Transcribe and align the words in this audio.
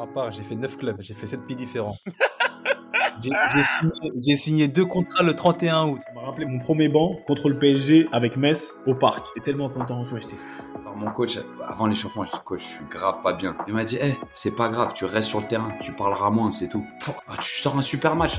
moi, 0.00 0.08
à 0.10 0.12
part, 0.12 0.32
j'ai 0.32 0.42
fait 0.42 0.54
9 0.54 0.78
clubs, 0.78 0.96
j'ai 1.00 1.14
fait 1.14 1.26
7 1.26 1.46
pays 1.46 1.56
différents. 1.56 1.96
J'ai 3.22 3.62
signé, 3.62 4.36
signé, 4.36 4.68
deux 4.68 4.86
contrats 4.86 5.22
le 5.22 5.34
31 5.34 5.88
août. 5.88 6.00
Ça 6.06 6.14
m'a 6.14 6.22
rappelé 6.22 6.46
mon 6.46 6.58
premier 6.58 6.88
banc 6.88 7.16
contre 7.26 7.50
le 7.50 7.58
PSG 7.58 8.08
avec 8.12 8.38
Metz 8.38 8.72
au 8.86 8.94
parc. 8.94 9.26
J'étais 9.26 9.44
tellement 9.44 9.68
content, 9.68 10.04
tu 10.04 10.10
vois, 10.10 10.20
j'étais 10.20 10.36
fou. 10.36 10.62
Alors 10.80 10.96
mon 10.96 11.10
coach, 11.10 11.38
avant 11.62 11.86
l'échauffement, 11.86 12.24
je 12.24 12.30
dis 12.30 12.38
coach, 12.46 12.62
je 12.62 12.76
suis 12.76 12.84
grave 12.86 13.20
pas 13.22 13.34
bien. 13.34 13.54
Il 13.68 13.74
m'a 13.74 13.84
dit, 13.84 13.96
hé, 13.96 14.16
c'est 14.32 14.56
pas 14.56 14.70
grave, 14.70 14.92
tu 14.94 15.04
restes 15.04 15.28
sur 15.28 15.40
le 15.40 15.46
terrain, 15.46 15.70
tu 15.82 15.92
parleras 15.92 16.30
moins, 16.30 16.50
c'est 16.50 16.70
tout. 16.70 16.86
Ah, 17.28 17.34
tu 17.38 17.60
sors 17.60 17.76
un 17.76 17.82
super 17.82 18.16
match. 18.16 18.38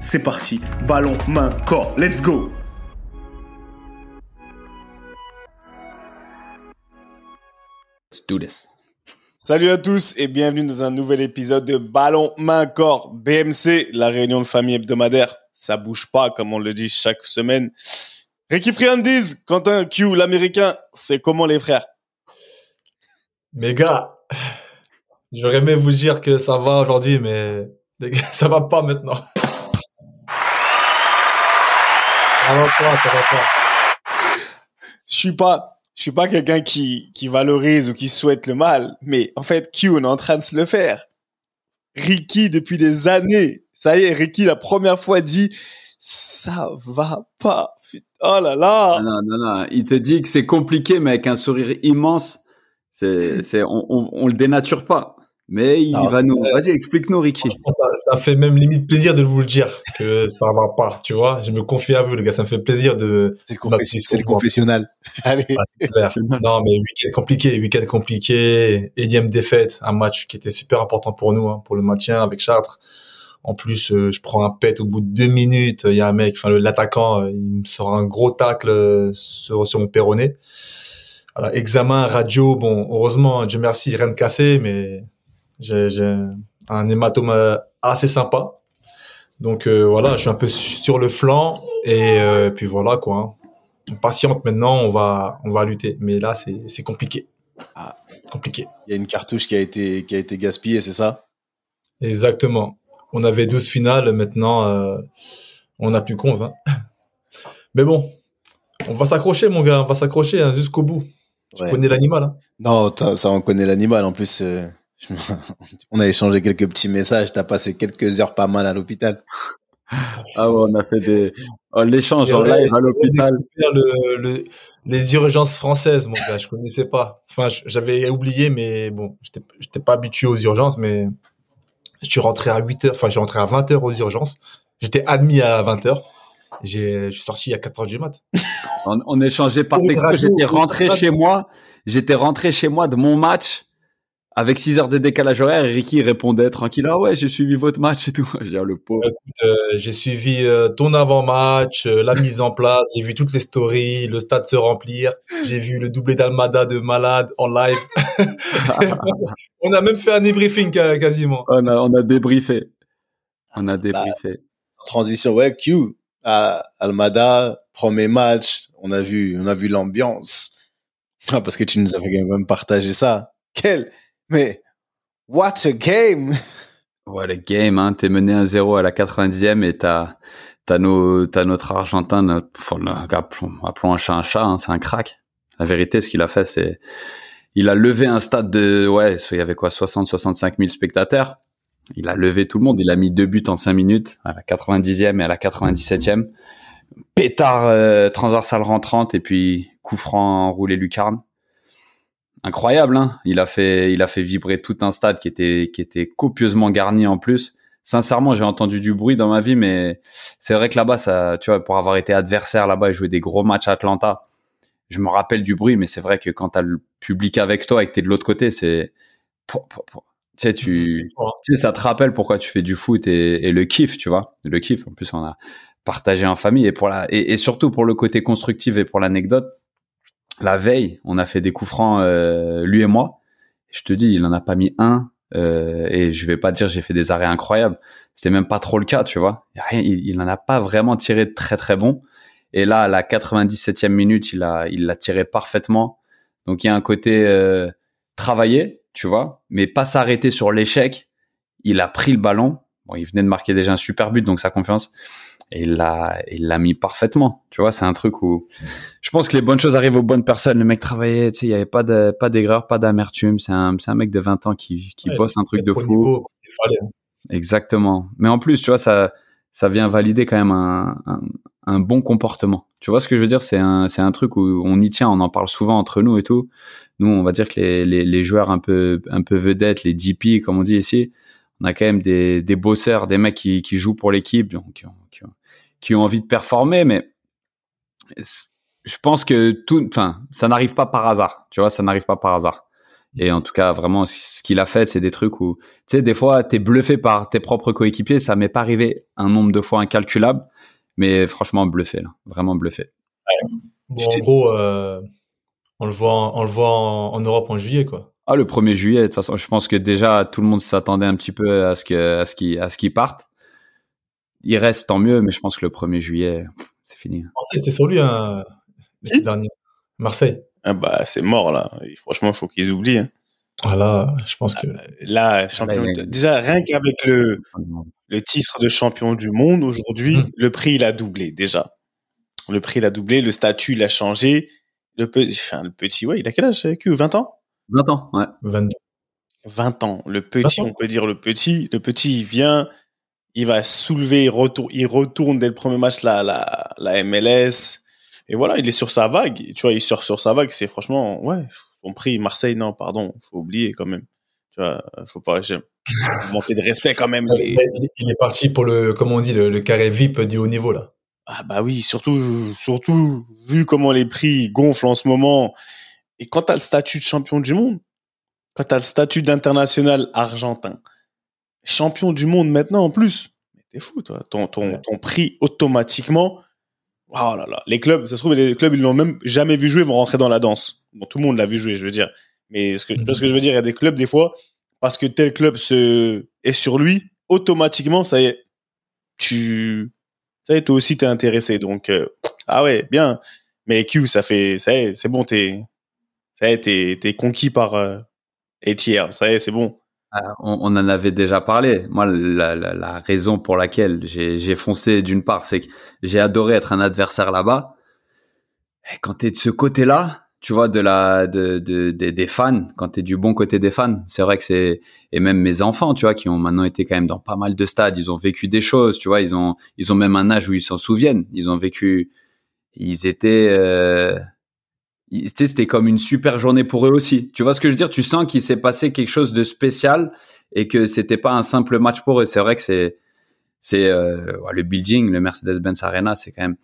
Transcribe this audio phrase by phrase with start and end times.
[0.00, 0.60] c'est parti.
[0.86, 1.94] Ballon, main, corps.
[1.98, 2.50] Let's go
[8.10, 8.68] Let's do this.
[9.38, 13.12] Salut à tous et bienvenue dans un nouvel épisode de Ballon, main, corps.
[13.12, 15.36] BMC, la réunion de famille hebdomadaire.
[15.52, 17.70] Ça bouge pas, comme on le dit chaque semaine.
[18.50, 21.86] Ricky Friandise, Quentin Q, l'américain, c'est comment les frères?
[23.52, 24.16] Mes gars,
[25.32, 27.68] j'aurais aimé vous dire que ça va aujourd'hui, mais
[28.32, 29.20] ça va pas maintenant.
[35.06, 38.96] Je suis pas, je suis pas quelqu'un qui, qui valorise ou qui souhaite le mal,
[39.02, 41.04] mais en fait, Q, on est en train de se le faire.
[41.96, 45.50] Ricky, depuis des années, ça y est, Ricky, la première fois dit,
[45.98, 47.78] ça va pas.
[48.20, 49.00] Oh là là.
[49.02, 52.40] Non, non, non, il te dit que c'est compliqué, mais avec un sourire immense.
[52.92, 55.16] C'est, c'est, on, on, on le dénature pas.
[55.52, 56.40] Mais il va nous.
[56.54, 57.48] Vas-y, explique-nous, Ricky.
[57.72, 61.12] Ça, ça, fait même limite plaisir de vous le dire que ça va pas, tu
[61.12, 61.40] vois.
[61.42, 62.32] Je me confie à vous, les gars.
[62.32, 63.36] Ça me fait plaisir de.
[63.42, 64.88] C'est le, c'est le confessionnel.
[65.24, 65.44] Allez.
[65.96, 66.10] Ah,
[66.42, 68.92] non, mais week-end compliqué, week-end compliqué.
[68.96, 72.40] Énième défaite, un match qui était super important pour nous, hein, pour le maintien avec
[72.40, 72.78] Chartres.
[73.42, 75.82] En plus, euh, je prends un pet au bout de deux minutes.
[75.84, 79.10] Il y a un mec, enfin l'attaquant, euh, il me sort un gros tacle euh,
[79.14, 80.36] sur, sur mon péroné.
[81.34, 85.04] Voilà, examen radio, bon, heureusement, Dieu merci, rien de cassé, mais
[85.60, 85.88] j'ai
[86.68, 88.60] un hématome euh, assez sympa.
[89.40, 93.16] Donc euh, voilà, je suis un peu sur le flanc et euh, puis voilà quoi.
[93.16, 93.48] Hein.
[93.90, 95.96] On patiente maintenant, on va on va lutter.
[96.00, 97.26] Mais là c'est compliqué.
[97.74, 97.96] Ah.
[98.30, 98.66] Compliqué.
[98.86, 101.26] Il y a une cartouche qui a été qui a été gaspillée, c'est ça?
[102.00, 102.78] Exactement.
[103.12, 104.98] On avait 12 finales, maintenant euh,
[105.78, 106.42] on a plus qu'onze.
[106.42, 106.52] Hein.
[107.74, 108.12] Mais bon,
[108.88, 111.04] on va s'accrocher mon gars, on va s'accrocher hein, jusqu'au bout.
[111.56, 112.36] Tu connais l'animal hein?
[112.60, 114.42] Non, ça on connaît l'animal en plus.
[115.90, 117.32] On a échangé quelques petits messages.
[117.32, 119.22] T'as passé quelques heures pas mal à l'hôpital.
[120.36, 121.32] Ah ouais, on a fait des
[121.72, 123.36] oh, l'échange en live à l'hôpital.
[123.56, 124.44] Le, le,
[124.86, 127.22] les urgences françaises, mon gars, je connaissais pas.
[127.28, 131.08] Enfin, j'avais oublié, mais bon, j'étais, j'étais pas habitué aux urgences, mais
[132.02, 132.92] je suis rentré à 8 heures.
[132.92, 134.36] Enfin, je suis rentré à 20 heures aux urgences.
[134.80, 136.02] J'étais admis à 20 heures.
[136.62, 138.22] J'ai, je suis sorti à 4 heures du mat.
[138.86, 140.16] on, on échangeait par texto.
[140.16, 141.48] J'étais rentré chez moi.
[141.84, 143.64] J'étais rentré chez moi de mon match
[144.36, 148.06] avec 6 heures de décalage horaire, Ricky répondait tranquille, ah ouais, j'ai suivi votre match
[148.06, 148.30] et tout.
[148.40, 149.02] J'ai le pauvre.
[149.42, 153.40] Euh, j'ai suivi euh, ton avant-match, euh, la mise en place, j'ai vu toutes les
[153.40, 155.12] stories, le stade se remplir,
[155.46, 157.78] j'ai vu le doublé d'Almada de malade en live.
[159.62, 161.44] on a même fait un débriefing quasiment.
[161.48, 162.70] On a, on a débriefé.
[163.56, 164.40] On a bah, débriefé.
[164.86, 165.96] transition, ouais, Q.
[166.22, 170.52] Almada, premier match, on a vu, on a vu l'ambiance.
[171.28, 173.32] Ah, parce que tu nous avais quand même partagé ça.
[173.54, 173.90] Quel,
[174.30, 174.62] mais,
[175.28, 176.32] what a game!
[177.06, 177.92] Ouais, le game, hein.
[177.92, 180.16] T'es mené 1-0 à la 90e et t'as,
[180.64, 182.48] t'as nos, t'as notre Argentin, notre,
[183.12, 185.18] appelons, appelons un chat un chat, hein, c'est un crack.
[185.58, 186.78] La vérité, ce qu'il a fait, c'est,
[187.56, 191.38] il a levé un stade de, ouais, il y avait quoi, 60, 65 000 spectateurs.
[191.96, 192.78] Il a levé tout le monde.
[192.80, 196.28] Il a mis deux buts en 5 minutes, à la 90e et à la 97e.
[197.14, 201.22] Pétard euh, transversal rentrante et puis coup franc roulé lucarne
[202.42, 202.96] incroyable.
[202.96, 206.06] Hein il a fait, il a fait vibrer tout un stade qui était, qui était
[206.06, 207.54] copieusement garni en plus.
[207.82, 210.00] Sincèrement, j'ai entendu du bruit dans ma vie, mais
[210.38, 213.20] c'est vrai que là-bas, ça, tu vois, pour avoir été adversaire là-bas et jouer des
[213.20, 214.28] gros matchs à Atlanta,
[214.90, 217.82] je me rappelle du bruit, mais c'est vrai que quand t'as le public avec toi
[217.82, 218.92] et que t'es de l'autre côté, c'est,
[219.48, 219.58] tu
[220.36, 221.10] sais, tu,
[221.44, 224.08] tu sais, ça te rappelle pourquoi tu fais du foot et, et, le kiff, tu
[224.08, 224.86] vois, le kiff.
[224.86, 225.36] En plus, on a
[225.84, 229.00] partagé en famille et pour la, et, et surtout pour le côté constructif et pour
[229.00, 229.59] l'anecdote,
[230.42, 233.20] la veille, on a fait des coups francs, euh, lui et moi.
[233.70, 235.10] Je te dis, il en a pas mis un.
[235.36, 237.78] Euh, et je vais pas dire j'ai fait des arrêts incroyables.
[238.14, 239.46] C'était même pas trop le cas, tu vois.
[239.72, 242.02] Il, il, en a pas vraiment tiré très très bon.
[242.52, 245.98] Et là, à la 97e minute, il a, il l'a tiré parfaitement.
[246.46, 247.70] Donc il y a un côté euh,
[248.16, 251.08] travaillé, tu vois, mais pas s'arrêter sur l'échec.
[251.62, 252.58] Il a pris le ballon.
[252.96, 254.92] Il venait de marquer déjà un super but, donc sa confiance.
[255.52, 257.44] Et il l'a, il l'a mis parfaitement.
[257.50, 258.46] Tu vois, c'est un truc où
[259.00, 260.58] je pense que les bonnes choses arrivent aux bonnes personnes.
[260.58, 263.38] Le mec travaillait, tu sais, il y avait pas de, pas d'aigreur, pas d'amertume.
[263.40, 265.72] C'est un, c'est un mec de 20 ans qui, qui Ouais, bosse un truc de
[265.72, 265.80] fou.
[265.88, 266.24] niveau,
[266.82, 266.86] hein.
[267.30, 268.08] Exactement.
[268.18, 269.12] Mais en plus, tu vois, ça,
[269.52, 271.20] ça vient valider quand même un, un,
[271.66, 272.66] un bon comportement.
[272.80, 273.42] Tu vois ce que je veux dire?
[273.42, 276.16] C'est un, c'est un truc où on y tient, on en parle souvent entre nous
[276.18, 276.48] et tout.
[276.98, 279.94] Nous, on va dire que les, les, les joueurs un peu, un peu vedettes, les
[279.94, 281.12] DP, comme on dit ici,
[281.60, 284.72] on a quand même des, des bosseurs, des mecs qui, qui jouent pour l'équipe, donc
[284.74, 284.94] qui ont,
[285.80, 287.10] qui, ont, envie de performer, mais
[288.84, 291.46] je pense que tout, enfin, ça n'arrive pas par hasard.
[291.50, 292.66] Tu vois, ça n'arrive pas par hasard.
[293.16, 296.02] Et en tout cas, vraiment, ce qu'il a fait, c'est des trucs où, tu sais,
[296.02, 298.20] des fois, t'es bluffé par tes propres coéquipiers.
[298.20, 300.46] Ça m'est pas arrivé un nombre de fois incalculable,
[300.96, 302.10] mais franchement, bluffé, là.
[302.26, 302.90] Vraiment bluffé.
[303.88, 305.00] Bon, en gros, euh,
[305.80, 308.12] on le voit, en- on le voit en, en Europe en juillet, quoi.
[308.26, 311.06] Ah, le 1er juillet, de toute façon, je pense que déjà, tout le monde s'attendait
[311.06, 313.28] un petit peu à ce que, à ce qu'il, à ce qu'il parte.
[314.42, 316.44] Il reste, tant mieux, mais je pense que le 1er juillet,
[316.82, 317.22] c'est fini.
[317.22, 318.44] Marseille, c'était sur lui, hein,
[319.02, 319.48] l'été dernier.
[319.98, 320.40] Marseille.
[320.64, 321.70] Ah bah, c'est mort, là.
[321.82, 322.98] Et franchement, il faut qu'ils oublient.
[322.98, 323.08] hein.
[323.62, 324.66] Voilà, je pense que.
[325.02, 325.84] Là, champion.
[325.84, 327.42] a- Déjà, rien qu'avec le,
[328.08, 330.30] le titre de champion du monde aujourd'hui, Mm.
[330.36, 331.70] le prix il a doublé déjà.
[332.48, 334.48] Le prix il a doublé, le statut il a changé.
[334.96, 337.34] Le, pe- enfin, le petit, ouais, il a quel âge que 20 ans?
[337.68, 338.24] 20 ans, ouais.
[338.42, 338.70] 22.
[339.44, 340.02] 20 ans.
[340.06, 340.70] Le petit, 20 ans.
[340.70, 341.68] on peut dire le petit.
[341.72, 342.66] Le petit, il vient,
[343.34, 347.80] il va soulever, il retourne, il retourne dès le premier match la, la, la MLS.
[348.28, 349.40] Et voilà, il est sur sa vague.
[349.40, 350.50] Et Tu vois, il sort sur sa vague.
[350.50, 351.44] C'est franchement, ouais,
[351.82, 354.04] son prix, Marseille, non, pardon, faut oublier quand même.
[354.52, 355.40] Tu vois, faut pas,
[356.32, 357.26] manquer de respect quand même.
[357.38, 357.58] Il,
[357.98, 360.72] il est parti pour le, comme on dit, le, le carré VIP du haut niveau,
[360.72, 360.92] là.
[361.26, 365.54] Ah bah oui, surtout, surtout vu comment les prix gonflent en ce moment.
[366.18, 367.78] Et quand tu as le statut de champion du monde,
[368.54, 370.80] quand tu as le statut d'international argentin,
[371.64, 373.30] champion du monde maintenant en plus,
[373.70, 374.24] t'es fou toi.
[374.30, 376.40] Ton, ton, ton prix automatiquement,
[377.08, 379.68] oh là là, les clubs, ça se trouve les clubs ils l'ont même jamais vu
[379.68, 380.84] jouer, vont rentrer dans la danse.
[380.92, 382.10] Bon, tout le monde l'a vu jouer, je veux dire.
[382.50, 384.34] Mais ce que, ce je veux dire, il y a des clubs des fois
[384.80, 388.44] parce que tel club se est sur lui, automatiquement ça y est,
[389.18, 389.92] tu
[390.44, 391.58] ça y est, toi aussi t'es intéressé.
[391.58, 392.06] Donc euh,
[392.46, 393.20] ah ouais, bien.
[393.66, 395.62] Mais Q, ça fait ça y est, c'est bon, t'es
[396.32, 397.98] ça y est, t'es t'es conquis par euh,
[398.66, 399.12] ATL.
[399.12, 399.79] Ça y est, c'est bon.
[400.12, 401.86] Ah, On, on en avait déjà parlé.
[401.88, 405.66] Moi, la, la, la raison pour laquelle j'ai foncé, d'une part, c'est que
[406.02, 407.76] j'ai adoré être un adversaire là-bas.
[408.92, 412.88] Et quand t'es de ce côté-là, tu vois, de la, de, de, des- fans, quand
[412.90, 414.80] t'es du bon côté des fans, c'est vrai que c'est,
[415.12, 417.54] et même mes enfants, tu vois, qui ont maintenant été quand même dans pas mal
[417.54, 420.30] de stades, ils ont vécu des choses, tu vois, ils ont, ils ont même un
[420.30, 421.26] âge où ils s'en souviennent.
[421.32, 422.10] Ils ont vécu,
[422.76, 424.39] ils étaient, euh, tu
[425.10, 427.30] c'était comme une super journée pour eux aussi.
[427.32, 427.90] Tu vois ce que je veux dire?
[427.90, 430.12] Tu sens qu'il s'est passé quelque chose de spécial
[430.52, 432.26] et que c'était pas un simple match pour eux.
[432.26, 432.98] C'est vrai que c'est
[433.60, 436.56] c'est euh, le building, le Mercedes-Benz Arena, c'est quand même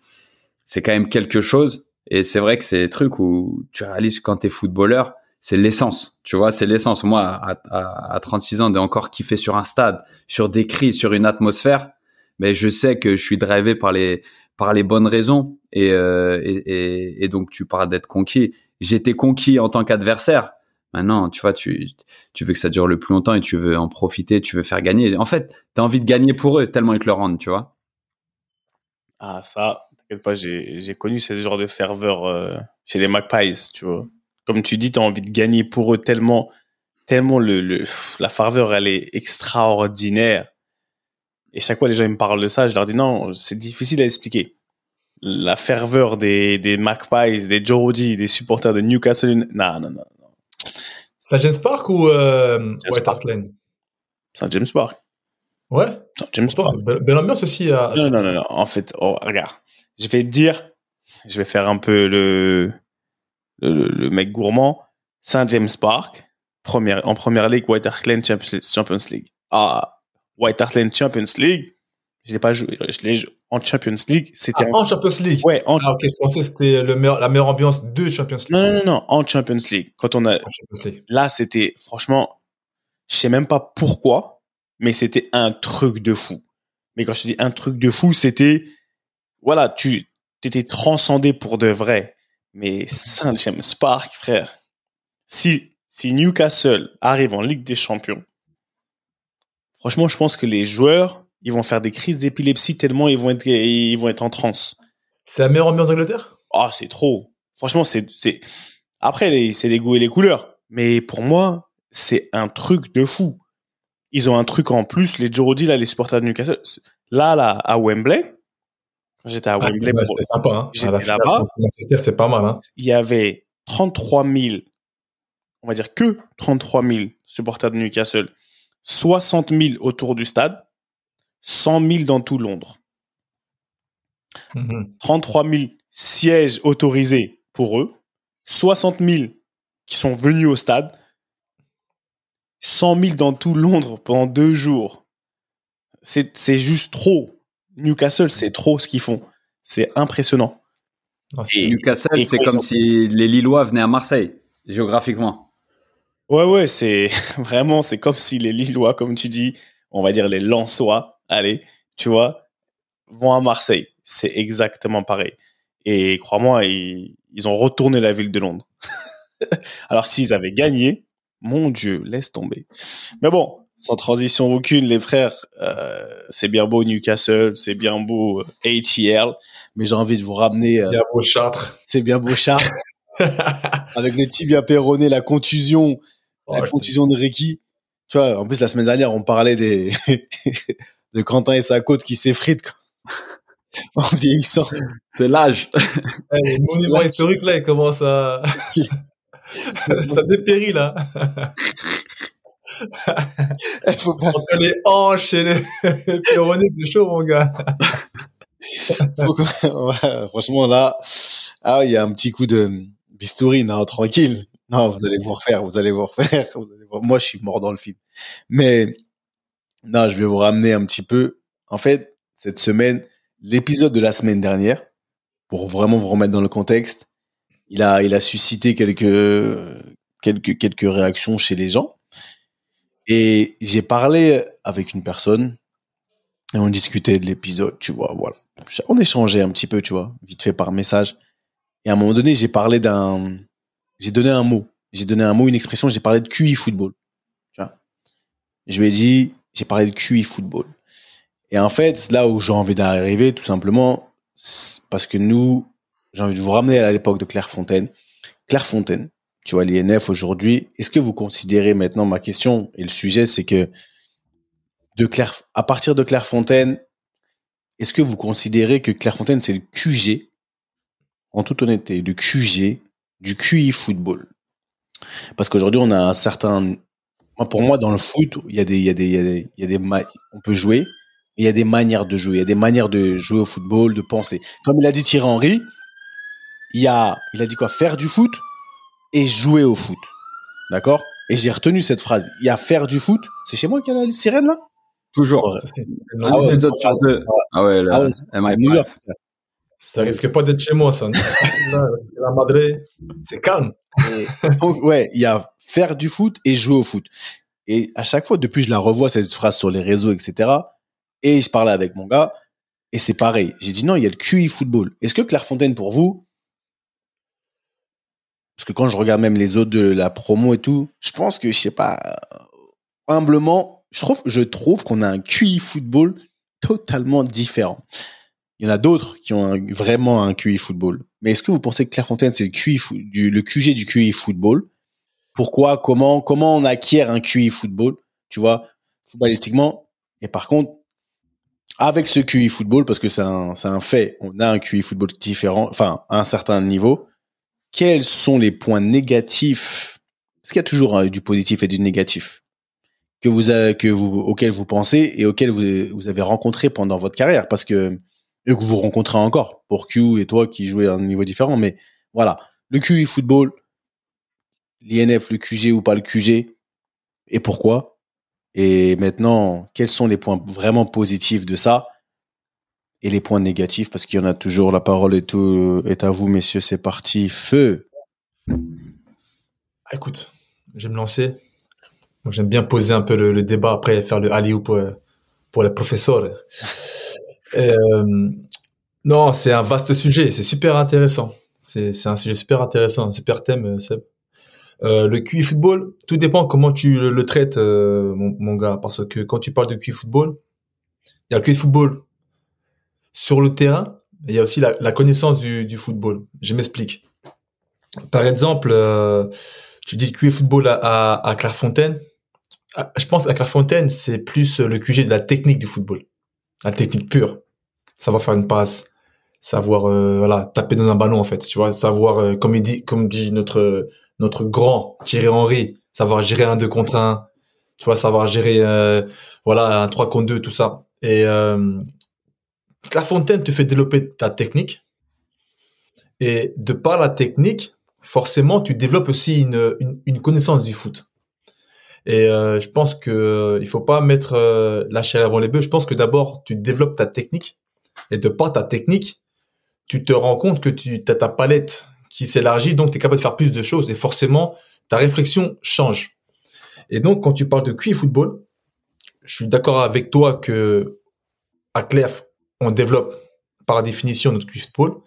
[0.65, 1.87] c'est quand même quelque chose.
[2.09, 6.19] Et c'est vrai que c'est des trucs où tu réalises quand t'es footballeur, c'est l'essence.
[6.23, 7.03] Tu vois, c'est l'essence.
[7.03, 10.93] Moi, à, à, à 36 ans, de encore kiffer sur un stade, sur des cris,
[10.93, 11.91] sur une atmosphère,
[12.39, 14.23] mais je sais que je suis drivé par les
[14.57, 15.57] par les bonnes raisons.
[15.71, 18.53] Et, euh, et, donc, tu parles d'être conquis.
[18.81, 20.53] J'étais conquis en tant qu'adversaire.
[20.93, 21.89] Maintenant, tu vois, tu,
[22.33, 24.63] tu veux que ça dure le plus longtemps et tu veux en profiter, tu veux
[24.63, 25.15] faire gagner.
[25.17, 27.49] En fait, tu as envie de gagner pour eux tellement ils te le rendent, tu
[27.49, 27.75] vois.
[29.19, 33.85] Ah ça, t'inquiète pas, j'ai connu ce genre de ferveur euh, chez les Magpies, tu
[33.85, 34.07] vois.
[34.45, 36.49] Comme tu dis, t'as envie de gagner pour eux tellement
[37.05, 37.85] tellement le, le
[38.19, 40.47] la ferveur elle est extraordinaire.
[41.57, 43.57] Et chaque fois les gens ils me parlent de ça, je leur dis non, c'est
[43.57, 44.55] difficile à expliquer.
[45.23, 50.03] La ferveur des des Magpies, des Jordi, des supporters de Newcastle, non non non,
[51.17, 53.07] C'est à James Park ou euh, White Park.
[53.07, 53.51] Hart Lane?
[54.35, 55.01] C'est un James Park.
[55.71, 55.87] Ouais.
[56.15, 56.77] C'est un James Park.
[56.83, 57.71] Belle, belle ambiance aussi.
[57.71, 57.91] À...
[57.95, 58.45] Non, non, non, non.
[58.49, 59.55] En fait, oh, regarde.
[59.97, 60.69] Je vais te dire,
[61.27, 62.71] je vais faire un peu le,
[63.63, 64.83] le, le mec gourmand.
[65.21, 66.23] Saint James Park,
[66.61, 69.33] première, en première ligue, White Hart Lane Champions League.
[69.49, 69.96] Ah,
[70.37, 71.73] White Hart Lane Champions League,
[72.23, 74.31] je l'ai pas joué, je l'ai joué en Champions League.
[74.33, 75.41] C'était Ah, en, en Champions League.
[75.45, 78.37] ouais, en, Ah, ok, je pensais que c'était le meilleur, la meilleure ambiance de Champions
[78.37, 78.51] League.
[78.51, 79.93] non, non, non, non, en Champions League.
[79.97, 81.03] Quand on a, En Champions League.
[81.07, 82.39] là, c'était, franchement,
[83.07, 84.41] je sais même pas pourquoi,
[84.79, 86.43] mais c'était un truc de fou.
[86.95, 88.65] Mais quand je te dis un truc de fou, c'était,
[89.41, 90.09] voilà, tu
[90.43, 92.15] étais transcendé pour de vrai.
[92.53, 94.51] Mais Saint James Park, frère,
[95.25, 98.23] si, si Newcastle arrive en Ligue des Champions,
[99.87, 103.29] franchement, je pense que les joueurs, ils vont faire des crises d'épilepsie tellement ils vont
[103.29, 104.75] être, ils vont être en transe.
[105.23, 106.37] C'est la meilleure ambiance d'Angleterre?
[106.51, 107.31] Ah, c'est trop.
[107.55, 108.41] Franchement, c'est, c'est,
[108.99, 110.55] après, c'est les goûts et les couleurs.
[110.69, 113.39] Mais pour moi, c'est un truc de fou.
[114.11, 116.59] Ils ont un truc en plus, les Jordi, là, les supporters de Newcastle.
[117.09, 118.35] Là, là, à Wembley,
[119.23, 120.49] quand j'étais à Ah, Wembley, C'était sympa.
[120.49, 120.69] Hein.
[120.73, 121.43] j'étais là-bas.
[121.97, 122.43] c'est pas mal.
[122.43, 122.57] Hein.
[122.75, 124.57] il y avait 33 000,
[125.63, 128.27] on va dire que 33 000 supporters de Newcastle,
[128.83, 130.65] 60 000 autour du stade,
[131.41, 132.77] 100 000 dans tout Londres.
[134.55, 134.95] Mhm.
[134.99, 137.93] 33 000 sièges autorisés pour eux,
[138.45, 139.31] 60 000
[139.85, 140.91] qui sont venus au stade,
[142.61, 145.05] 100 000 dans tout Londres pendant deux jours.
[146.01, 147.41] C'est juste trop.
[147.75, 149.21] Newcastle, c'est trop ce qu'ils font.
[149.63, 150.61] C'est impressionnant.
[151.45, 155.46] C'est- Et- Newcastle, c'est comme si les Lillois venaient à Marseille, géographiquement.
[156.29, 159.53] Ouais, ouais, c'est vraiment, c'est comme si les Lillois, comme tu dis,
[159.91, 161.61] on va dire les Lensois, allez,
[161.95, 162.49] tu vois,
[163.07, 163.87] vont à Marseille.
[164.03, 165.33] C'est exactement pareil.
[165.85, 168.67] Et crois-moi, ils, ils ont retourné la ville de Londres.
[169.89, 171.05] Alors s'ils avaient gagné,
[171.41, 172.65] mon Dieu, laisse tomber.
[173.21, 178.41] Mais bon, sans transition aucune, les frères, euh, c'est bien beau Newcastle, c'est bien beau
[178.41, 179.33] euh, ATL.
[179.75, 180.79] Mais j'ai envie de vous ramener.
[180.81, 181.79] euh, a beau Chartres.
[181.85, 182.57] c'est bien beau chat.
[183.95, 185.99] avec le tibia péroné, la contusion,
[186.47, 187.61] la contusion de Ricky.
[188.09, 189.91] Tu vois, en plus, la semaine dernière, on parlait des
[191.13, 192.73] de Quentin et sa côte qui s'effritent quoi.
[193.95, 194.67] en vieillissant.
[195.13, 195.69] C'est l'âge.
[195.75, 198.41] Eh, les monuments Là, historiques, là, ils commencent à...
[199.53, 200.95] ça dépérit, là.
[203.87, 207.51] Il faut pas, Entre les hanches et les péronnés, c'est chaud, mon gars.
[209.17, 210.95] ouais, franchement, là,
[211.61, 214.45] ah, il y a un petit coup de bistouri, non, tranquille.
[214.69, 216.47] Non, vous allez vous refaire, vous allez vous refaire.
[216.55, 216.85] vous allez.
[216.91, 217.95] Moi, je suis mort dans le film.
[218.49, 218.97] Mais,
[219.83, 221.39] non, je vais vous ramener un petit peu.
[221.69, 223.05] En fait, cette semaine,
[223.41, 224.83] l'épisode de la semaine dernière,
[225.47, 227.07] pour vraiment vous remettre dans le contexte,
[227.69, 229.05] il a, il a suscité quelques,
[230.21, 231.95] quelques, quelques réactions chez les gens.
[233.07, 235.57] Et j'ai parlé avec une personne
[236.53, 238.35] et on discutait de l'épisode, tu vois, voilà.
[238.87, 241.17] On échangeait un petit peu, tu vois, vite fait par message.
[241.85, 243.37] Et à un moment donné, j'ai parlé d'un,
[243.99, 244.67] j'ai donné un mot.
[244.93, 246.93] J'ai donné un mot, une expression, j'ai parlé de QI football.
[247.51, 247.77] Tu vois.
[248.67, 250.65] Je lui ai dit, j'ai parlé de QI football.
[251.51, 254.13] Et en fait, là où j'ai envie d'arriver, tout simplement,
[254.89, 255.65] parce que nous,
[256.13, 257.89] j'ai envie de vous ramener à l'époque de Clairefontaine.
[258.47, 259.09] Clairefontaine,
[259.45, 263.45] tu vois, l'INF aujourd'hui, est-ce que vous considérez maintenant, ma question et le sujet, c'est
[263.45, 263.69] que
[264.97, 266.79] de Claire, à partir de Clairefontaine,
[267.79, 270.29] est-ce que vous considérez que Clairefontaine, c'est le QG,
[271.31, 272.79] en toute honnêteté, le QG
[273.19, 274.27] du QI football
[275.35, 276.75] Parce qu'aujourd'hui, on a un certain.
[277.49, 279.17] Pour moi, dans le foot, il y a des, il y a des, il y
[279.17, 280.01] a des, il y a des ma-
[280.33, 280.85] on peut jouer, et
[281.43, 283.45] il y a des manières de jouer, il y a des manières de jouer au
[283.45, 284.39] football, de penser.
[284.65, 285.61] Comme il a dit Thierry Henry,
[286.73, 287.69] il y a, il a dit quoi?
[287.69, 288.31] Faire du foot
[289.13, 289.97] et jouer au foot.
[290.71, 291.01] D'accord?
[291.29, 292.29] Et j'ai retenu cette phrase.
[292.41, 293.21] Il y a faire du foot.
[293.45, 294.57] C'est chez moi qu'il y a la sirène là?
[295.13, 295.53] Toujours.
[295.53, 295.59] Ouais.
[296.23, 296.47] Ah ouais.
[297.91, 298.09] Ah ouais,
[298.51, 298.83] Ah ouais,
[299.79, 301.09] Ça risque pas d'être chez moi, ça.
[301.71, 302.83] La Madrid,
[303.23, 303.73] c'est calme.
[304.59, 307.05] Donc, ouais, il y a faire du foot et jouer au foot.
[307.67, 310.49] Et à chaque fois, depuis, je la revois cette phrase sur les réseaux, etc.
[311.21, 312.31] Et je parlais avec mon gars,
[312.91, 313.53] et c'est pareil.
[313.59, 314.95] J'ai dit non, il y a le QI football.
[315.01, 316.27] Est-ce que Clairefontaine, pour vous,
[318.57, 321.37] parce que quand je regarde même les autres de la promo et tout, je pense
[321.37, 321.99] que, je sais pas,
[323.07, 326.15] humblement, je trouve, je trouve qu'on a un QI football
[326.59, 327.79] totalement différent.
[328.59, 331.03] Il y en a d'autres qui ont vraiment un QI football.
[331.21, 334.11] Mais est-ce que vous pensez que Clairefontaine, c'est le, QI du, le QG du QI
[334.11, 334.67] football?
[335.35, 335.77] Pourquoi?
[335.77, 337.95] Comment Comment on acquiert un QI football?
[338.29, 338.67] Tu vois,
[339.05, 339.87] footballistiquement.
[340.21, 340.71] Et par contre,
[341.77, 345.09] avec ce QI football, parce que c'est un, un fait, on a un QI football
[345.19, 347.07] différent, enfin, à un certain niveau.
[347.71, 349.99] Quels sont les points négatifs?
[350.41, 352.43] Parce qu'il y a toujours euh, du positif et du négatif
[353.21, 353.43] que vous,
[353.75, 357.65] que vous auquel vous pensez et auquel vous, vous avez rencontré pendant votre carrière, parce
[357.65, 357.99] que
[358.47, 361.57] et que vous rencontrez encore pour Q et toi qui jouez à un niveau différent.
[361.57, 361.77] Mais
[362.13, 362.37] voilà,
[362.69, 363.51] le QI football,
[364.81, 366.55] l'INF, le QG ou pas le QG,
[367.27, 367.99] et pourquoi?
[368.55, 371.85] Et maintenant, quels sont les points vraiment positifs de ça?
[373.03, 374.71] Et les points négatifs Parce qu'il y en a toujours.
[374.71, 376.61] La parole est, tout, est à vous, messieurs.
[376.61, 377.29] C'est parti.
[377.29, 377.87] Feu.
[378.49, 380.33] Ah, écoute,
[380.75, 381.35] je vais me lancer.
[382.31, 384.79] J'aime bien poser un peu le, le débat après faire le alley pour,
[385.51, 386.31] pour les professeurs.
[387.55, 388.29] Euh,
[389.03, 390.31] non, c'est un vaste sujet.
[390.31, 391.33] C'est super intéressant.
[391.61, 394.01] C'est un sujet super intéressant, un super thème, euh, Seb.
[394.83, 398.77] Euh, le QI football, tout dépend comment tu le, traites, euh, mon, mon gars.
[398.81, 400.37] Parce que quand tu parles de QI football,
[401.29, 402.03] il y a le QI football
[403.11, 406.25] sur le terrain, il y a aussi la, la connaissance du, du football.
[406.41, 407.03] Je m'explique.
[408.11, 409.27] Par exemple, euh,
[409.85, 411.99] tu dis QI football à, à, à Clairefontaine.
[412.75, 416.03] Ah, Je pense à Clairefontaine, c'est plus le QG de la technique du football,
[416.63, 417.39] la technique pure.
[417.97, 418.91] Savoir faire une passe,
[419.41, 422.61] savoir euh, voilà taper dans un ballon en fait, tu vois, savoir euh, comme il
[422.61, 423.87] dit, comme dit notre
[424.19, 427.27] notre grand Thierry Henry, savoir gérer un 2 contre un,
[427.77, 429.03] tu vois, savoir gérer euh,
[429.45, 430.83] voilà un 3 contre 2, tout ça.
[431.01, 431.79] Et euh,
[432.89, 434.83] Clairefontaine te fait développer ta technique.
[436.19, 441.07] Et de par la technique, forcément, tu développes aussi une, une, une connaissance du foot.
[442.07, 445.49] Et euh, je pense que euh, il faut pas mettre euh, la chair avant les
[445.49, 445.61] bœufs.
[445.61, 447.59] Je pense que d'abord, tu développes ta technique.
[448.11, 449.21] Et de par ta technique,
[449.87, 453.17] tu te rends compte que tu as ta palette qui s'élargit, donc tu es capable
[453.17, 453.89] de faire plus de choses.
[453.89, 454.55] Et forcément,
[454.87, 456.17] ta réflexion change.
[456.89, 458.41] Et donc, quand tu parles de QI football,
[459.23, 460.99] je suis d'accord avec toi que
[461.73, 462.09] à Claire,
[462.61, 463.15] on développe
[463.65, 465.01] par définition notre QI football.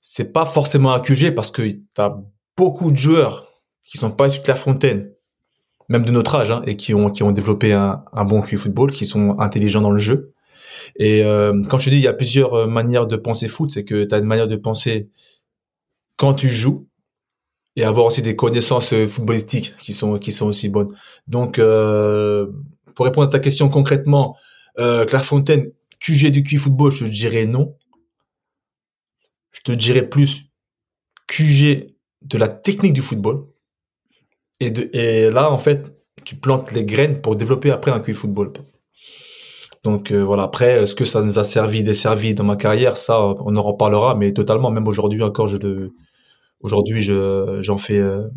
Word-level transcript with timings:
C'est 0.00 0.32
pas 0.32 0.46
forcément 0.46 0.94
un 0.94 1.00
QG 1.00 1.34
parce 1.34 1.50
que 1.50 1.60
tu 1.60 1.84
as 1.98 2.18
beaucoup 2.56 2.90
de 2.90 2.96
joueurs 2.96 3.62
qui 3.84 3.98
sont 3.98 4.10
pas 4.10 4.28
issus 4.28 4.38
de 4.38 4.44
Clairefontaine, 4.44 5.12
même 5.90 6.04
de 6.04 6.12
notre 6.12 6.34
âge, 6.36 6.50
hein, 6.50 6.62
et 6.66 6.76
qui 6.76 6.94
ont, 6.94 7.10
qui 7.10 7.22
ont 7.22 7.32
développé 7.32 7.74
un, 7.74 8.04
un 8.12 8.24
bon 8.24 8.40
QI 8.40 8.56
football, 8.56 8.92
qui 8.92 9.04
sont 9.04 9.38
intelligents 9.38 9.82
dans 9.82 9.90
le 9.90 9.98
jeu. 9.98 10.32
Et 10.96 11.22
euh, 11.24 11.60
quand 11.68 11.78
je 11.78 11.86
te 11.86 11.90
dis 11.90 11.96
il 11.96 12.02
y 12.02 12.08
a 12.08 12.14
plusieurs 12.14 12.54
euh, 12.54 12.66
manières 12.66 13.06
de 13.06 13.16
penser 13.16 13.48
foot, 13.48 13.70
c'est 13.70 13.84
que 13.84 14.04
tu 14.04 14.14
as 14.14 14.18
une 14.18 14.24
manière 14.24 14.48
de 14.48 14.56
penser 14.56 15.10
quand 16.16 16.32
tu 16.32 16.48
joues 16.48 16.86
et 17.76 17.84
avoir 17.84 18.06
aussi 18.06 18.22
des 18.22 18.36
connaissances 18.36 18.92
euh, 18.92 19.06
footballistiques 19.06 19.74
qui 19.78 19.92
sont 19.92 20.18
qui 20.18 20.32
sont 20.32 20.46
aussi 20.46 20.68
bonnes. 20.68 20.94
Donc 21.26 21.58
euh, 21.58 22.46
pour 22.94 23.06
répondre 23.06 23.28
à 23.28 23.30
ta 23.30 23.38
question 23.38 23.68
concrètement, 23.68 24.36
euh, 24.78 25.04
Clairefontaine 25.06 25.72
QG 25.98 26.30
du 26.30 26.42
QI 26.42 26.56
football, 26.56 26.92
je 26.92 27.04
te 27.04 27.10
dirais 27.10 27.46
non. 27.46 27.76
Je 29.52 29.60
te 29.62 29.72
dirais 29.72 30.08
plus 30.08 30.44
QG 31.26 31.94
de 32.22 32.38
la 32.38 32.48
technique 32.48 32.92
du 32.92 33.02
football. 33.02 33.46
Et, 34.60 34.70
de, 34.70 34.90
et 34.92 35.30
là, 35.30 35.50
en 35.50 35.58
fait, 35.58 35.92
tu 36.24 36.36
plantes 36.36 36.72
les 36.72 36.84
graines 36.84 37.20
pour 37.20 37.36
développer 37.36 37.70
après 37.70 37.90
un 37.90 38.00
QI 38.00 38.14
football. 38.14 38.52
Donc 39.82 40.10
euh, 40.10 40.22
voilà, 40.22 40.42
après, 40.44 40.82
est-ce 40.82 40.94
que 40.94 41.06
ça 41.06 41.22
nous 41.22 41.38
a 41.38 41.44
servi, 41.44 41.82
desservi 41.82 42.34
dans 42.34 42.44
ma 42.44 42.56
carrière? 42.56 42.98
Ça, 42.98 43.22
on 43.24 43.56
en 43.56 43.62
reparlera, 43.62 44.14
mais 44.14 44.32
totalement, 44.34 44.70
même 44.70 44.86
aujourd'hui 44.86 45.22
encore, 45.22 45.48
je 45.48 45.56
le... 45.56 45.92
Aujourd'hui, 46.60 47.02
je, 47.02 47.58
j'en 47.62 47.78
fais... 47.78 47.98
euh, 47.98 48.28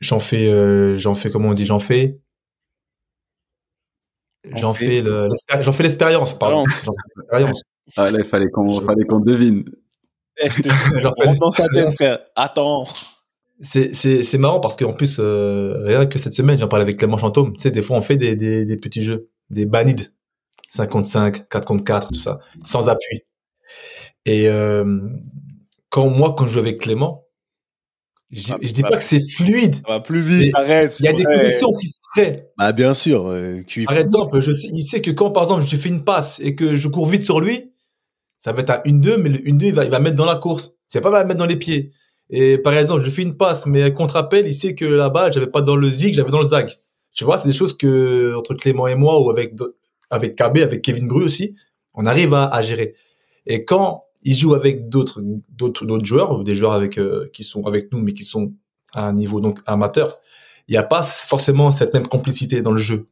J'en 0.00 0.20
fais, 0.20 0.48
euh, 0.48 0.96
j'en 0.96 1.12
fais, 1.14 1.28
comment 1.28 1.48
on 1.48 1.54
dit, 1.54 1.66
j'en 1.66 1.80
fais... 1.80 2.14
J'en 4.54 4.72
fait. 4.72 4.86
fais 4.86 5.02
le- 5.02 5.26
l'expéri- 5.28 5.62
j'en 5.62 5.72
fais 5.72 5.82
l'expérience, 5.82 6.38
pardon. 6.38 6.64
J'en 6.84 6.92
fais 6.92 7.08
l'expérience. 7.16 7.62
Ah, 7.96 8.10
là, 8.10 8.18
il 8.22 8.28
fallait 8.28 8.48
qu'on, 8.50 8.70
fallait 8.80 9.04
qu'on 9.04 9.18
devine. 9.18 9.64
Eh, 10.40 10.50
je 10.50 10.62
te 10.62 10.68
J'en 10.68 11.12
fais 11.14 11.24
rentre 11.26 11.40
dans 11.40 11.50
sa 11.50 11.68
tête, 11.68 11.94
frère. 11.96 12.20
Attends. 12.36 12.84
C'est, 13.60 13.94
c'est, 13.94 14.22
c'est 14.22 14.38
marrant 14.38 14.60
parce 14.60 14.76
qu'en 14.76 14.92
plus, 14.92 15.16
euh, 15.18 15.82
rien 15.84 16.06
que 16.06 16.18
cette 16.18 16.34
semaine, 16.34 16.58
j'en 16.58 16.68
parlais 16.68 16.84
avec 16.84 16.96
Clément 16.96 17.18
Chantôme. 17.18 17.52
Tu 17.54 17.62
sais, 17.62 17.70
des 17.70 17.82
fois, 17.82 17.96
on 17.96 18.00
fait 18.00 18.16
des, 18.16 18.36
des, 18.36 18.64
des 18.64 18.76
petits 18.76 19.02
jeux, 19.02 19.30
des 19.50 19.66
banides. 19.66 20.12
5 20.68 20.88
contre 20.90 21.08
5, 21.08 21.48
4 21.48 21.64
contre 21.66 21.82
4, 21.84 22.08
tout 22.08 22.18
ça, 22.18 22.40
sans 22.64 22.88
appui. 22.88 23.22
Et 24.26 24.48
euh, 24.48 25.00
quand 25.88 26.10
moi, 26.10 26.34
quand 26.36 26.46
je 26.46 26.52
joue 26.52 26.58
avec 26.58 26.78
Clément, 26.80 27.24
je, 28.30 28.52
Ah, 28.52 28.58
je 28.60 28.72
dis 28.72 28.82
bah, 28.82 28.90
pas 28.90 28.96
que 28.98 29.02
c'est 29.02 29.26
fluide. 29.26 29.76
Ça 29.76 29.80
va 29.88 30.00
plus 30.00 30.20
vite. 30.20 30.54
Arrête. 30.54 30.94
Il 31.00 31.06
y 31.06 31.08
a 31.08 31.12
des 31.14 31.24
connexions 31.24 31.72
qui 31.80 31.88
se 31.88 32.00
créent. 32.12 32.50
Bah, 32.58 32.72
bien 32.72 32.92
sûr. 32.92 33.26
euh, 33.28 33.62
exemple, 34.02 34.40
je 34.42 34.52
sais, 34.54 34.68
il 34.72 34.82
sait 34.82 35.00
que 35.00 35.10
quand, 35.10 35.30
par 35.30 35.44
exemple, 35.44 35.64
je 35.66 35.76
fais 35.76 35.88
une 35.88 36.04
passe 36.04 36.38
et 36.40 36.54
que 36.54 36.76
je 36.76 36.88
cours 36.88 37.06
vite 37.08 37.22
sur 37.22 37.40
lui, 37.40 37.72
ça 38.36 38.52
va 38.52 38.60
être 38.60 38.70
un 38.70 38.82
1-2, 38.84 39.16
mais 39.16 39.30
le 39.30 39.38
1-2, 39.38 39.64
il 39.68 39.74
va, 39.74 39.84
il 39.84 39.90
va 39.90 39.98
mettre 39.98 40.16
dans 40.16 40.26
la 40.26 40.36
course. 40.36 40.74
C'est 40.86 41.00
pas 41.00 41.10
mal 41.10 41.22
de 41.22 41.28
mettre 41.28 41.38
dans 41.40 41.46
les 41.46 41.56
pieds. 41.56 41.92
Et 42.30 42.58
par 42.58 42.74
exemple, 42.74 43.04
je 43.04 43.10
fais 43.10 43.22
une 43.22 43.36
passe, 43.36 43.66
mais 43.66 43.92
contre-appel, 43.92 44.46
il 44.46 44.54
sait 44.54 44.74
que 44.74 45.08
balle, 45.08 45.32
j'avais 45.32 45.46
pas 45.46 45.62
dans 45.62 45.76
le 45.76 45.90
zig, 45.90 46.14
j'avais 46.14 46.30
dans 46.30 46.40
le 46.40 46.46
zag. 46.46 46.76
Tu 47.14 47.24
vois, 47.24 47.38
c'est 47.38 47.48
des 47.48 47.54
choses 47.54 47.76
que, 47.76 48.34
entre 48.36 48.54
Clément 48.54 48.86
et 48.86 48.94
moi, 48.94 49.20
ou 49.22 49.30
avec, 49.30 49.54
avec 50.10 50.36
KB, 50.36 50.58
avec 50.58 50.82
Kevin 50.82 51.08
Bru 51.08 51.24
aussi, 51.24 51.56
on 51.94 52.06
arrive 52.06 52.34
à, 52.34 52.46
à 52.46 52.62
gérer. 52.62 52.94
Et 53.46 53.64
quand 53.64 54.04
il 54.22 54.34
joue 54.34 54.54
avec 54.54 54.88
d'autres, 54.88 55.22
d'autres, 55.48 55.86
d'autres 55.86 56.04
joueurs, 56.04 56.38
ou 56.38 56.44
des 56.44 56.54
joueurs 56.54 56.72
avec, 56.72 56.98
euh, 56.98 57.30
qui 57.32 57.42
sont 57.42 57.66
avec 57.66 57.92
nous, 57.92 58.00
mais 58.00 58.12
qui 58.12 58.24
sont 58.24 58.52
à 58.92 59.06
un 59.06 59.14
niveau, 59.14 59.40
donc, 59.40 59.58
amateur, 59.66 60.18
il 60.68 60.72
n'y 60.72 60.78
a 60.78 60.82
pas 60.82 61.02
forcément 61.02 61.72
cette 61.72 61.94
même 61.94 62.06
complicité 62.06 62.62
dans 62.62 62.72
le 62.72 62.78
jeu. 62.78 63.08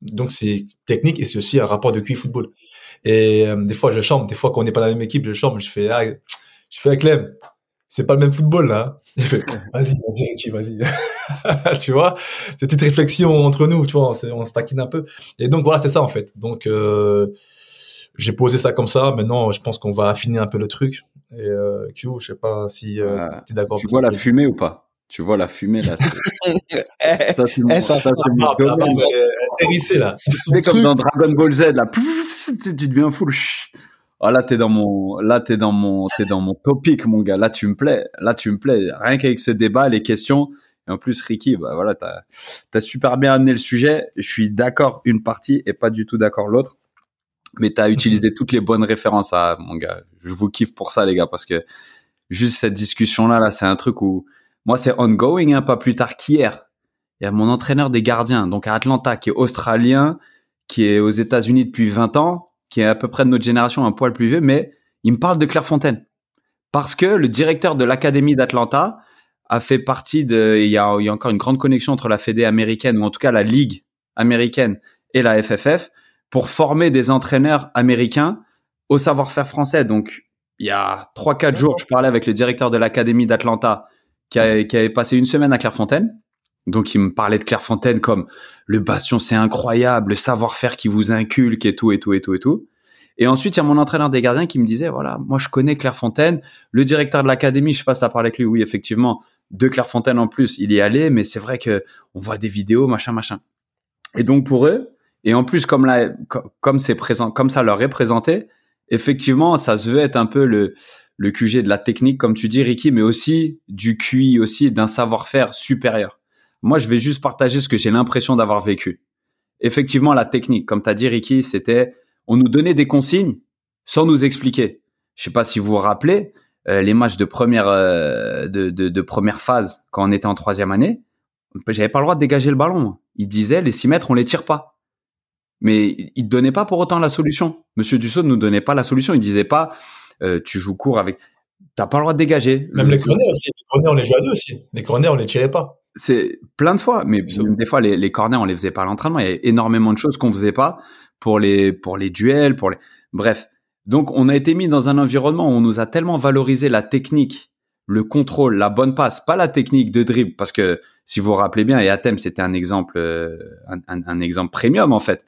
Donc 0.00 0.30
c'est 0.32 0.66
technique 0.86 1.20
et 1.20 1.24
c'est 1.24 1.38
aussi 1.38 1.60
un 1.60 1.66
rapport 1.66 1.92
de 1.92 2.00
QI 2.00 2.14
football. 2.14 2.48
Et 3.04 3.46
euh, 3.46 3.56
des 3.56 3.74
fois 3.74 3.92
je 3.92 4.00
chambre, 4.00 4.26
des 4.26 4.34
fois 4.34 4.50
quand 4.50 4.60
on 4.60 4.64
n'est 4.64 4.72
pas 4.72 4.80
dans 4.80 4.86
la 4.86 4.94
même 4.94 5.02
équipe, 5.02 5.26
je 5.26 5.32
chambre, 5.32 5.58
je 5.60 5.68
fais 5.68 5.88
ah, 5.90 6.04
je 6.04 6.80
fais 6.80 6.88
avec 6.88 7.00
Clem, 7.00 7.34
c'est 7.90 8.06
pas 8.06 8.14
le 8.14 8.20
même 8.20 8.30
football 8.32 8.68
là. 8.68 8.96
hein. 8.96 8.96
Il 9.18 9.24
fait 9.24 9.44
vas-y, 9.74 9.92
vas-y 9.94 10.28
Ricky, 10.30 10.48
vas-y. 10.50 10.78
tu 11.78 11.92
vois, 11.92 12.14
c'est 12.48 12.62
une 12.62 12.68
petite 12.68 12.80
réflexion 12.80 13.44
entre 13.44 13.66
nous, 13.66 13.84
tu 13.84 13.92
vois, 13.92 14.10
on, 14.10 14.14
se- 14.14 14.26
on 14.28 14.44
se 14.46 14.52
taquine 14.54 14.80
un 14.80 14.86
peu. 14.86 15.04
Et 15.38 15.48
donc 15.48 15.64
voilà, 15.64 15.80
c'est 15.80 15.88
ça 15.90 16.00
en 16.00 16.08
fait. 16.08 16.32
Donc 16.36 16.66
euh, 16.66 17.26
j'ai 18.16 18.32
posé 18.32 18.56
ça 18.58 18.72
comme 18.72 18.86
ça. 18.86 19.12
Maintenant, 19.16 19.52
je 19.52 19.60
pense 19.60 19.76
qu'on 19.78 19.90
va 19.90 20.08
affiner 20.08 20.38
un 20.38 20.46
peu 20.46 20.58
le 20.58 20.68
truc. 20.68 21.02
Et 21.36 21.40
euh, 21.42 21.86
Q, 21.94 22.08
je 22.20 22.26
sais 22.28 22.34
pas 22.34 22.68
si 22.68 23.00
euh, 23.00 23.28
tu 23.46 23.52
es 23.52 23.54
d'accord. 23.54 23.78
Tu 23.78 23.86
vois 23.90 24.00
la 24.00 24.10
fumée 24.12 24.46
ou 24.46 24.54
pas? 24.54 24.88
Tu 25.08 25.22
vois 25.22 25.36
la 25.36 25.48
fumée 25.48 25.82
là 25.82 25.96
Eh, 26.46 27.32
Ça, 27.34 27.46
c'est 27.46 27.62
Eh, 27.68 27.80
ça 27.80 28.00
ça, 28.00 28.12
c'est 28.14 29.98
là. 29.98 30.14
c'est 30.16 30.62
comme 30.64 30.82
dans 30.82 30.94
Dragon 30.94 31.32
Ball 31.32 31.52
Z 31.52 31.60
là. 31.74 31.84
Tu 32.62 32.74
deviens 32.74 33.10
full. 33.10 33.32
Ah 34.20 34.30
là 34.30 34.42
t'es 34.42 34.56
dans 34.58 34.68
mon, 34.68 35.18
là 35.20 35.40
t'es 35.40 35.56
dans 35.56 35.72
mon, 35.72 36.06
t'es 36.16 36.26
dans 36.26 36.40
mon 36.40 36.54
topic 36.54 37.06
mon 37.06 37.22
gars. 37.22 37.36
Là 37.36 37.50
tu 37.50 37.66
me 37.66 37.74
plais, 37.74 38.06
là 38.18 38.34
tu 38.34 38.50
me 38.50 38.58
plais. 38.58 38.88
Rien 39.00 39.16
qu'avec 39.18 39.40
ce 39.40 39.50
débat, 39.50 39.88
les 39.88 40.02
questions. 40.02 40.50
Et 40.88 40.90
en 40.90 40.98
plus 40.98 41.20
Ricky, 41.22 41.56
bah 41.56 41.74
voilà, 41.74 41.94
t'as, 41.94 42.22
t'as 42.70 42.80
super 42.80 43.16
bien 43.16 43.32
amené 43.32 43.52
le 43.52 43.58
sujet. 43.58 44.08
Je 44.16 44.28
suis 44.28 44.50
d'accord 44.50 45.02
une 45.04 45.22
partie 45.22 45.62
et 45.66 45.72
pas 45.72 45.90
du 45.90 46.06
tout 46.06 46.18
d'accord 46.18 46.48
l'autre. 46.48 46.76
Mais 47.58 47.70
t'as 47.70 47.90
utilisé 47.90 48.34
toutes 48.34 48.52
les 48.52 48.60
bonnes 48.60 48.84
références 48.84 49.32
à 49.32 49.56
mon 49.58 49.76
gars. 49.76 50.02
Je 50.22 50.32
vous 50.32 50.48
kiffe 50.50 50.74
pour 50.74 50.92
ça 50.92 51.06
les 51.06 51.14
gars 51.14 51.26
parce 51.26 51.46
que 51.46 51.64
juste 52.28 52.60
cette 52.60 52.74
discussion 52.74 53.26
là, 53.26 53.40
là 53.40 53.50
c'est 53.50 53.66
un 53.66 53.76
truc 53.76 54.02
où 54.02 54.26
moi 54.66 54.76
c'est 54.76 54.98
ongoing, 54.98 55.52
hein, 55.52 55.62
pas 55.62 55.76
plus 55.76 55.96
tard 55.96 56.16
qu'hier. 56.16 56.66
Il 57.20 57.24
y 57.24 57.26
a 57.26 57.32
mon 57.32 57.48
entraîneur 57.48 57.90
des 57.90 58.02
gardiens, 58.02 58.46
donc 58.46 58.66
à 58.66 58.74
Atlanta, 58.74 59.16
qui 59.16 59.28
est 59.28 59.34
australien, 59.34 60.18
qui 60.68 60.86
est 60.86 61.00
aux 61.00 61.10
États-Unis 61.10 61.66
depuis 61.66 61.88
20 61.88 62.16
ans, 62.16 62.49
qui 62.70 62.80
est 62.80 62.86
à 62.86 62.94
peu 62.94 63.08
près 63.08 63.24
de 63.24 63.28
notre 63.28 63.44
génération, 63.44 63.84
un 63.84 63.92
poil 63.92 64.12
plus 64.12 64.28
vieux, 64.28 64.40
mais 64.40 64.72
il 65.02 65.12
me 65.12 65.18
parle 65.18 65.38
de 65.38 65.44
Clairefontaine. 65.44 66.06
Parce 66.72 66.94
que 66.94 67.06
le 67.06 67.28
directeur 67.28 67.74
de 67.74 67.84
l'Académie 67.84 68.36
d'Atlanta 68.36 68.98
a 69.48 69.60
fait 69.60 69.80
partie 69.80 70.24
de, 70.24 70.58
il 70.62 70.70
y 70.70 70.78
a, 70.78 70.88
encore 70.88 71.32
une 71.32 71.36
grande 71.36 71.58
connexion 71.58 71.92
entre 71.92 72.08
la 72.08 72.16
Fédé 72.16 72.44
américaine, 72.44 72.96
ou 72.98 73.02
en 73.02 73.10
tout 73.10 73.18
cas 73.18 73.32
la 73.32 73.42
Ligue 73.42 73.84
américaine 74.14 74.80
et 75.12 75.22
la 75.22 75.42
FFF, 75.42 75.90
pour 76.30 76.48
former 76.48 76.90
des 76.90 77.10
entraîneurs 77.10 77.70
américains 77.74 78.40
au 78.88 78.98
savoir-faire 78.98 79.48
français. 79.48 79.84
Donc, 79.84 80.22
il 80.60 80.66
y 80.66 80.70
a 80.70 81.10
trois, 81.16 81.36
quatre 81.36 81.56
jours, 81.56 81.76
je 81.80 81.86
parlais 81.86 82.06
avec 82.06 82.26
le 82.26 82.32
directeur 82.34 82.70
de 82.70 82.78
l'Académie 82.78 83.26
d'Atlanta, 83.26 83.86
qui 84.28 84.38
avait 84.38 84.90
passé 84.90 85.16
une 85.16 85.26
semaine 85.26 85.52
à 85.52 85.58
Clairefontaine. 85.58 86.20
Donc, 86.66 86.94
il 86.94 87.00
me 87.00 87.14
parlait 87.14 87.38
de 87.38 87.44
Clairefontaine 87.44 88.00
comme 88.00 88.26
le 88.66 88.78
bastion, 88.80 89.18
c'est 89.18 89.34
incroyable, 89.34 90.10
le 90.10 90.16
savoir-faire 90.16 90.76
qui 90.76 90.88
vous 90.88 91.12
inculque 91.12 91.66
et 91.66 91.74
tout, 91.74 91.92
et 91.92 91.98
tout, 91.98 92.12
et 92.12 92.20
tout, 92.20 92.34
et 92.34 92.38
tout. 92.38 92.66
Et 93.18 93.26
ensuite, 93.26 93.56
il 93.56 93.58
y 93.58 93.60
a 93.60 93.64
mon 93.64 93.76
entraîneur 93.76 94.08
des 94.10 94.22
gardiens 94.22 94.46
qui 94.46 94.58
me 94.58 94.66
disait, 94.66 94.88
voilà, 94.88 95.18
moi, 95.26 95.38
je 95.38 95.48
connais 95.48 95.76
Clairefontaine. 95.76 96.40
Le 96.70 96.84
directeur 96.84 97.22
de 97.22 97.28
l'académie, 97.28 97.72
je 97.72 97.78
sais 97.78 97.84
pas 97.84 97.94
si 97.94 98.00
t'as 98.00 98.06
avec 98.06 98.38
lui. 98.38 98.44
Oui, 98.44 98.62
effectivement, 98.62 99.22
de 99.50 99.68
Clairefontaine 99.68 100.18
en 100.18 100.28
plus, 100.28 100.58
il 100.58 100.72
y 100.72 100.78
est 100.78 100.80
allé, 100.80 101.10
mais 101.10 101.24
c'est 101.24 101.38
vrai 101.40 101.58
que 101.58 101.84
on 102.14 102.20
voit 102.20 102.38
des 102.38 102.48
vidéos, 102.48 102.86
machin, 102.86 103.12
machin. 103.12 103.40
Et 104.16 104.22
donc, 104.22 104.46
pour 104.46 104.66
eux, 104.66 104.90
et 105.24 105.34
en 105.34 105.44
plus, 105.44 105.66
comme 105.66 105.90
comme 106.60 106.78
c'est 106.78 106.94
présent, 106.94 107.30
comme 107.30 107.50
ça 107.50 107.62
leur 107.62 107.82
est 107.82 107.88
présenté, 107.88 108.46
effectivement, 108.88 109.58
ça 109.58 109.76
se 109.76 109.90
veut 109.90 109.98
être 109.98 110.16
un 110.16 110.26
peu 110.26 110.44
le, 110.46 110.74
le 111.16 111.30
QG 111.30 111.62
de 111.62 111.68
la 111.68 111.78
technique, 111.78 112.18
comme 112.18 112.34
tu 112.34 112.48
dis, 112.48 112.62
Ricky, 112.62 112.90
mais 112.90 113.02
aussi 113.02 113.60
du 113.68 113.98
QI, 113.98 114.38
aussi 114.38 114.70
d'un 114.70 114.86
savoir-faire 114.86 115.52
supérieur. 115.54 116.19
Moi, 116.62 116.78
je 116.78 116.88
vais 116.88 116.98
juste 116.98 117.22
partager 117.22 117.60
ce 117.60 117.68
que 117.68 117.76
j'ai 117.76 117.90
l'impression 117.90 118.36
d'avoir 118.36 118.62
vécu. 118.62 119.02
Effectivement, 119.60 120.14
la 120.14 120.24
technique, 120.24 120.66
comme 120.66 120.82
tu 120.82 120.90
as 120.90 120.94
dit, 120.94 121.08
Ricky, 121.08 121.42
c'était, 121.42 121.94
on 122.26 122.36
nous 122.36 122.48
donnait 122.48 122.74
des 122.74 122.86
consignes 122.86 123.38
sans 123.84 124.06
nous 124.06 124.24
expliquer. 124.24 124.82
Je 125.14 125.24
sais 125.24 125.30
pas 125.30 125.44
si 125.44 125.58
vous 125.58 125.66
vous 125.66 125.76
rappelez, 125.76 126.32
euh, 126.68 126.82
les 126.82 126.94
matchs 126.94 127.16
de 127.16 127.24
première, 127.24 127.68
euh, 127.68 128.48
de, 128.48 128.70
de, 128.70 128.88
de, 128.88 129.02
première 129.02 129.40
phase, 129.40 129.84
quand 129.90 130.08
on 130.08 130.12
était 130.12 130.26
en 130.26 130.34
troisième 130.34 130.70
année, 130.70 131.02
j'avais 131.68 131.88
pas 131.88 132.00
le 132.00 132.04
droit 132.04 132.14
de 132.14 132.20
dégager 132.20 132.50
le 132.50 132.56
ballon. 132.56 132.96
Il 133.16 133.28
disait, 133.28 133.60
les 133.60 133.72
6 133.72 133.88
mètres, 133.88 134.10
on 134.10 134.14
les 134.14 134.24
tire 134.24 134.44
pas. 134.44 134.78
Mais 135.60 136.12
il 136.14 136.24
ne 136.24 136.28
donnait 136.28 136.52
pas 136.52 136.64
pour 136.64 136.78
autant 136.78 136.98
la 136.98 137.10
solution. 137.10 137.64
Monsieur 137.76 137.98
Dussault 137.98 138.22
ne 138.22 138.28
nous 138.28 138.36
donnait 138.36 138.60
pas 138.60 138.74
la 138.74 138.82
solution. 138.82 139.12
Il 139.12 139.20
disait 139.20 139.44
pas, 139.44 139.72
euh, 140.22 140.40
tu 140.42 140.58
joues 140.58 140.76
court 140.76 140.98
avec. 140.98 141.18
T'as 141.76 141.86
pas 141.86 141.98
le 141.98 142.04
droit 142.04 142.12
de 142.14 142.18
dégager. 142.18 142.68
Même 142.72 142.90
les 142.90 142.98
corners 142.98 143.30
aussi. 143.30 143.48
Les 143.48 143.64
corners, 143.68 143.88
on 143.88 143.94
les 143.94 144.04
jouait 144.04 144.16
à 144.16 144.20
deux 144.22 144.30
aussi. 144.30 144.64
Les 144.72 144.82
corners, 144.82 145.08
on 145.08 145.16
les 145.16 145.26
tirait 145.26 145.50
pas. 145.50 145.79
C'est 145.96 146.40
plein 146.56 146.74
de 146.74 146.80
fois, 146.80 147.04
mais 147.04 147.22
des 147.22 147.66
fois 147.66 147.80
les, 147.80 147.96
les 147.96 148.12
corners, 148.12 148.36
on 148.36 148.44
les 148.44 148.54
faisait 148.54 148.70
pas 148.70 148.82
à 148.82 148.84
l'entraînement. 148.84 149.18
Il 149.18 149.28
y 149.28 149.32
a 149.32 149.38
énormément 149.42 149.92
de 149.92 149.98
choses 149.98 150.16
qu'on 150.16 150.32
faisait 150.32 150.52
pas 150.52 150.78
pour 151.18 151.40
les 151.40 151.72
pour 151.72 151.98
les 151.98 152.10
duels, 152.10 152.56
pour 152.56 152.70
les. 152.70 152.76
Bref. 153.12 153.48
Donc 153.86 154.10
on 154.12 154.28
a 154.28 154.36
été 154.36 154.54
mis 154.54 154.68
dans 154.68 154.88
un 154.88 154.98
environnement 154.98 155.48
où 155.48 155.52
on 155.52 155.60
nous 155.60 155.80
a 155.80 155.86
tellement 155.86 156.16
valorisé 156.16 156.68
la 156.68 156.82
technique, 156.82 157.50
le 157.86 158.04
contrôle, 158.04 158.56
la 158.56 158.68
bonne 158.68 158.94
passe, 158.94 159.24
pas 159.24 159.36
la 159.36 159.48
technique 159.48 159.90
de 159.90 160.02
dribble, 160.02 160.36
parce 160.36 160.52
que 160.52 160.80
si 161.06 161.18
vous 161.18 161.26
vous 161.26 161.34
rappelez 161.34 161.64
bien, 161.64 161.80
et 161.80 161.88
Athème 161.88 162.18
c'était 162.18 162.42
un 162.42 162.52
exemple, 162.52 162.98
euh, 162.98 163.36
un, 163.66 163.78
un, 163.88 164.02
un 164.06 164.20
exemple 164.20 164.50
premium 164.52 164.92
en 164.92 165.00
fait. 165.00 165.24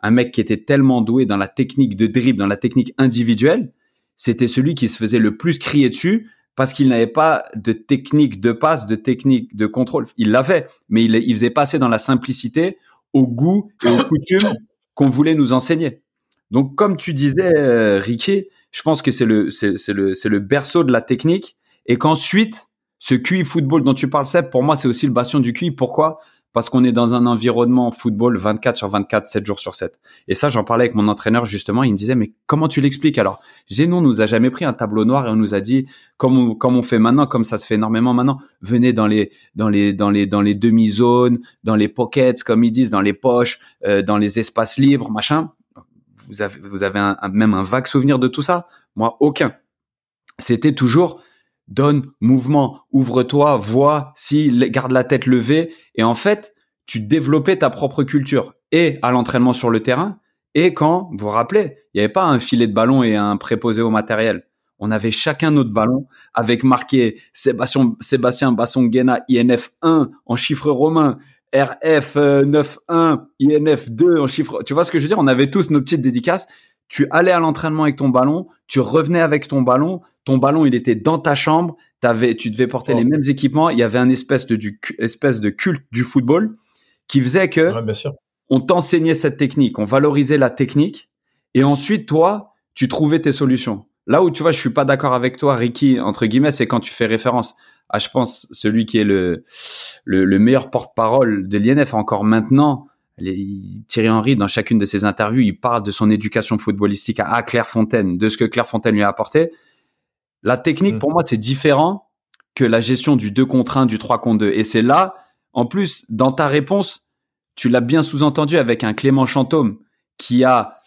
Un 0.00 0.10
mec 0.12 0.32
qui 0.32 0.40
était 0.40 0.58
tellement 0.64 1.02
doué 1.02 1.26
dans 1.26 1.36
la 1.36 1.48
technique 1.48 1.96
de 1.96 2.06
dribble, 2.06 2.38
dans 2.38 2.46
la 2.46 2.56
technique 2.56 2.94
individuelle, 2.96 3.72
c'était 4.14 4.48
celui 4.48 4.74
qui 4.74 4.88
se 4.88 4.96
faisait 4.96 5.18
le 5.18 5.36
plus 5.36 5.58
crier 5.58 5.90
dessus 5.90 6.30
parce 6.56 6.72
qu'il 6.72 6.88
n'avait 6.88 7.06
pas 7.06 7.44
de 7.54 7.72
technique 7.72 8.40
de 8.40 8.52
passe, 8.52 8.86
de 8.86 8.96
technique 8.96 9.54
de 9.56 9.66
contrôle. 9.66 10.06
Il 10.16 10.30
l'avait, 10.30 10.66
mais 10.88 11.04
il, 11.04 11.34
faisait 11.34 11.50
passer 11.50 11.78
dans 11.78 11.88
la 11.88 11.98
simplicité, 11.98 12.78
au 13.12 13.26
goût 13.26 13.70
et 13.84 13.88
aux 13.88 14.02
coutumes 14.04 14.54
qu'on 14.94 15.08
voulait 15.08 15.34
nous 15.34 15.52
enseigner. 15.52 16.02
Donc, 16.50 16.74
comme 16.74 16.96
tu 16.96 17.12
disais, 17.12 17.52
euh, 17.56 17.98
Ricky, 17.98 18.46
je 18.72 18.82
pense 18.82 19.02
que 19.02 19.10
c'est 19.10 19.24
le 19.26 20.38
berceau 20.38 20.82
de 20.82 20.92
la 20.92 21.02
technique 21.02 21.56
et 21.84 21.98
qu'ensuite, 21.98 22.68
ce 22.98 23.14
QI 23.14 23.44
football 23.44 23.82
dont 23.82 23.94
tu 23.94 24.08
parles, 24.08 24.26
Seb, 24.26 24.50
pour 24.50 24.62
moi, 24.62 24.76
c'est 24.76 24.88
aussi 24.88 25.06
le 25.06 25.12
bastion 25.12 25.40
du 25.40 25.52
QI. 25.52 25.70
Pourquoi? 25.70 26.18
Parce 26.56 26.70
qu'on 26.70 26.84
est 26.84 26.92
dans 26.92 27.12
un 27.12 27.26
environnement 27.26 27.92
football 27.92 28.38
24 28.38 28.78
sur 28.78 28.88
24, 28.88 29.26
7 29.26 29.44
jours 29.44 29.60
sur 29.60 29.74
7. 29.74 30.00
Et 30.26 30.32
ça, 30.32 30.48
j'en 30.48 30.64
parlais 30.64 30.84
avec 30.84 30.94
mon 30.94 31.06
entraîneur 31.06 31.44
justement, 31.44 31.82
il 31.82 31.92
me 31.92 31.98
disait, 31.98 32.14
mais 32.14 32.32
comment 32.46 32.66
tu 32.66 32.80
l'expliques? 32.80 33.18
Alors 33.18 33.42
J'ai 33.66 33.86
nous, 33.86 33.96
on 33.96 34.00
nous 34.00 34.22
a 34.22 34.26
jamais 34.26 34.48
pris 34.48 34.64
un 34.64 34.72
tableau 34.72 35.04
noir 35.04 35.26
et 35.26 35.30
on 35.30 35.36
nous 35.36 35.52
a 35.52 35.60
dit, 35.60 35.86
comme 36.16 36.38
on, 36.38 36.54
comme 36.54 36.78
on 36.78 36.82
fait 36.82 36.98
maintenant, 36.98 37.26
comme 37.26 37.44
ça 37.44 37.58
se 37.58 37.66
fait 37.66 37.74
énormément 37.74 38.14
maintenant, 38.14 38.38
venez 38.62 38.94
dans 38.94 39.06
les, 39.06 39.32
dans 39.54 39.68
les, 39.68 39.92
dans 39.92 40.08
les, 40.08 40.24
dans 40.24 40.40
les 40.40 40.54
demi-zones, 40.54 41.40
dans 41.62 41.76
les 41.76 41.88
pockets, 41.88 42.42
comme 42.42 42.64
ils 42.64 42.72
disent, 42.72 42.88
dans 42.88 43.02
les 43.02 43.12
poches, 43.12 43.58
euh, 43.86 44.00
dans 44.00 44.16
les 44.16 44.38
espaces 44.38 44.78
libres, 44.78 45.10
machin. 45.10 45.50
Vous 46.28 46.40
avez, 46.40 46.58
vous 46.60 46.82
avez 46.82 47.12
même 47.32 47.52
un 47.52 47.64
vague 47.64 47.86
souvenir 47.86 48.18
de 48.18 48.28
tout 48.28 48.40
ça? 48.40 48.66
Moi, 48.94 49.18
aucun. 49.20 49.52
C'était 50.38 50.74
toujours, 50.74 51.20
donne 51.68 52.06
mouvement, 52.20 52.80
ouvre-toi, 52.92 53.56
vois, 53.56 54.12
si, 54.14 54.50
garde 54.70 54.92
la 54.92 55.04
tête 55.04 55.26
levée. 55.26 55.72
Et 55.94 56.02
en 56.02 56.14
fait, 56.14 56.54
tu 56.86 57.00
développais 57.00 57.56
ta 57.56 57.70
propre 57.70 58.02
culture 58.02 58.54
et 58.72 58.98
à 59.02 59.10
l'entraînement 59.10 59.52
sur 59.52 59.70
le 59.70 59.80
terrain 59.80 60.18
et 60.58 60.72
quand, 60.72 61.10
vous 61.12 61.26
vous 61.26 61.28
rappelez, 61.28 61.76
il 61.92 61.98
n'y 61.98 62.00
avait 62.00 62.12
pas 62.12 62.24
un 62.24 62.38
filet 62.38 62.66
de 62.66 62.72
ballon 62.72 63.02
et 63.02 63.14
un 63.14 63.36
préposé 63.36 63.82
au 63.82 63.90
matériel. 63.90 64.44
On 64.78 64.90
avait 64.90 65.10
chacun 65.10 65.50
notre 65.50 65.70
ballon 65.70 66.06
avec 66.32 66.64
marqué 66.64 67.20
Sébastien, 67.34 67.94
Sébastien 68.00 68.52
Basson-Guena 68.52 69.20
INF 69.28 69.72
1 69.82 70.08
en 70.24 70.36
chiffre 70.36 70.70
romain, 70.70 71.18
RF 71.54 72.14
91, 72.14 73.18
INF 73.38 73.90
2 73.90 74.18
en 74.18 74.26
chiffre. 74.26 74.62
Tu 74.62 74.72
vois 74.72 74.86
ce 74.86 74.90
que 74.90 74.98
je 74.98 75.02
veux 75.02 75.08
dire? 75.08 75.18
On 75.18 75.26
avait 75.26 75.50
tous 75.50 75.70
nos 75.70 75.80
petites 75.80 76.00
dédicaces. 76.00 76.46
Tu 76.88 77.06
allais 77.10 77.32
à 77.32 77.38
l'entraînement 77.38 77.82
avec 77.82 77.96
ton 77.96 78.08
ballon, 78.08 78.46
tu 78.66 78.80
revenais 78.80 79.20
avec 79.20 79.48
ton 79.48 79.60
ballon, 79.60 80.00
ton 80.26 80.36
ballon 80.36 80.66
il 80.66 80.74
était 80.74 80.96
dans 80.96 81.18
ta 81.18 81.34
chambre, 81.34 81.76
avais, 82.02 82.36
tu 82.36 82.50
devais 82.50 82.66
porter 82.66 82.94
les 82.94 83.04
mêmes 83.04 83.22
équipements, 83.26 83.70
il 83.70 83.78
y 83.78 83.82
avait 83.82 83.98
un 83.98 84.08
espèce 84.08 84.46
de, 84.46 84.54
du, 84.54 84.78
espèce 84.98 85.40
de 85.40 85.50
culte 85.50 85.84
du 85.90 86.04
football 86.04 86.56
qui 87.08 87.20
faisait 87.20 87.48
que 87.48 87.72
on 88.48 88.60
t'enseignait 88.60 89.14
cette 89.14 89.38
technique, 89.38 89.78
on 89.78 89.84
valorisait 89.86 90.38
la 90.38 90.50
technique, 90.50 91.10
et 91.54 91.64
ensuite 91.64 92.06
toi, 92.06 92.52
tu 92.74 92.86
trouvais 92.86 93.20
tes 93.20 93.32
solutions. 93.32 93.86
Là 94.06 94.22
où 94.22 94.30
tu 94.30 94.42
vois, 94.42 94.52
je 94.52 94.60
suis 94.60 94.70
pas 94.70 94.84
d'accord 94.84 95.14
avec 95.14 95.36
toi, 95.36 95.56
Ricky, 95.56 95.98
entre 95.98 96.26
guillemets, 96.26 96.52
c'est 96.52 96.68
quand 96.68 96.78
tu 96.78 96.92
fais 96.92 97.06
référence 97.06 97.56
à, 97.88 97.98
je 97.98 98.08
pense, 98.08 98.46
celui 98.52 98.86
qui 98.86 98.98
est 98.98 99.04
le, 99.04 99.44
le, 100.04 100.24
le 100.24 100.38
meilleur 100.38 100.70
porte-parole 100.70 101.48
de 101.48 101.58
l'INF 101.58 101.94
encore 101.94 102.22
maintenant, 102.22 102.86
Thierry 103.88 104.10
Henry, 104.10 104.36
dans 104.36 104.46
chacune 104.46 104.78
de 104.78 104.84
ses 104.84 105.04
interviews, 105.04 105.40
il 105.40 105.58
parle 105.58 105.82
de 105.82 105.90
son 105.90 106.10
éducation 106.10 106.58
footballistique 106.58 107.20
à 107.20 107.42
Clairefontaine, 107.42 108.18
de 108.18 108.28
ce 108.28 108.36
que 108.36 108.44
Clairefontaine 108.44 108.94
lui 108.94 109.02
a 109.02 109.08
apporté. 109.08 109.50
La 110.46 110.56
technique, 110.56 110.94
mm. 110.94 110.98
pour 111.00 111.10
moi, 111.10 111.22
c'est 111.24 111.36
différent 111.36 112.08
que 112.54 112.64
la 112.64 112.80
gestion 112.80 113.16
du 113.16 113.32
2 113.32 113.44
contre 113.44 113.78
1, 113.78 113.86
du 113.86 113.98
3 113.98 114.20
contre 114.20 114.38
2. 114.38 114.50
Et 114.52 114.62
c'est 114.62 114.80
là, 114.80 115.16
en 115.52 115.66
plus, 115.66 116.08
dans 116.08 116.30
ta 116.30 116.46
réponse, 116.46 117.08
tu 117.56 117.68
l'as 117.68 117.80
bien 117.80 118.04
sous-entendu 118.04 118.56
avec 118.56 118.84
un 118.84 118.94
Clément 118.94 119.26
Chantôme 119.26 119.78
qui 120.18 120.44
a 120.44 120.80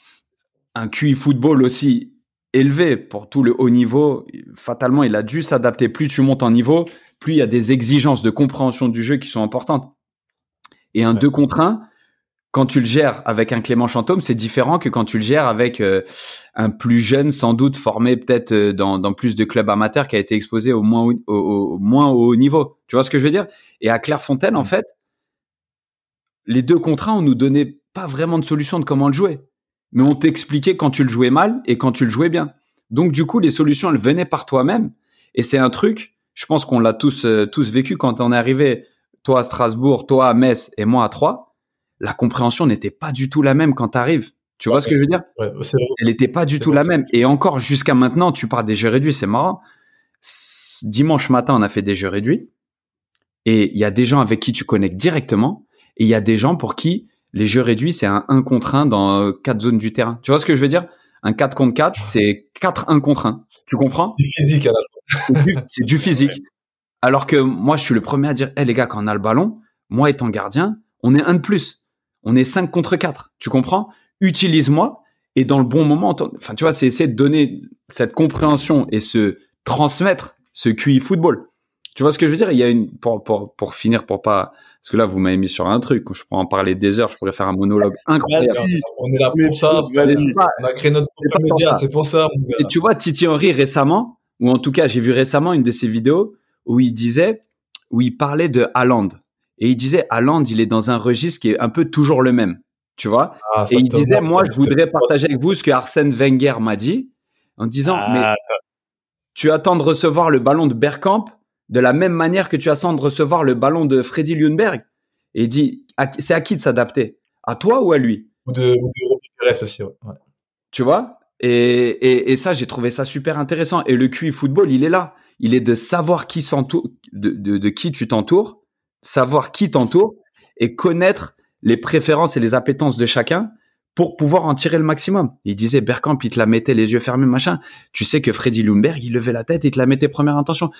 un 0.76 0.88
QI 0.88 1.14
football 1.14 1.62
aussi 1.62 2.14
élevé 2.54 2.96
pour 2.96 3.30
tout 3.30 3.44
le 3.44 3.54
haut 3.60 3.70
niveau. 3.70 4.26
Fatalement, 4.56 5.04
il 5.04 5.14
a 5.14 5.24
dû 5.24 5.44
s'adapter. 5.44 5.90
Plus 5.90 6.08
tu 6.08 6.22
montes 6.22 6.42
en 6.42 6.52
niveau, 6.52 6.88
plus 7.20 7.34
il 7.34 7.38
y 7.38 7.42
a 7.42 7.48
des 7.48 7.74
exigences 7.74 8.22
de 8.22 8.30
compréhension 8.30 8.88
du 8.88 9.04
jeu 9.04 9.18
qui 9.18 9.28
sont 9.28 9.44
importantes. 9.44 9.94
Et 10.94 11.04
un 11.04 11.14
2 11.14 11.30
contre 11.30 11.60
1, 11.60 11.82
quand 12.52 12.66
tu 12.66 12.80
le 12.80 12.86
gères 12.86 13.22
avec 13.26 13.52
un 13.52 13.62
Clément 13.62 13.88
Chantôme, 13.88 14.22
c'est 14.22 14.36
différent 14.36 14.80
que 14.80 14.90
quand 14.90 15.06
tu 15.06 15.18
le 15.18 15.24
gères 15.24 15.46
avec 15.46 15.82
euh, 15.82 16.02
un 16.56 16.70
plus 16.72 17.00
jeune, 17.00 17.32
sans 17.32 17.54
doute 17.54 17.78
formé 17.78 18.18
peut-être 18.18 18.52
euh, 18.52 18.74
dans, 18.74 18.98
dans, 18.98 19.14
plus 19.14 19.36
de 19.36 19.44
clubs 19.44 19.70
amateurs, 19.70 20.08
qui 20.08 20.16
a 20.16 20.20
été 20.20 20.36
exposé 20.36 20.74
au 20.74 20.82
moins 20.82 21.14
au, 21.28 21.34
au, 21.36 21.78
moins 21.78 22.08
au 22.08 22.28
haut 22.28 22.36
niveau. 22.36 22.80
Tu 22.88 22.96
vois 22.96 23.04
ce 23.04 23.10
que 23.10 23.20
je 23.20 23.24
veux 23.24 23.30
dire? 23.30 23.48
Et 23.82 23.90
à 23.90 24.00
Clairefontaine, 24.00 24.56
en 24.56 24.64
mm. 24.64 24.66
fait, 24.66 24.86
les 26.48 26.64
deux 26.64 26.80
contrats, 26.80 27.14
on 27.14 27.22
nous 27.22 27.36
donnait 27.36 27.78
pas 27.94 28.08
vraiment 28.08 28.40
de 28.40 28.46
solution 28.46 28.80
de 28.80 28.86
comment 28.86 29.08
le 29.08 29.14
jouer, 29.14 29.40
mais 29.92 30.04
on 30.04 30.16
t'expliquait 30.16 30.76
quand 30.76 30.90
tu 30.90 31.04
le 31.04 31.10
jouais 31.10 31.30
mal 31.30 31.62
et 31.66 31.78
quand 31.78 31.92
tu 31.92 32.06
le 32.06 32.12
jouais 32.12 32.30
bien. 32.30 32.54
Donc 32.90 33.12
du 33.12 33.26
coup, 33.26 33.40
les 33.40 33.52
solutions, 33.52 33.92
elles 33.92 34.00
venaient 34.00 34.26
par 34.26 34.48
toi-même. 34.48 34.92
Et 35.36 35.44
c'est 35.44 35.60
un 35.60 35.70
truc, 35.70 36.16
je 36.34 36.48
pense 36.48 36.66
qu'on 36.66 36.80
l'a 36.80 36.94
tous 36.94 37.26
euh, 37.26 37.46
tous 37.46 37.70
vécu 37.70 37.98
quand 37.98 38.20
on 38.20 38.32
est 38.32 38.38
arrivé, 38.38 38.86
toi 39.22 39.42
à 39.42 39.44
Strasbourg, 39.44 40.08
toi 40.08 40.28
à 40.28 40.34
Metz 40.34 40.72
et 40.78 40.86
moi 40.86 41.04
à 41.04 41.10
Troyes 41.10 41.49
la 42.00 42.14
compréhension 42.14 42.66
n'était 42.66 42.92
pas 42.92 43.12
du 43.12 43.30
tout 43.30 43.42
la 43.42 43.54
même 43.54 43.76
quand 43.76 43.90
tu 43.90 43.98
arrives. 43.98 44.32
Tu 44.58 44.70
vois 44.70 44.82
ce 44.82 44.88
que 44.88 44.96
je 44.96 45.00
veux 45.00 45.08
dire? 45.08 45.24
Elle 45.40 46.08
n'était 46.08 46.28
pas 46.28 46.46
du 46.46 46.60
tout 46.60 46.72
la 46.72 46.84
même. 46.84 47.06
Et 47.14 47.26
encore 47.26 47.60
jusqu'à 47.60 47.94
maintenant, 47.94 48.32
tu 48.32 48.48
parles 48.48 48.66
des 48.66 48.76
jeux 48.76 48.90
réduits, 48.90 49.14
c'est 49.14 49.26
marrant. 49.26 49.62
Dimanche 50.82 51.30
matin, 51.30 51.56
on 51.56 51.62
a 51.62 51.70
fait 51.70 51.82
des 51.82 51.96
jeux 51.96 52.10
réduits. 52.10 52.50
Et 53.46 53.72
il 53.72 53.78
y 53.78 53.86
a 53.86 53.92
des 53.92 54.04
gens 54.04 54.20
avec 54.20 54.42
qui 54.42 54.52
tu 54.52 54.66
connectes 54.66 54.98
directement. 54.98 55.66
Et 55.96 56.04
il 56.04 56.10
y 56.10 56.14
a 56.14 56.22
des 56.22 56.36
gens 56.36 56.56
pour 56.56 56.76
qui 56.76 57.08
les 57.34 57.48
jeux 57.48 57.62
réduits, 57.62 57.94
c'est 57.94 58.06
un 58.06 58.26
1 58.28 58.42
contre 58.42 58.76
1 58.76 58.86
dans 58.86 59.32
quatre 59.32 59.62
zones 59.62 59.78
du 59.78 59.94
terrain. 59.94 60.20
Tu 60.24 60.32
vois 60.32 60.40
ce 60.40 60.46
que 60.46 60.56
je 60.56 60.62
veux 60.62 60.68
dire? 60.68 60.88
Un 61.22 61.34
4 61.34 61.56
contre 61.56 61.74
4, 61.74 62.04
c'est 62.04 62.50
4 62.60 62.90
1 62.90 63.00
contre 63.00 63.28
1. 63.28 63.46
Tu 63.66 63.76
comprends? 63.76 64.16
Du 64.18 64.28
physique 64.28 64.68
à 64.68 64.72
la 64.72 64.80
fin. 64.80 65.64
C'est 65.68 65.86
du, 65.86 66.00
physique. 66.00 66.42
Alors 67.02 67.28
que 67.28 67.36
moi, 67.36 67.78
je 67.78 67.84
suis 67.84 67.94
le 67.94 68.02
premier 68.02 68.30
à 68.30 68.34
dire, 68.34 68.48
hé 68.50 68.62
eh, 68.62 68.66
les 68.66 68.74
gars, 68.74 68.88
quand 68.88 69.04
on 69.04 69.08
a 69.08 69.14
le 69.14 69.20
ballon, 69.20 69.60
moi 69.90 70.10
étant 70.10 70.30
gardien, 70.30 70.78
on 71.04 71.14
est 71.14 71.22
un 71.22 71.36
de 71.36 71.40
plus 71.40 71.79
on 72.30 72.36
est 72.36 72.44
5 72.44 72.70
contre 72.70 72.96
4. 72.96 73.34
Tu 73.40 73.50
comprends? 73.50 73.90
Utilise-moi 74.22 75.02
et 75.36 75.46
dans 75.46 75.58
le 75.58 75.64
bon 75.64 75.84
moment, 75.84 76.16
enfin, 76.38 76.54
tu 76.54 76.64
vois, 76.64 76.74
c'est 76.74 76.86
essayer 76.86 77.08
de 77.08 77.16
donner 77.16 77.62
cette 77.88 78.14
compréhension 78.14 78.88
et 78.92 79.00
se 79.00 79.40
transmettre 79.64 80.36
ce 80.54 80.70
QI 80.70 81.00
football. 81.00 81.48
Tu 81.96 82.04
vois 82.04 82.12
ce 82.12 82.20
que 82.20 82.28
je 82.28 82.32
veux 82.32 82.38
dire? 82.38 82.52
Il 82.52 82.58
y 82.58 82.64
a 82.64 82.68
une 82.68 82.92
pour, 82.98 83.24
pour, 83.24 83.56
pour 83.56 83.74
finir 83.74 84.06
pour 84.06 84.22
pas 84.22 84.54
parce 84.82 84.92
que 84.92 84.98
là 84.98 85.06
vous 85.06 85.20
m'avez 85.20 85.38
mis 85.38 85.50
sur 85.50 85.68
un 85.68 85.80
truc. 85.80 86.06
Je 86.14 86.24
pourrais 86.24 86.42
en 86.42 86.46
parler 86.46 86.76
des 86.76 87.00
heures. 87.00 87.12
Je 87.12 87.18
pourrais 87.18 87.34
faire 87.34 87.48
un 87.48 87.54
monologue 87.54 87.94
incroyable. 88.06 88.58
On 88.98 89.12
est 89.12 89.18
là 89.18 89.32
pour 89.36 89.56
ça. 89.56 89.82
on 89.84 90.64
a 90.64 90.74
créé 90.74 90.92
notre 90.92 91.08
propre 91.14 91.42
média. 91.42 91.76
C'est 91.76 91.90
pour 91.90 92.06
ça. 92.06 92.30
Et 92.60 92.64
tu 92.70 92.80
vois 92.80 92.96
Titi 92.96 93.28
Henry 93.28 93.52
récemment, 93.52 94.20
ou 94.40 94.50
en 94.50 94.58
tout 94.58 94.72
cas 94.72 94.88
j'ai 94.88 95.02
vu 95.02 95.12
récemment 95.12 95.52
une 95.52 95.64
de 95.64 95.72
ses 95.72 95.88
vidéos 95.88 96.36
où 96.66 96.80
il 96.80 96.94
disait, 96.94 97.42
où 97.92 98.02
il 98.02 98.16
parlait 98.16 98.50
de 98.50 98.68
Haaland 98.74 99.10
et 99.60 99.70
il 99.70 99.76
disait 99.76 100.06
Haaland, 100.10 100.44
il 100.44 100.60
est 100.60 100.66
dans 100.66 100.90
un 100.90 100.98
registre 100.98 101.42
qui 101.42 101.52
est 101.52 101.60
un 101.60 101.70
peu 101.70 101.86
toujours 101.86 102.22
le 102.22 102.32
même, 102.32 102.60
tu 102.96 103.08
vois? 103.08 103.36
Ah, 103.54 103.66
et 103.70 103.76
il 103.76 103.90
disait 103.90 104.22
moi, 104.22 104.44
je 104.50 104.56
voudrais 104.56 104.88
partager 104.88 105.26
avec 105.26 105.42
vous 105.42 105.56
ce 105.56 105.64
que 105.64 105.72
Arsène 105.72 106.12
Wenger 106.12 106.56
m'a 106.60 106.76
dit 106.76 107.12
en 107.58 107.68
disant 107.68 107.96
ah, 107.98 108.14
mais 108.14 108.56
tu 109.34 109.52
attends 109.52 109.76
de 109.76 109.84
recevoir 109.84 110.30
le 110.30 110.40
ballon 110.40 110.68
de 110.68 110.74
Bergkamp 110.74 111.26
de 111.70 111.80
la 111.80 111.94
même 111.94 112.14
manière 112.14 112.50
que 112.50 112.58
tu 112.58 112.70
attends 112.70 112.94
de 112.94 113.02
recevoir 113.02 113.44
le 113.44 113.54
ballon 113.54 113.86
de 113.86 114.02
Freddy 114.02 114.36
Lundberg. 114.36 114.84
Et 115.36 115.44
il 115.44 115.50
dit 115.50 115.86
c'est 116.18 116.34
à 116.34 116.42
qui 116.42 116.56
de 116.56 116.62
s'adapter? 116.62 117.20
À 117.44 117.56
toi 117.56 117.82
ou 117.84 117.92
à 117.92 117.98
lui? 117.98 118.30
Ou 118.48 118.52
de, 118.52 118.74
ou 118.82 118.92
de 118.92 119.64
aussi. 119.64 119.84
Ouais. 119.84 119.92
Tu 120.72 120.84
vois? 120.84 121.20
Et, 121.40 121.50
et, 121.52 122.32
et 122.32 122.36
ça, 122.36 122.54
j'ai 122.54 122.68
trouvé 122.68 122.90
ça 122.90 123.06
super 123.06 123.38
intéressant. 123.38 123.84
Et 123.84 123.96
le 123.96 124.08
QI 124.08 124.32
football, 124.32 124.72
il 124.72 124.84
est 124.84 124.90
là. 124.90 125.16
Il 125.40 125.54
est 125.54 125.62
de 125.62 125.74
savoir 125.74 126.28
qui 126.28 126.42
s'entoure, 126.42 126.88
de, 127.14 127.30
de, 127.30 127.58
de 127.58 127.70
qui 127.70 127.92
tu 127.92 128.08
t'entoures, 128.08 128.59
savoir 129.02 129.52
qui 129.52 129.72
t'entoure 129.72 130.16
et 130.58 130.76
connaître 130.76 131.36
les 131.62 131.78
préférences 131.78 132.38
et 132.38 132.40
les 132.40 132.54
appétences 132.54 132.98
de 132.98 133.06
chacun 133.06 133.52
pour 133.96 134.16
pouvoir 134.16 134.46
en 134.46 134.56
tirer 134.56 134.78
le 134.78 134.84
maximum. 134.84 135.32
Il 135.44 135.56
disait 135.56 135.82
Bergkamp, 135.82 136.20
il 136.24 136.30
te 136.30 136.40
la 136.40 136.46
mettait 136.46 136.74
les 136.74 136.94
yeux 136.94 137.00
fermés, 137.00 137.26
machin. 137.26 137.60
Tu 137.92 138.06
sais 138.06 138.22
que 138.22 138.32
Freddy 138.32 138.64
Lumberg, 138.64 139.04
il 139.04 139.12
levait 139.12 139.34
la 139.34 139.44
tête 139.44 139.64
il 139.66 139.72
te 139.72 139.80
la 139.80 139.86
mettait 139.86 140.08
première 140.08 140.38
intention. 140.38 140.72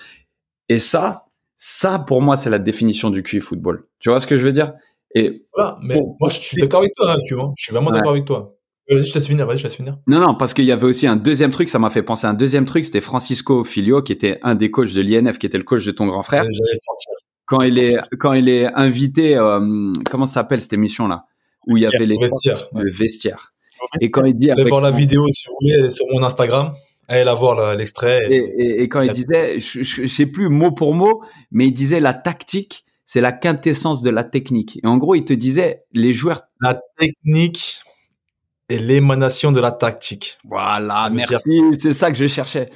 Et 0.68 0.78
ça, 0.78 1.26
ça 1.58 1.98
pour 1.98 2.22
moi, 2.22 2.36
c'est 2.36 2.50
la 2.50 2.58
définition 2.58 3.10
du 3.10 3.22
QI 3.22 3.40
football. 3.40 3.86
Tu 3.98 4.08
vois 4.08 4.20
ce 4.20 4.26
que 4.26 4.38
je 4.38 4.44
veux 4.44 4.52
dire? 4.52 4.72
Et 5.14 5.44
voilà, 5.54 5.76
mais 5.82 6.00
moi 6.20 6.30
je 6.30 6.38
suis 6.38 6.56
d'accord 6.60 6.80
avec 6.80 6.94
toi, 6.94 7.12
hein, 7.12 7.18
tu 7.26 7.34
vois. 7.34 7.52
Je 7.56 7.64
suis 7.64 7.72
vraiment 7.72 7.90
d'accord 7.90 8.12
avec 8.12 8.24
toi. 8.24 8.56
Vas-y, 8.88 9.02
je 9.02 9.12
te 9.12 9.18
laisse 9.18 9.26
finir, 9.26 9.46
vas-y, 9.46 9.58
je 9.58 9.62
te 9.62 9.68
laisse 9.68 9.76
finir. 9.76 9.98
Non, 10.06 10.20
non, 10.20 10.34
parce 10.34 10.54
qu'il 10.54 10.64
y 10.64 10.72
avait 10.72 10.86
aussi 10.86 11.06
un 11.06 11.16
deuxième 11.16 11.50
truc, 11.50 11.68
ça 11.68 11.78
m'a 11.78 11.90
fait 11.90 12.02
penser 12.02 12.26
à 12.26 12.30
un 12.30 12.34
deuxième 12.34 12.64
truc, 12.64 12.84
c'était 12.84 13.00
Francisco 13.00 13.64
Filio, 13.64 14.02
qui 14.02 14.12
était 14.12 14.38
un 14.42 14.54
des 14.54 14.70
coachs 14.70 14.92
de 14.92 15.00
l'INF, 15.00 15.38
qui 15.38 15.46
était 15.46 15.58
le 15.58 15.64
coach 15.64 15.84
de 15.84 15.92
ton 15.92 16.06
grand 16.06 16.22
frère. 16.22 16.42
J'allais 16.42 16.76
sortir. 16.76 17.12
Quand 17.50 17.62
il 17.62 17.78
est, 17.78 17.96
quand 18.18 18.32
il 18.32 18.48
est 18.48 18.66
invité, 18.74 19.36
euh, 19.36 19.92
comment 20.10 20.24
ça 20.26 20.34
s'appelle 20.34 20.60
cette 20.62 20.72
émission-là? 20.72 21.24
Où 21.68 21.76
il 21.76 21.82
y 21.82 21.86
avait 21.86 22.06
les, 22.06 22.16
Le 22.16 22.28
vestiaire. 22.28 22.68
ouais. 22.72 22.82
le 22.84 22.90
vestiaire. 22.92 23.52
Et 24.00 24.10
quand 24.10 24.24
il 24.24 24.34
dit 24.34 24.50
Allez 24.50 24.64
voir 24.64 24.80
la 24.82 24.90
son- 24.92 24.96
vidéo 24.96 25.26
si 25.32 25.46
vous 25.48 25.54
voulez, 25.60 25.88
est 25.90 25.92
sur 25.94 26.06
mon 26.12 26.22
Instagram. 26.22 26.72
Allez 27.08 27.24
la 27.24 27.34
voir, 27.34 27.56
là, 27.56 27.74
l'extrait. 27.74 28.18
et, 28.30 28.36
et, 28.36 28.82
et 28.82 28.88
quand 28.88 29.00
il 29.02 29.10
disait, 29.12 29.58
je, 29.58 29.82
je, 29.82 30.02
je 30.02 30.06
sais 30.06 30.26
plus 30.26 30.48
mot 30.48 30.70
pour 30.70 30.94
mot, 30.94 31.22
mais 31.50 31.66
il 31.66 31.72
disait 31.72 31.98
la 31.98 32.14
tactique, 32.14 32.84
c'est 33.04 33.20
la 33.20 33.32
quintessence 33.32 34.02
de 34.02 34.10
la 34.10 34.22
technique. 34.22 34.78
Et 34.82 34.86
en 34.86 34.96
gros, 34.96 35.16
il 35.16 35.24
te 35.24 35.32
disait, 35.32 35.82
les 35.92 36.14
joueurs, 36.14 36.42
La 36.60 36.78
technique 36.98 37.80
et 38.68 38.78
l'émanation 38.78 39.50
de 39.50 39.60
la 39.60 39.72
tactique. 39.72 40.38
voilà, 40.44 41.10
merci, 41.10 41.60
c'est 41.76 41.92
ça 41.94 42.12
que 42.12 42.16
je 42.16 42.28
cherchais. 42.28 42.70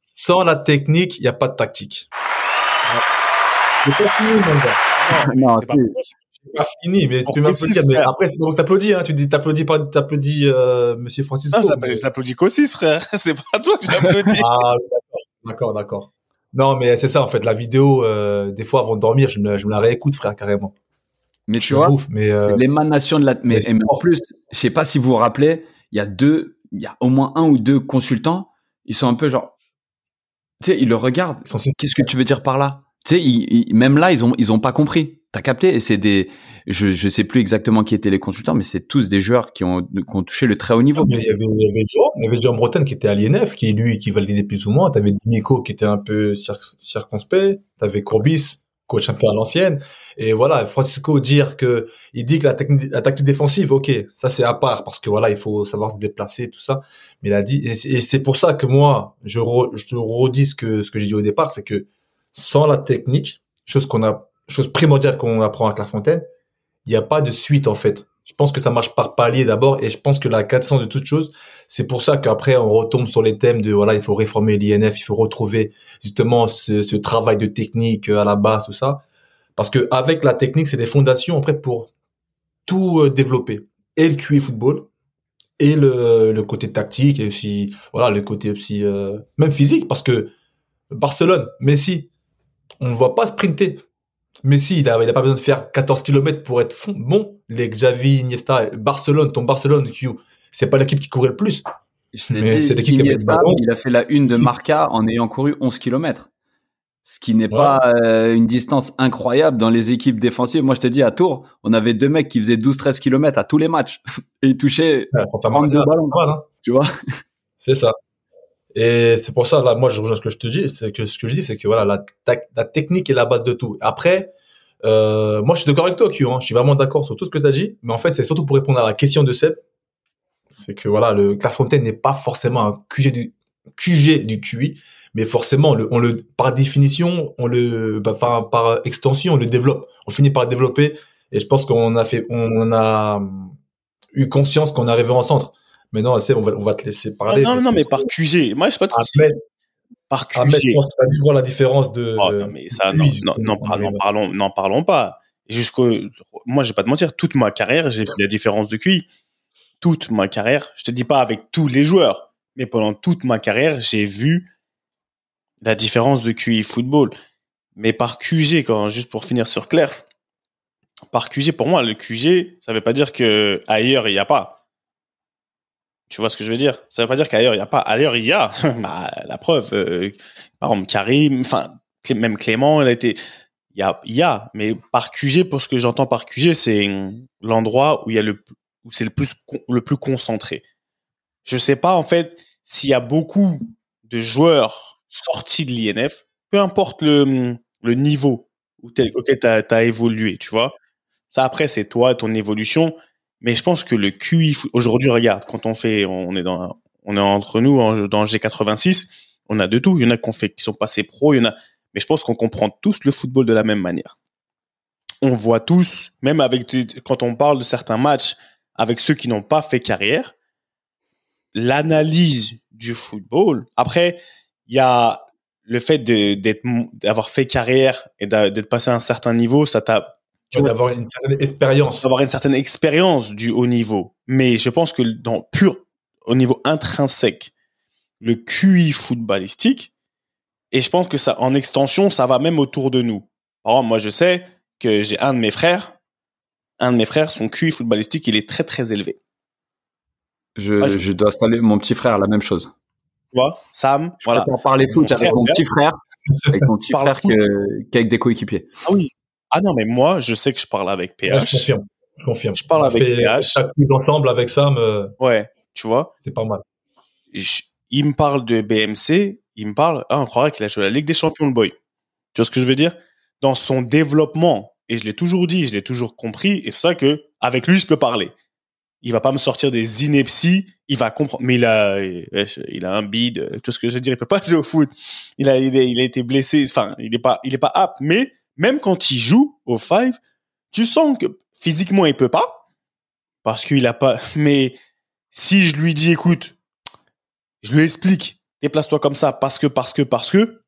Sans 0.00 0.42
la 0.44 0.56
technique, 0.56 1.18
il 1.18 1.22
n'y 1.22 1.28
a 1.28 1.34
pas 1.34 1.48
de 1.48 1.54
tactique. 1.56 2.08
C'est 3.84 4.04
pas 4.04 4.08
fini, 4.10 4.32
mon 4.32 4.40
gars. 4.40 5.32
Non, 5.34 5.56
c'est 5.60 5.66
pas 5.66 5.74
si. 6.02 6.14
C'est 6.44 6.52
pas 6.56 6.66
fini, 6.82 7.06
mais 7.06 7.22
tu 7.22 7.32
peux 7.34 7.40
m'applaudir. 7.40 7.82
Mais 7.86 7.96
après, 7.98 8.28
c'est 8.32 8.38
donc 8.38 8.56
t'applaudis, 8.56 8.94
hein. 8.94 9.02
Tu 9.04 9.14
dis, 9.14 9.28
t'applaudis 9.28 9.64
pas, 9.64 9.78
t'applaudis, 9.78 10.42
euh, 10.48 10.96
monsieur 10.96 11.22
Francisco. 11.24 11.58
Ah, 11.60 11.64
j'appelle- 11.68 11.96
j'applaudis 11.96 12.34
qu'aussi, 12.34 12.66
frère. 12.66 13.06
C'est 13.14 13.34
pas 13.34 13.60
toi 13.60 13.76
que 13.78 13.86
j'applaudis. 13.86 14.40
Ah, 14.44 14.74
oui, 14.74 14.88
d'accord, 14.90 15.20
d'accord, 15.44 15.74
d'accord. 15.74 16.12
Non, 16.54 16.76
mais 16.76 16.96
c'est 16.98 17.08
ça, 17.08 17.22
en 17.22 17.28
fait, 17.28 17.44
la 17.46 17.54
vidéo, 17.54 18.04
euh, 18.04 18.50
des 18.50 18.64
fois, 18.66 18.80
avant 18.80 18.94
de 18.96 19.00
dormir, 19.00 19.28
je 19.30 19.38
me, 19.40 19.56
je 19.56 19.64
me 19.66 19.70
la 19.70 19.78
réécoute, 19.78 20.14
frère, 20.16 20.36
carrément. 20.36 20.74
Mais 21.48 21.60
tu 21.60 21.72
vois, 21.74 21.88
mais, 22.10 22.30
euh, 22.30 22.50
c'est 22.50 22.56
l'émanation 22.58 23.18
de 23.18 23.24
la, 23.24 23.34
mais, 23.36 23.40
mais 23.42 23.62
et 23.70 23.72
mais 23.72 23.80
en 23.88 23.96
plus, 23.98 24.20
je 24.52 24.58
sais 24.58 24.68
pas 24.70 24.84
si 24.84 24.98
vous 24.98 25.10
vous 25.10 25.16
rappelez, 25.16 25.64
il 25.92 25.96
y 25.96 26.00
a 26.00 26.06
deux, 26.06 26.58
il 26.72 26.80
y 26.82 26.86
a 26.86 26.96
au 27.00 27.08
moins 27.08 27.32
un 27.36 27.48
ou 27.48 27.56
deux 27.58 27.80
consultants, 27.80 28.50
ils 28.84 28.94
sont 28.94 29.08
un 29.08 29.14
peu 29.14 29.28
genre, 29.30 29.56
tu 30.62 30.72
sais, 30.72 30.78
ils 30.78 30.88
le 30.88 30.96
regardent. 30.96 31.38
Qu'est-ce 31.44 31.94
que 31.94 32.02
tu 32.06 32.16
veux 32.16 32.24
dire 32.24 32.42
par 32.42 32.58
là? 32.58 32.82
Tu 33.04 33.14
sais, 33.16 33.20
ils, 33.22 33.68
ils- 33.68 33.74
même 33.74 33.98
là, 33.98 34.12
ils 34.12 34.24
ont, 34.24 34.32
ils 34.38 34.52
ont 34.52 34.58
pas 34.60 34.72
compris. 34.72 35.18
T'as 35.32 35.40
capté? 35.40 35.74
Et 35.74 35.80
c'est 35.80 35.96
des, 35.96 36.28
je, 36.66 36.92
je 36.92 37.08
sais 37.08 37.24
plus 37.24 37.40
exactement 37.40 37.84
qui 37.84 37.94
étaient 37.94 38.10
les 38.10 38.18
consultants, 38.18 38.54
mais 38.54 38.62
c'est 38.62 38.86
tous 38.86 39.08
des 39.08 39.20
joueurs 39.20 39.52
qui 39.52 39.64
ont, 39.64 39.82
qui 39.82 40.02
ont 40.14 40.22
touché 40.22 40.46
le 40.46 40.56
très 40.56 40.74
haut 40.74 40.82
niveau. 40.82 41.04
Mais 41.08 41.16
il 41.16 41.24
y 41.24 41.30
avait, 41.30 41.38
il 41.40 41.62
y 41.62 41.70
avait 41.70 41.84
Jérôme, 41.90 42.10
il 42.18 42.24
y 42.24 42.28
avait 42.28 42.40
Jérôme 42.40 42.56
Breton 42.58 42.84
qui 42.84 42.94
était 42.94 43.08
à 43.08 43.14
l'INF, 43.14 43.54
qui 43.56 43.72
lui, 43.72 43.98
qui 43.98 44.10
validait 44.10 44.42
plus 44.42 44.66
ou 44.66 44.70
moins. 44.72 44.90
T'avais 44.90 45.10
Dimico 45.12 45.62
qui 45.62 45.72
était 45.72 45.86
un 45.86 45.96
peu 45.98 46.32
cir- 46.34 46.74
circonspect. 46.78 47.60
T'avais 47.78 48.02
Courbis, 48.02 48.64
coach 48.86 49.08
un 49.08 49.14
peu 49.14 49.26
à 49.26 49.32
l'ancienne. 49.34 49.80
Et 50.18 50.34
voilà, 50.34 50.66
Francisco 50.66 51.18
dire 51.18 51.56
que, 51.56 51.88
il 52.12 52.26
dit 52.26 52.38
que 52.38 52.44
la 52.46 52.52
technique, 52.54 52.90
la 52.90 53.00
tactique 53.00 53.24
défensive, 53.24 53.72
ok, 53.72 53.90
ça 54.12 54.28
c'est 54.28 54.44
à 54.44 54.52
part 54.52 54.84
parce 54.84 55.00
que 55.00 55.08
voilà, 55.08 55.30
il 55.30 55.36
faut 55.38 55.64
savoir 55.64 55.92
se 55.92 55.96
déplacer, 55.98 56.50
tout 56.50 56.60
ça. 56.60 56.82
Mais 57.22 57.30
il 57.30 57.32
a 57.32 57.42
dit, 57.42 57.62
et 57.64 57.72
c'est- 57.74 58.22
pour 58.22 58.36
ça 58.36 58.52
que 58.52 58.66
moi, 58.66 59.16
je, 59.24 59.38
re- 59.40 59.74
je 59.74 59.96
redis 59.96 60.44
ce 60.46 60.54
que, 60.54 60.82
ce 60.82 60.90
que 60.90 60.98
j'ai 60.98 61.06
dit 61.06 61.14
au 61.14 61.22
départ, 61.22 61.50
c'est 61.50 61.62
que 61.64 61.86
sans 62.32 62.66
la 62.66 62.78
technique, 62.78 63.42
chose 63.66 63.86
qu'on 63.86 64.02
a, 64.02 64.28
chose 64.48 64.72
primordiale 64.72 65.16
qu'on 65.18 65.40
apprend 65.40 65.68
à 65.68 65.74
Clairefontaine, 65.74 66.22
il 66.86 66.90
n'y 66.90 66.96
a 66.96 67.02
pas 67.02 67.20
de 67.20 67.30
suite 67.30 67.68
en 67.68 67.74
fait. 67.74 68.06
Je 68.24 68.34
pense 68.34 68.52
que 68.52 68.60
ça 68.60 68.70
marche 68.70 68.94
par 68.94 69.14
palier 69.14 69.44
d'abord 69.44 69.82
et 69.82 69.90
je 69.90 69.98
pense 69.98 70.18
que 70.18 70.28
la 70.28 70.44
quintessence 70.44 70.80
de 70.80 70.86
toute 70.86 71.04
chose, 71.04 71.32
c'est 71.66 71.86
pour 71.86 72.02
ça 72.02 72.16
qu'après 72.16 72.56
on 72.56 72.68
retombe 72.68 73.06
sur 73.06 73.22
les 73.22 73.36
thèmes 73.36 73.62
de 73.62 73.72
voilà, 73.72 73.94
il 73.94 74.02
faut 74.02 74.14
réformer 74.14 74.58
l'INF, 74.58 74.98
il 74.98 75.02
faut 75.02 75.16
retrouver 75.16 75.72
justement 76.02 76.46
ce, 76.46 76.82
ce 76.82 76.96
travail 76.96 77.36
de 77.36 77.46
technique 77.46 78.08
euh, 78.08 78.20
à 78.20 78.24
la 78.24 78.36
base, 78.36 78.66
tout 78.66 78.72
ça. 78.72 79.02
Parce 79.56 79.70
que 79.70 79.88
avec 79.90 80.24
la 80.24 80.34
technique, 80.34 80.68
c'est 80.68 80.76
des 80.76 80.86
fondations 80.86 81.38
après 81.38 81.60
pour 81.60 81.92
tout 82.66 83.00
euh, 83.00 83.10
développer. 83.10 83.66
Et 83.96 84.08
le 84.08 84.14
QI 84.14 84.40
football, 84.40 84.86
et 85.58 85.76
le, 85.76 86.32
le 86.32 86.42
côté 86.42 86.72
tactique, 86.72 87.20
et 87.20 87.26
aussi 87.26 87.74
voilà 87.92 88.10
le 88.10 88.22
côté 88.22 88.50
aussi 88.50 88.84
euh, 88.84 89.18
même 89.36 89.50
physique, 89.50 89.88
parce 89.88 90.02
que 90.02 90.30
Barcelone, 90.90 91.48
Messi, 91.60 92.10
on 92.82 92.90
ne 92.90 92.94
voit 92.94 93.14
pas 93.14 93.26
sprinter. 93.26 93.78
Messi, 94.44 94.80
il 94.80 94.88
a, 94.90 95.02
il 95.02 95.08
a 95.08 95.12
pas 95.12 95.20
besoin 95.22 95.36
de 95.36 95.40
faire 95.40 95.70
14 95.72 96.02
km 96.02 96.42
pour 96.42 96.60
être 96.60 96.74
fond- 96.74 96.94
bon. 96.96 97.38
Les 97.48 97.68
Xavi, 97.68 98.16
Iniesta, 98.20 98.70
Barcelone, 98.74 99.30
ton 99.32 99.44
Barcelone, 99.44 99.88
Q, 99.90 100.10
c'est 100.50 100.68
pas 100.68 100.78
l'équipe 100.78 101.00
qui 101.00 101.08
courait 101.08 101.28
le 101.30 101.36
plus. 101.36 101.62
Je 102.14 102.32
Mais 102.34 102.60
c'est 102.60 102.74
l'équipe 102.74 102.94
qui 102.94 103.00
a 103.00 103.04
mis 103.04 103.10
le 103.10 103.24
ballon. 103.24 103.54
il 103.58 103.70
a 103.70 103.76
fait 103.76 103.88
la 103.90 104.06
une 104.10 104.26
de 104.26 104.36
Marca 104.36 104.90
en 104.90 105.06
ayant 105.08 105.28
couru 105.28 105.54
11 105.60 105.78
km. 105.78 106.30
Ce 107.04 107.18
qui 107.18 107.34
n'est 107.34 107.44
Ouais. 107.44 107.50
pas 107.56 107.80
euh, 108.04 108.34
une 108.34 108.46
distance 108.46 108.92
incroyable 108.98 109.56
dans 109.58 109.70
les 109.70 109.90
équipes 109.90 110.20
défensives. 110.20 110.62
Moi, 110.62 110.74
je 110.76 110.80
te 110.80 110.86
dis, 110.86 111.02
à 111.02 111.10
Tours, 111.10 111.44
on 111.64 111.72
avait 111.72 111.94
deux 111.94 112.08
mecs 112.08 112.28
qui 112.28 112.38
faisaient 112.38 112.56
12-13 112.56 113.00
km 113.00 113.38
à 113.38 113.44
tous 113.44 113.58
les 113.58 113.66
matchs. 113.68 114.02
Et 114.42 114.48
ils 114.48 114.56
touchaient, 114.56 115.08
Ouais, 115.12 115.24
faut 115.30 115.38
pas 115.38 115.50
mal, 115.50 115.62
32 115.70 115.78
ballons. 115.84 116.08
mal, 116.14 116.28
hein. 116.28 116.42
tu 116.62 116.70
vois? 116.72 116.86
C'est 117.56 117.74
ça. 117.74 117.92
Et 118.74 119.16
c'est 119.16 119.34
pour 119.34 119.46
ça, 119.46 119.62
là, 119.62 119.74
moi, 119.74 119.90
je 119.90 120.00
rejoins 120.00 120.16
ce 120.16 120.22
que 120.22 120.30
je 120.30 120.38
te 120.38 120.46
dis, 120.46 120.68
c'est 120.68 120.92
que 120.92 121.04
ce 121.04 121.18
que 121.18 121.28
je 121.28 121.34
dis, 121.34 121.42
c'est 121.42 121.56
que 121.56 121.66
voilà, 121.66 121.84
la, 121.84 122.36
la 122.56 122.64
technique 122.64 123.10
est 123.10 123.14
la 123.14 123.26
base 123.26 123.44
de 123.44 123.52
tout. 123.52 123.76
Après, 123.80 124.32
euh, 124.84 125.42
moi, 125.42 125.54
je 125.54 125.62
suis 125.62 125.70
d'accord 125.70 125.86
avec 125.86 125.96
toi, 125.96 126.08
Q, 126.10 126.26
hein. 126.26 126.38
je 126.40 126.46
suis 126.46 126.54
vraiment 126.54 126.74
d'accord 126.74 127.04
sur 127.04 127.16
tout 127.16 127.24
ce 127.24 127.30
que 127.30 127.38
tu 127.38 127.46
as 127.46 127.50
dit, 127.50 127.78
mais 127.82 127.92
en 127.92 127.98
fait, 127.98 128.12
c'est 128.12 128.24
surtout 128.24 128.44
pour 128.44 128.56
répondre 128.56 128.78
à 128.78 128.86
la 128.86 128.94
question 128.94 129.22
de 129.22 129.32
Seb. 129.32 129.54
C'est 130.50 130.74
que 130.74 130.88
voilà, 130.88 131.12
le 131.12 131.36
Clairefontaine 131.36 131.82
n'est 131.82 131.92
pas 131.92 132.12
forcément 132.12 132.66
un 132.66 132.84
QG 132.88 133.12
du, 133.12 133.34
QG 133.76 134.26
du 134.26 134.40
QI, 134.40 134.80
mais 135.14 135.24
forcément, 135.24 135.70
on 135.70 135.74
le, 135.74 135.88
on 135.90 135.98
le, 135.98 136.22
par 136.36 136.52
définition, 136.52 137.34
on 137.38 137.46
le, 137.46 138.00
bah, 138.00 138.14
par 138.50 138.80
extension, 138.84 139.34
on 139.34 139.36
le 139.36 139.46
développe. 139.46 139.86
On 140.06 140.10
finit 140.10 140.30
par 140.30 140.42
le 140.42 140.48
développer, 140.48 140.98
et 141.30 141.40
je 141.40 141.46
pense 141.46 141.64
qu'on 141.64 141.96
a 141.96 142.04
fait, 142.04 142.26
on 142.28 142.72
a 142.72 143.16
hum, 143.16 143.54
eu 144.12 144.28
conscience 144.28 144.72
qu'on 144.72 144.88
arrivait 144.88 145.10
en 145.10 145.22
centre. 145.22 145.52
Mais 145.92 146.02
non, 146.02 146.14
on 146.14 146.40
va, 146.40 146.52
on 146.56 146.64
va 146.64 146.74
te 146.74 146.84
laisser 146.84 147.16
parler. 147.16 147.42
non, 147.42 147.60
non, 147.60 147.72
mais 147.72 147.84
par 147.84 148.00
QG. 148.04 148.54
Moi, 148.56 148.68
je 148.68 148.74
sais 148.74 148.78
pas 148.78 148.86
de 148.86 148.92
souci. 148.92 149.18
Par 150.08 150.26
QG. 150.26 150.36
pense 150.38 150.54
que 150.54 150.96
t'as 150.98 151.06
dû 151.06 151.18
voir 151.20 151.34
la 151.34 151.42
différence 151.42 151.92
de. 151.92 152.16
Oh, 152.18 152.32
non, 152.32 152.48
mais 152.48 152.68
ça, 152.70 152.92
non, 152.92 153.06
non, 153.24 153.34
non, 153.38 153.56
parlons, 153.58 153.92
parlons, 153.98 154.32
n'en 154.32 154.50
parlons 154.50 154.84
pas. 154.84 155.18
Jusqu'au, 155.48 155.90
moi, 156.46 156.64
je 156.64 156.70
vais 156.70 156.74
pas 156.74 156.84
te 156.84 156.88
mentir, 156.88 157.14
toute 157.14 157.34
ma 157.34 157.50
carrière, 157.50 157.90
j'ai 157.90 158.04
vu 158.04 158.12
la 158.18 158.28
différence 158.28 158.68
de 158.68 158.76
QI. 158.76 159.06
Toute 159.80 160.10
ma 160.10 160.28
carrière, 160.28 160.70
je 160.76 160.84
te 160.84 160.90
dis 160.90 161.04
pas 161.04 161.20
avec 161.20 161.50
tous 161.50 161.66
les 161.66 161.84
joueurs, 161.84 162.32
mais 162.56 162.66
pendant 162.66 162.94
toute 162.94 163.24
ma 163.24 163.38
carrière, 163.38 163.80
j'ai 163.80 164.06
vu 164.06 164.50
la 165.60 165.74
différence 165.74 166.22
de 166.22 166.32
QI 166.32 166.62
football. 166.62 167.10
Mais 167.74 167.92
par 167.92 168.18
QG, 168.18 168.64
quand, 168.64 168.88
juste 168.88 169.10
pour 169.10 169.24
finir 169.24 169.46
sur 169.46 169.68
Claire, 169.68 169.90
par 171.10 171.28
QG, 171.28 171.52
pour 171.52 171.68
moi, 171.68 171.82
le 171.82 171.94
QG, 171.94 172.56
ça 172.58 172.72
veut 172.72 172.80
pas 172.80 172.92
dire 172.92 173.12
que 173.12 173.60
ailleurs 173.66 174.08
il 174.08 174.14
y 174.14 174.18
a 174.18 174.24
pas. 174.24 174.61
Tu 176.12 176.20
vois 176.20 176.28
ce 176.28 176.36
que 176.36 176.44
je 176.44 176.50
veux 176.50 176.58
dire? 176.58 176.78
Ça 176.90 177.02
veut 177.02 177.08
pas 177.08 177.16
dire 177.16 177.26
qu'ailleurs 177.26 177.54
il 177.54 177.58
y 177.58 177.62
a 177.62 177.66
pas. 177.66 177.78
Ailleurs 177.78 178.16
il 178.16 178.26
y 178.26 178.32
a. 178.32 178.50
Bah, 178.82 179.10
la 179.24 179.38
preuve, 179.38 179.70
euh, 179.72 180.10
par 180.58 180.70
exemple 180.70 180.86
Karim, 180.86 181.40
enfin 181.40 181.80
même 182.14 182.36
Clément, 182.36 182.82
il 182.82 182.88
a 182.88 182.90
été. 182.90 183.16
Il 183.74 183.78
y 183.78 183.82
a, 183.82 183.98
y 184.04 184.20
a, 184.20 184.50
mais 184.52 184.76
par 184.92 185.10
QG, 185.10 185.44
pour 185.44 185.62
ce 185.62 185.68
que 185.68 185.78
j'entends 185.78 186.06
par 186.06 186.26
QG, 186.26 186.52
c'est 186.52 186.90
l'endroit 187.40 188.06
où 188.06 188.10
il 188.10 188.16
y 188.16 188.18
a 188.18 188.22
le, 188.22 188.44
où 188.84 188.90
c'est 188.92 189.04
le 189.04 189.10
plus, 189.10 189.32
le 189.66 189.80
plus 189.80 189.96
concentré. 189.96 190.62
Je 191.44 191.56
sais 191.56 191.76
pas 191.76 191.94
en 191.94 192.02
fait 192.02 192.38
s'il 192.62 192.90
y 192.90 192.94
a 192.94 193.00
beaucoup 193.00 193.58
de 194.04 194.20
joueurs 194.20 195.02
sortis 195.08 195.64
de 195.64 195.70
l'INF, 195.70 196.24
peu 196.50 196.60
importe 196.60 197.00
le, 197.00 197.56
niveau 197.82 198.50
auquel 198.82 199.10
tu 199.40 199.46
as, 199.46 199.82
évolué, 199.84 200.36
tu 200.36 200.50
vois. 200.50 200.74
Ça 201.30 201.44
après 201.44 201.68
c'est 201.68 201.86
toi, 201.86 202.14
ton 202.14 202.34
évolution, 202.34 202.94
mais 203.42 203.54
je 203.54 203.62
pense 203.62 203.84
que 203.84 203.94
le 203.94 204.10
QI 204.10 204.56
aujourd'hui 204.72 205.10
regarde 205.10 205.44
quand 205.46 205.66
on 205.66 205.74
fait, 205.74 206.04
on 206.06 206.34
est 206.36 206.42
dans, 206.42 206.80
on 207.04 207.16
est 207.16 207.20
entre 207.20 207.60
nous 207.60 207.80
en- 207.80 208.06
dans 208.08 208.24
G86, 208.24 209.08
on 209.48 209.60
a 209.60 209.66
de 209.66 209.78
tout. 209.78 209.98
Il 209.98 210.04
y 210.04 210.06
en 210.06 210.10
a 210.10 210.16
qu'on 210.16 210.32
fait 210.32 210.50
qui 210.50 210.62
sont 210.62 210.72
passés 210.74 211.02
pro, 211.02 211.34
il 211.34 211.38
y 211.38 211.40
en 211.40 211.46
a 211.46 211.54
mais 211.94 212.00
je 212.00 212.06
pense 212.06 212.22
qu'on 212.24 212.34
comprend 212.34 212.70
tous 212.70 213.04
le 213.04 213.12
football 213.12 213.44
de 213.44 213.52
la 213.52 213.64
même 213.64 213.80
manière. 213.80 214.18
On 215.20 215.36
voit 215.36 215.60
tous, 215.60 216.12
même 216.22 216.40
avec 216.40 216.74
quand 217.04 217.22
on 217.22 217.36
parle 217.36 217.58
de 217.58 217.64
certains 217.64 217.98
matchs 217.98 218.34
avec 218.74 218.98
ceux 218.98 219.14
qui 219.14 219.28
n'ont 219.28 219.42
pas 219.42 219.60
fait 219.60 219.78
carrière, 219.80 220.34
l'analyse 221.54 222.60
du 222.70 222.94
football. 222.94 223.66
Après, 223.76 224.18
il 224.66 224.74
y 224.76 224.78
a 224.78 225.20
le 225.64 225.78
fait 225.78 225.98
d'avoir 225.98 227.28
fait 227.30 227.46
carrière 227.46 228.08
et 228.18 228.26
d'être 228.26 228.68
passé 228.68 228.90
à 228.90 228.94
un 228.94 228.98
certain 229.00 229.34
niveau, 229.34 229.66
ça 229.66 229.80
t'a 229.80 230.18
vois, 230.58 230.68
d'avoir 230.68 230.88
une 230.90 231.08
certaine 231.08 231.40
expérience. 231.40 232.02
d'avoir 232.02 232.20
une 232.20 232.28
certaine 232.28 232.54
expérience 232.54 233.34
du 233.34 233.50
haut 233.50 233.66
niveau. 233.66 234.14
Mais 234.26 234.58
je 234.58 234.70
pense 234.70 234.92
que 234.92 235.02
dans 235.02 235.42
pur 235.52 235.76
au 236.26 236.34
niveau 236.34 236.60
intrinsèque 236.64 237.52
le 238.20 238.34
QI 238.36 238.92
footballistique. 238.92 239.92
Et 240.70 240.80
je 240.80 240.88
pense 240.88 241.08
que 241.08 241.18
ça, 241.18 241.38
en 241.40 241.54
extension, 241.54 242.08
ça 242.10 242.26
va 242.26 242.38
même 242.38 242.58
autour 242.58 242.90
de 242.90 243.02
nous. 243.02 243.28
Par 243.62 243.72
exemple, 243.74 243.88
moi, 243.88 243.98
je 243.98 244.10
sais 244.10 244.44
que 244.78 245.02
j'ai 245.02 245.18
un 245.18 245.34
de 245.34 245.38
mes 245.38 245.50
frères, 245.50 245.98
un 246.78 246.92
de 246.92 246.96
mes 246.96 247.04
frères, 247.04 247.30
son 247.30 247.48
QI 247.48 247.70
footballistique, 247.70 248.26
il 248.26 248.36
est 248.36 248.48
très, 248.48 248.64
très 248.64 248.92
élevé. 248.92 249.20
Je, 250.56 250.80
Ah, 250.82 250.88
je- 250.88 250.98
je 250.98 251.12
dois 251.12 251.30
saluer 251.32 251.60
mon 251.60 251.78
petit 251.78 251.94
frère, 251.94 252.18
la 252.18 252.26
même 252.26 252.42
chose. 252.42 252.70
Tu 253.32 253.40
vois, 253.40 253.58
Sam, 253.72 254.12
Je 254.20 254.24
voilà. 254.24 254.44
parler 254.62 254.86
foot 254.92 255.10
Mon 255.10 255.16
avec 255.16 255.32
mon 255.34 255.44
petit 255.44 255.64
frère, 255.64 255.92
avec 256.46 256.62
mon 256.66 256.76
petit 256.76 256.92
frère 256.92 257.18
qu'avec 257.90 258.08
des 258.08 258.18
coéquipiers. 258.18 258.68
Ah 258.86 258.92
oui. 258.92 259.08
Ah 259.52 259.60
non, 259.62 259.74
mais 259.74 259.84
moi, 259.84 260.20
je 260.20 260.34
sais 260.34 260.52
que 260.52 260.60
je 260.60 260.66
parle 260.66 260.90
avec 260.90 261.10
Ouais, 261.22 261.28
je 261.28 261.34
PH. 261.38 261.50
confirme. 261.52 261.84
Je 262.18 262.24
confirme. 262.24 262.54
Je 262.56 262.64
parle 262.64 262.82
On 262.82 262.86
avec 262.86 263.02
fait 263.02 263.16
PH. 263.16 263.50
Chaque 263.52 263.70
ensemble 263.92 264.28
avec 264.28 264.48
Sam, 264.48 264.76
euh, 264.78 265.08
Ouais, 265.20 265.48
tu 265.74 265.86
vois. 265.86 266.14
c'est 266.20 266.32
pas 266.34 266.44
mal. 266.44 266.60
je- 267.34 267.62
il 267.90 268.06
me 268.06 268.12
parle 268.14 268.44
de 268.44 268.62
BMC, 268.62 269.40
il 269.56 269.68
me 269.68 269.74
parle, 269.74 270.04
ah, 270.08 270.18
on 270.20 270.24
croirait 270.24 270.50
qu'il 270.50 270.64
a 270.64 270.68
joué 270.68 270.84
à 270.84 270.88
la 270.88 270.94
Ligue 270.94 271.04
des 271.04 271.14
Champions, 271.14 271.46
le 271.46 271.52
boy. 271.52 271.70
Tu 271.70 271.76
vois 272.40 272.44
ce 272.46 272.50
que 272.50 272.60
je 272.60 272.64
veux 272.66 272.74
dire? 272.74 272.94
Dans 273.42 273.54
son 273.54 273.82
développement, 273.82 274.72
et 274.88 274.96
je 274.98 275.04
l'ai 275.04 275.12
toujours 275.14 275.46
dit, 275.46 275.66
je 275.66 275.72
l'ai 275.74 275.82
toujours 275.82 276.16
compris, 276.16 276.58
et 276.60 276.64
c'est 276.66 276.70
pour 276.72 276.80
ça 276.80 276.94
que 276.94 277.22
avec 277.40 277.66
lui, 277.66 277.78
je 277.78 277.86
peux 277.86 277.98
parler. 277.98 278.30
Il 279.02 279.12
va 279.12 279.20
pas 279.20 279.32
me 279.32 279.36
sortir 279.38 279.70
des 279.70 280.04
inepties, 280.06 280.66
il 280.88 280.96
va 280.96 281.10
comprendre. 281.10 281.42
Mais 281.44 281.56
il 281.56 281.64
a, 281.66 282.00
il 282.02 282.84
a 282.86 282.92
un 282.94 283.02
bide, 283.02 283.60
tout 283.62 283.72
ce 283.72 283.78
que 283.78 283.88
je 283.88 283.94
veux 283.94 284.00
dire, 284.00 284.12
il 284.12 284.16
peut 284.16 284.26
pas 284.26 284.40
jouer 284.46 284.56
au 284.58 284.62
foot. 284.62 284.88
Il 285.38 285.48
a, 285.50 285.58
il 285.58 285.76
a, 285.76 285.82
il 285.82 285.98
a 286.00 286.04
été 286.04 286.22
blessé, 286.22 286.64
enfin, 286.68 286.94
il 286.98 287.14
est 287.14 287.18
pas, 287.18 287.40
il 287.44 287.52
est 287.52 287.58
pas 287.58 287.72
apte. 287.74 287.96
Mais 288.00 288.32
même 288.56 288.80
quand 288.80 289.10
il 289.10 289.18
joue 289.18 289.58
au 289.66 289.78
five, 289.78 290.18
tu 290.70 290.84
sens 290.84 291.18
que 291.18 291.38
physiquement 291.52 292.06
il 292.06 292.14
peut 292.14 292.28
pas, 292.28 292.70
parce 293.42 293.64
qu'il 293.64 293.86
a 293.86 293.94
pas. 293.94 294.18
Mais 294.36 294.76
si 295.30 295.62
je 295.62 295.76
lui 295.76 295.94
dis, 295.94 296.12
écoute, 296.12 296.56
je 297.62 297.74
lui 297.74 297.82
explique, 297.82 298.40
déplace-toi 298.60 298.98
comme 298.98 299.16
ça 299.16 299.32
parce 299.32 299.58
que, 299.58 299.66
parce 299.66 299.92
que, 299.92 300.02
parce 300.02 300.30
que, 300.30 300.62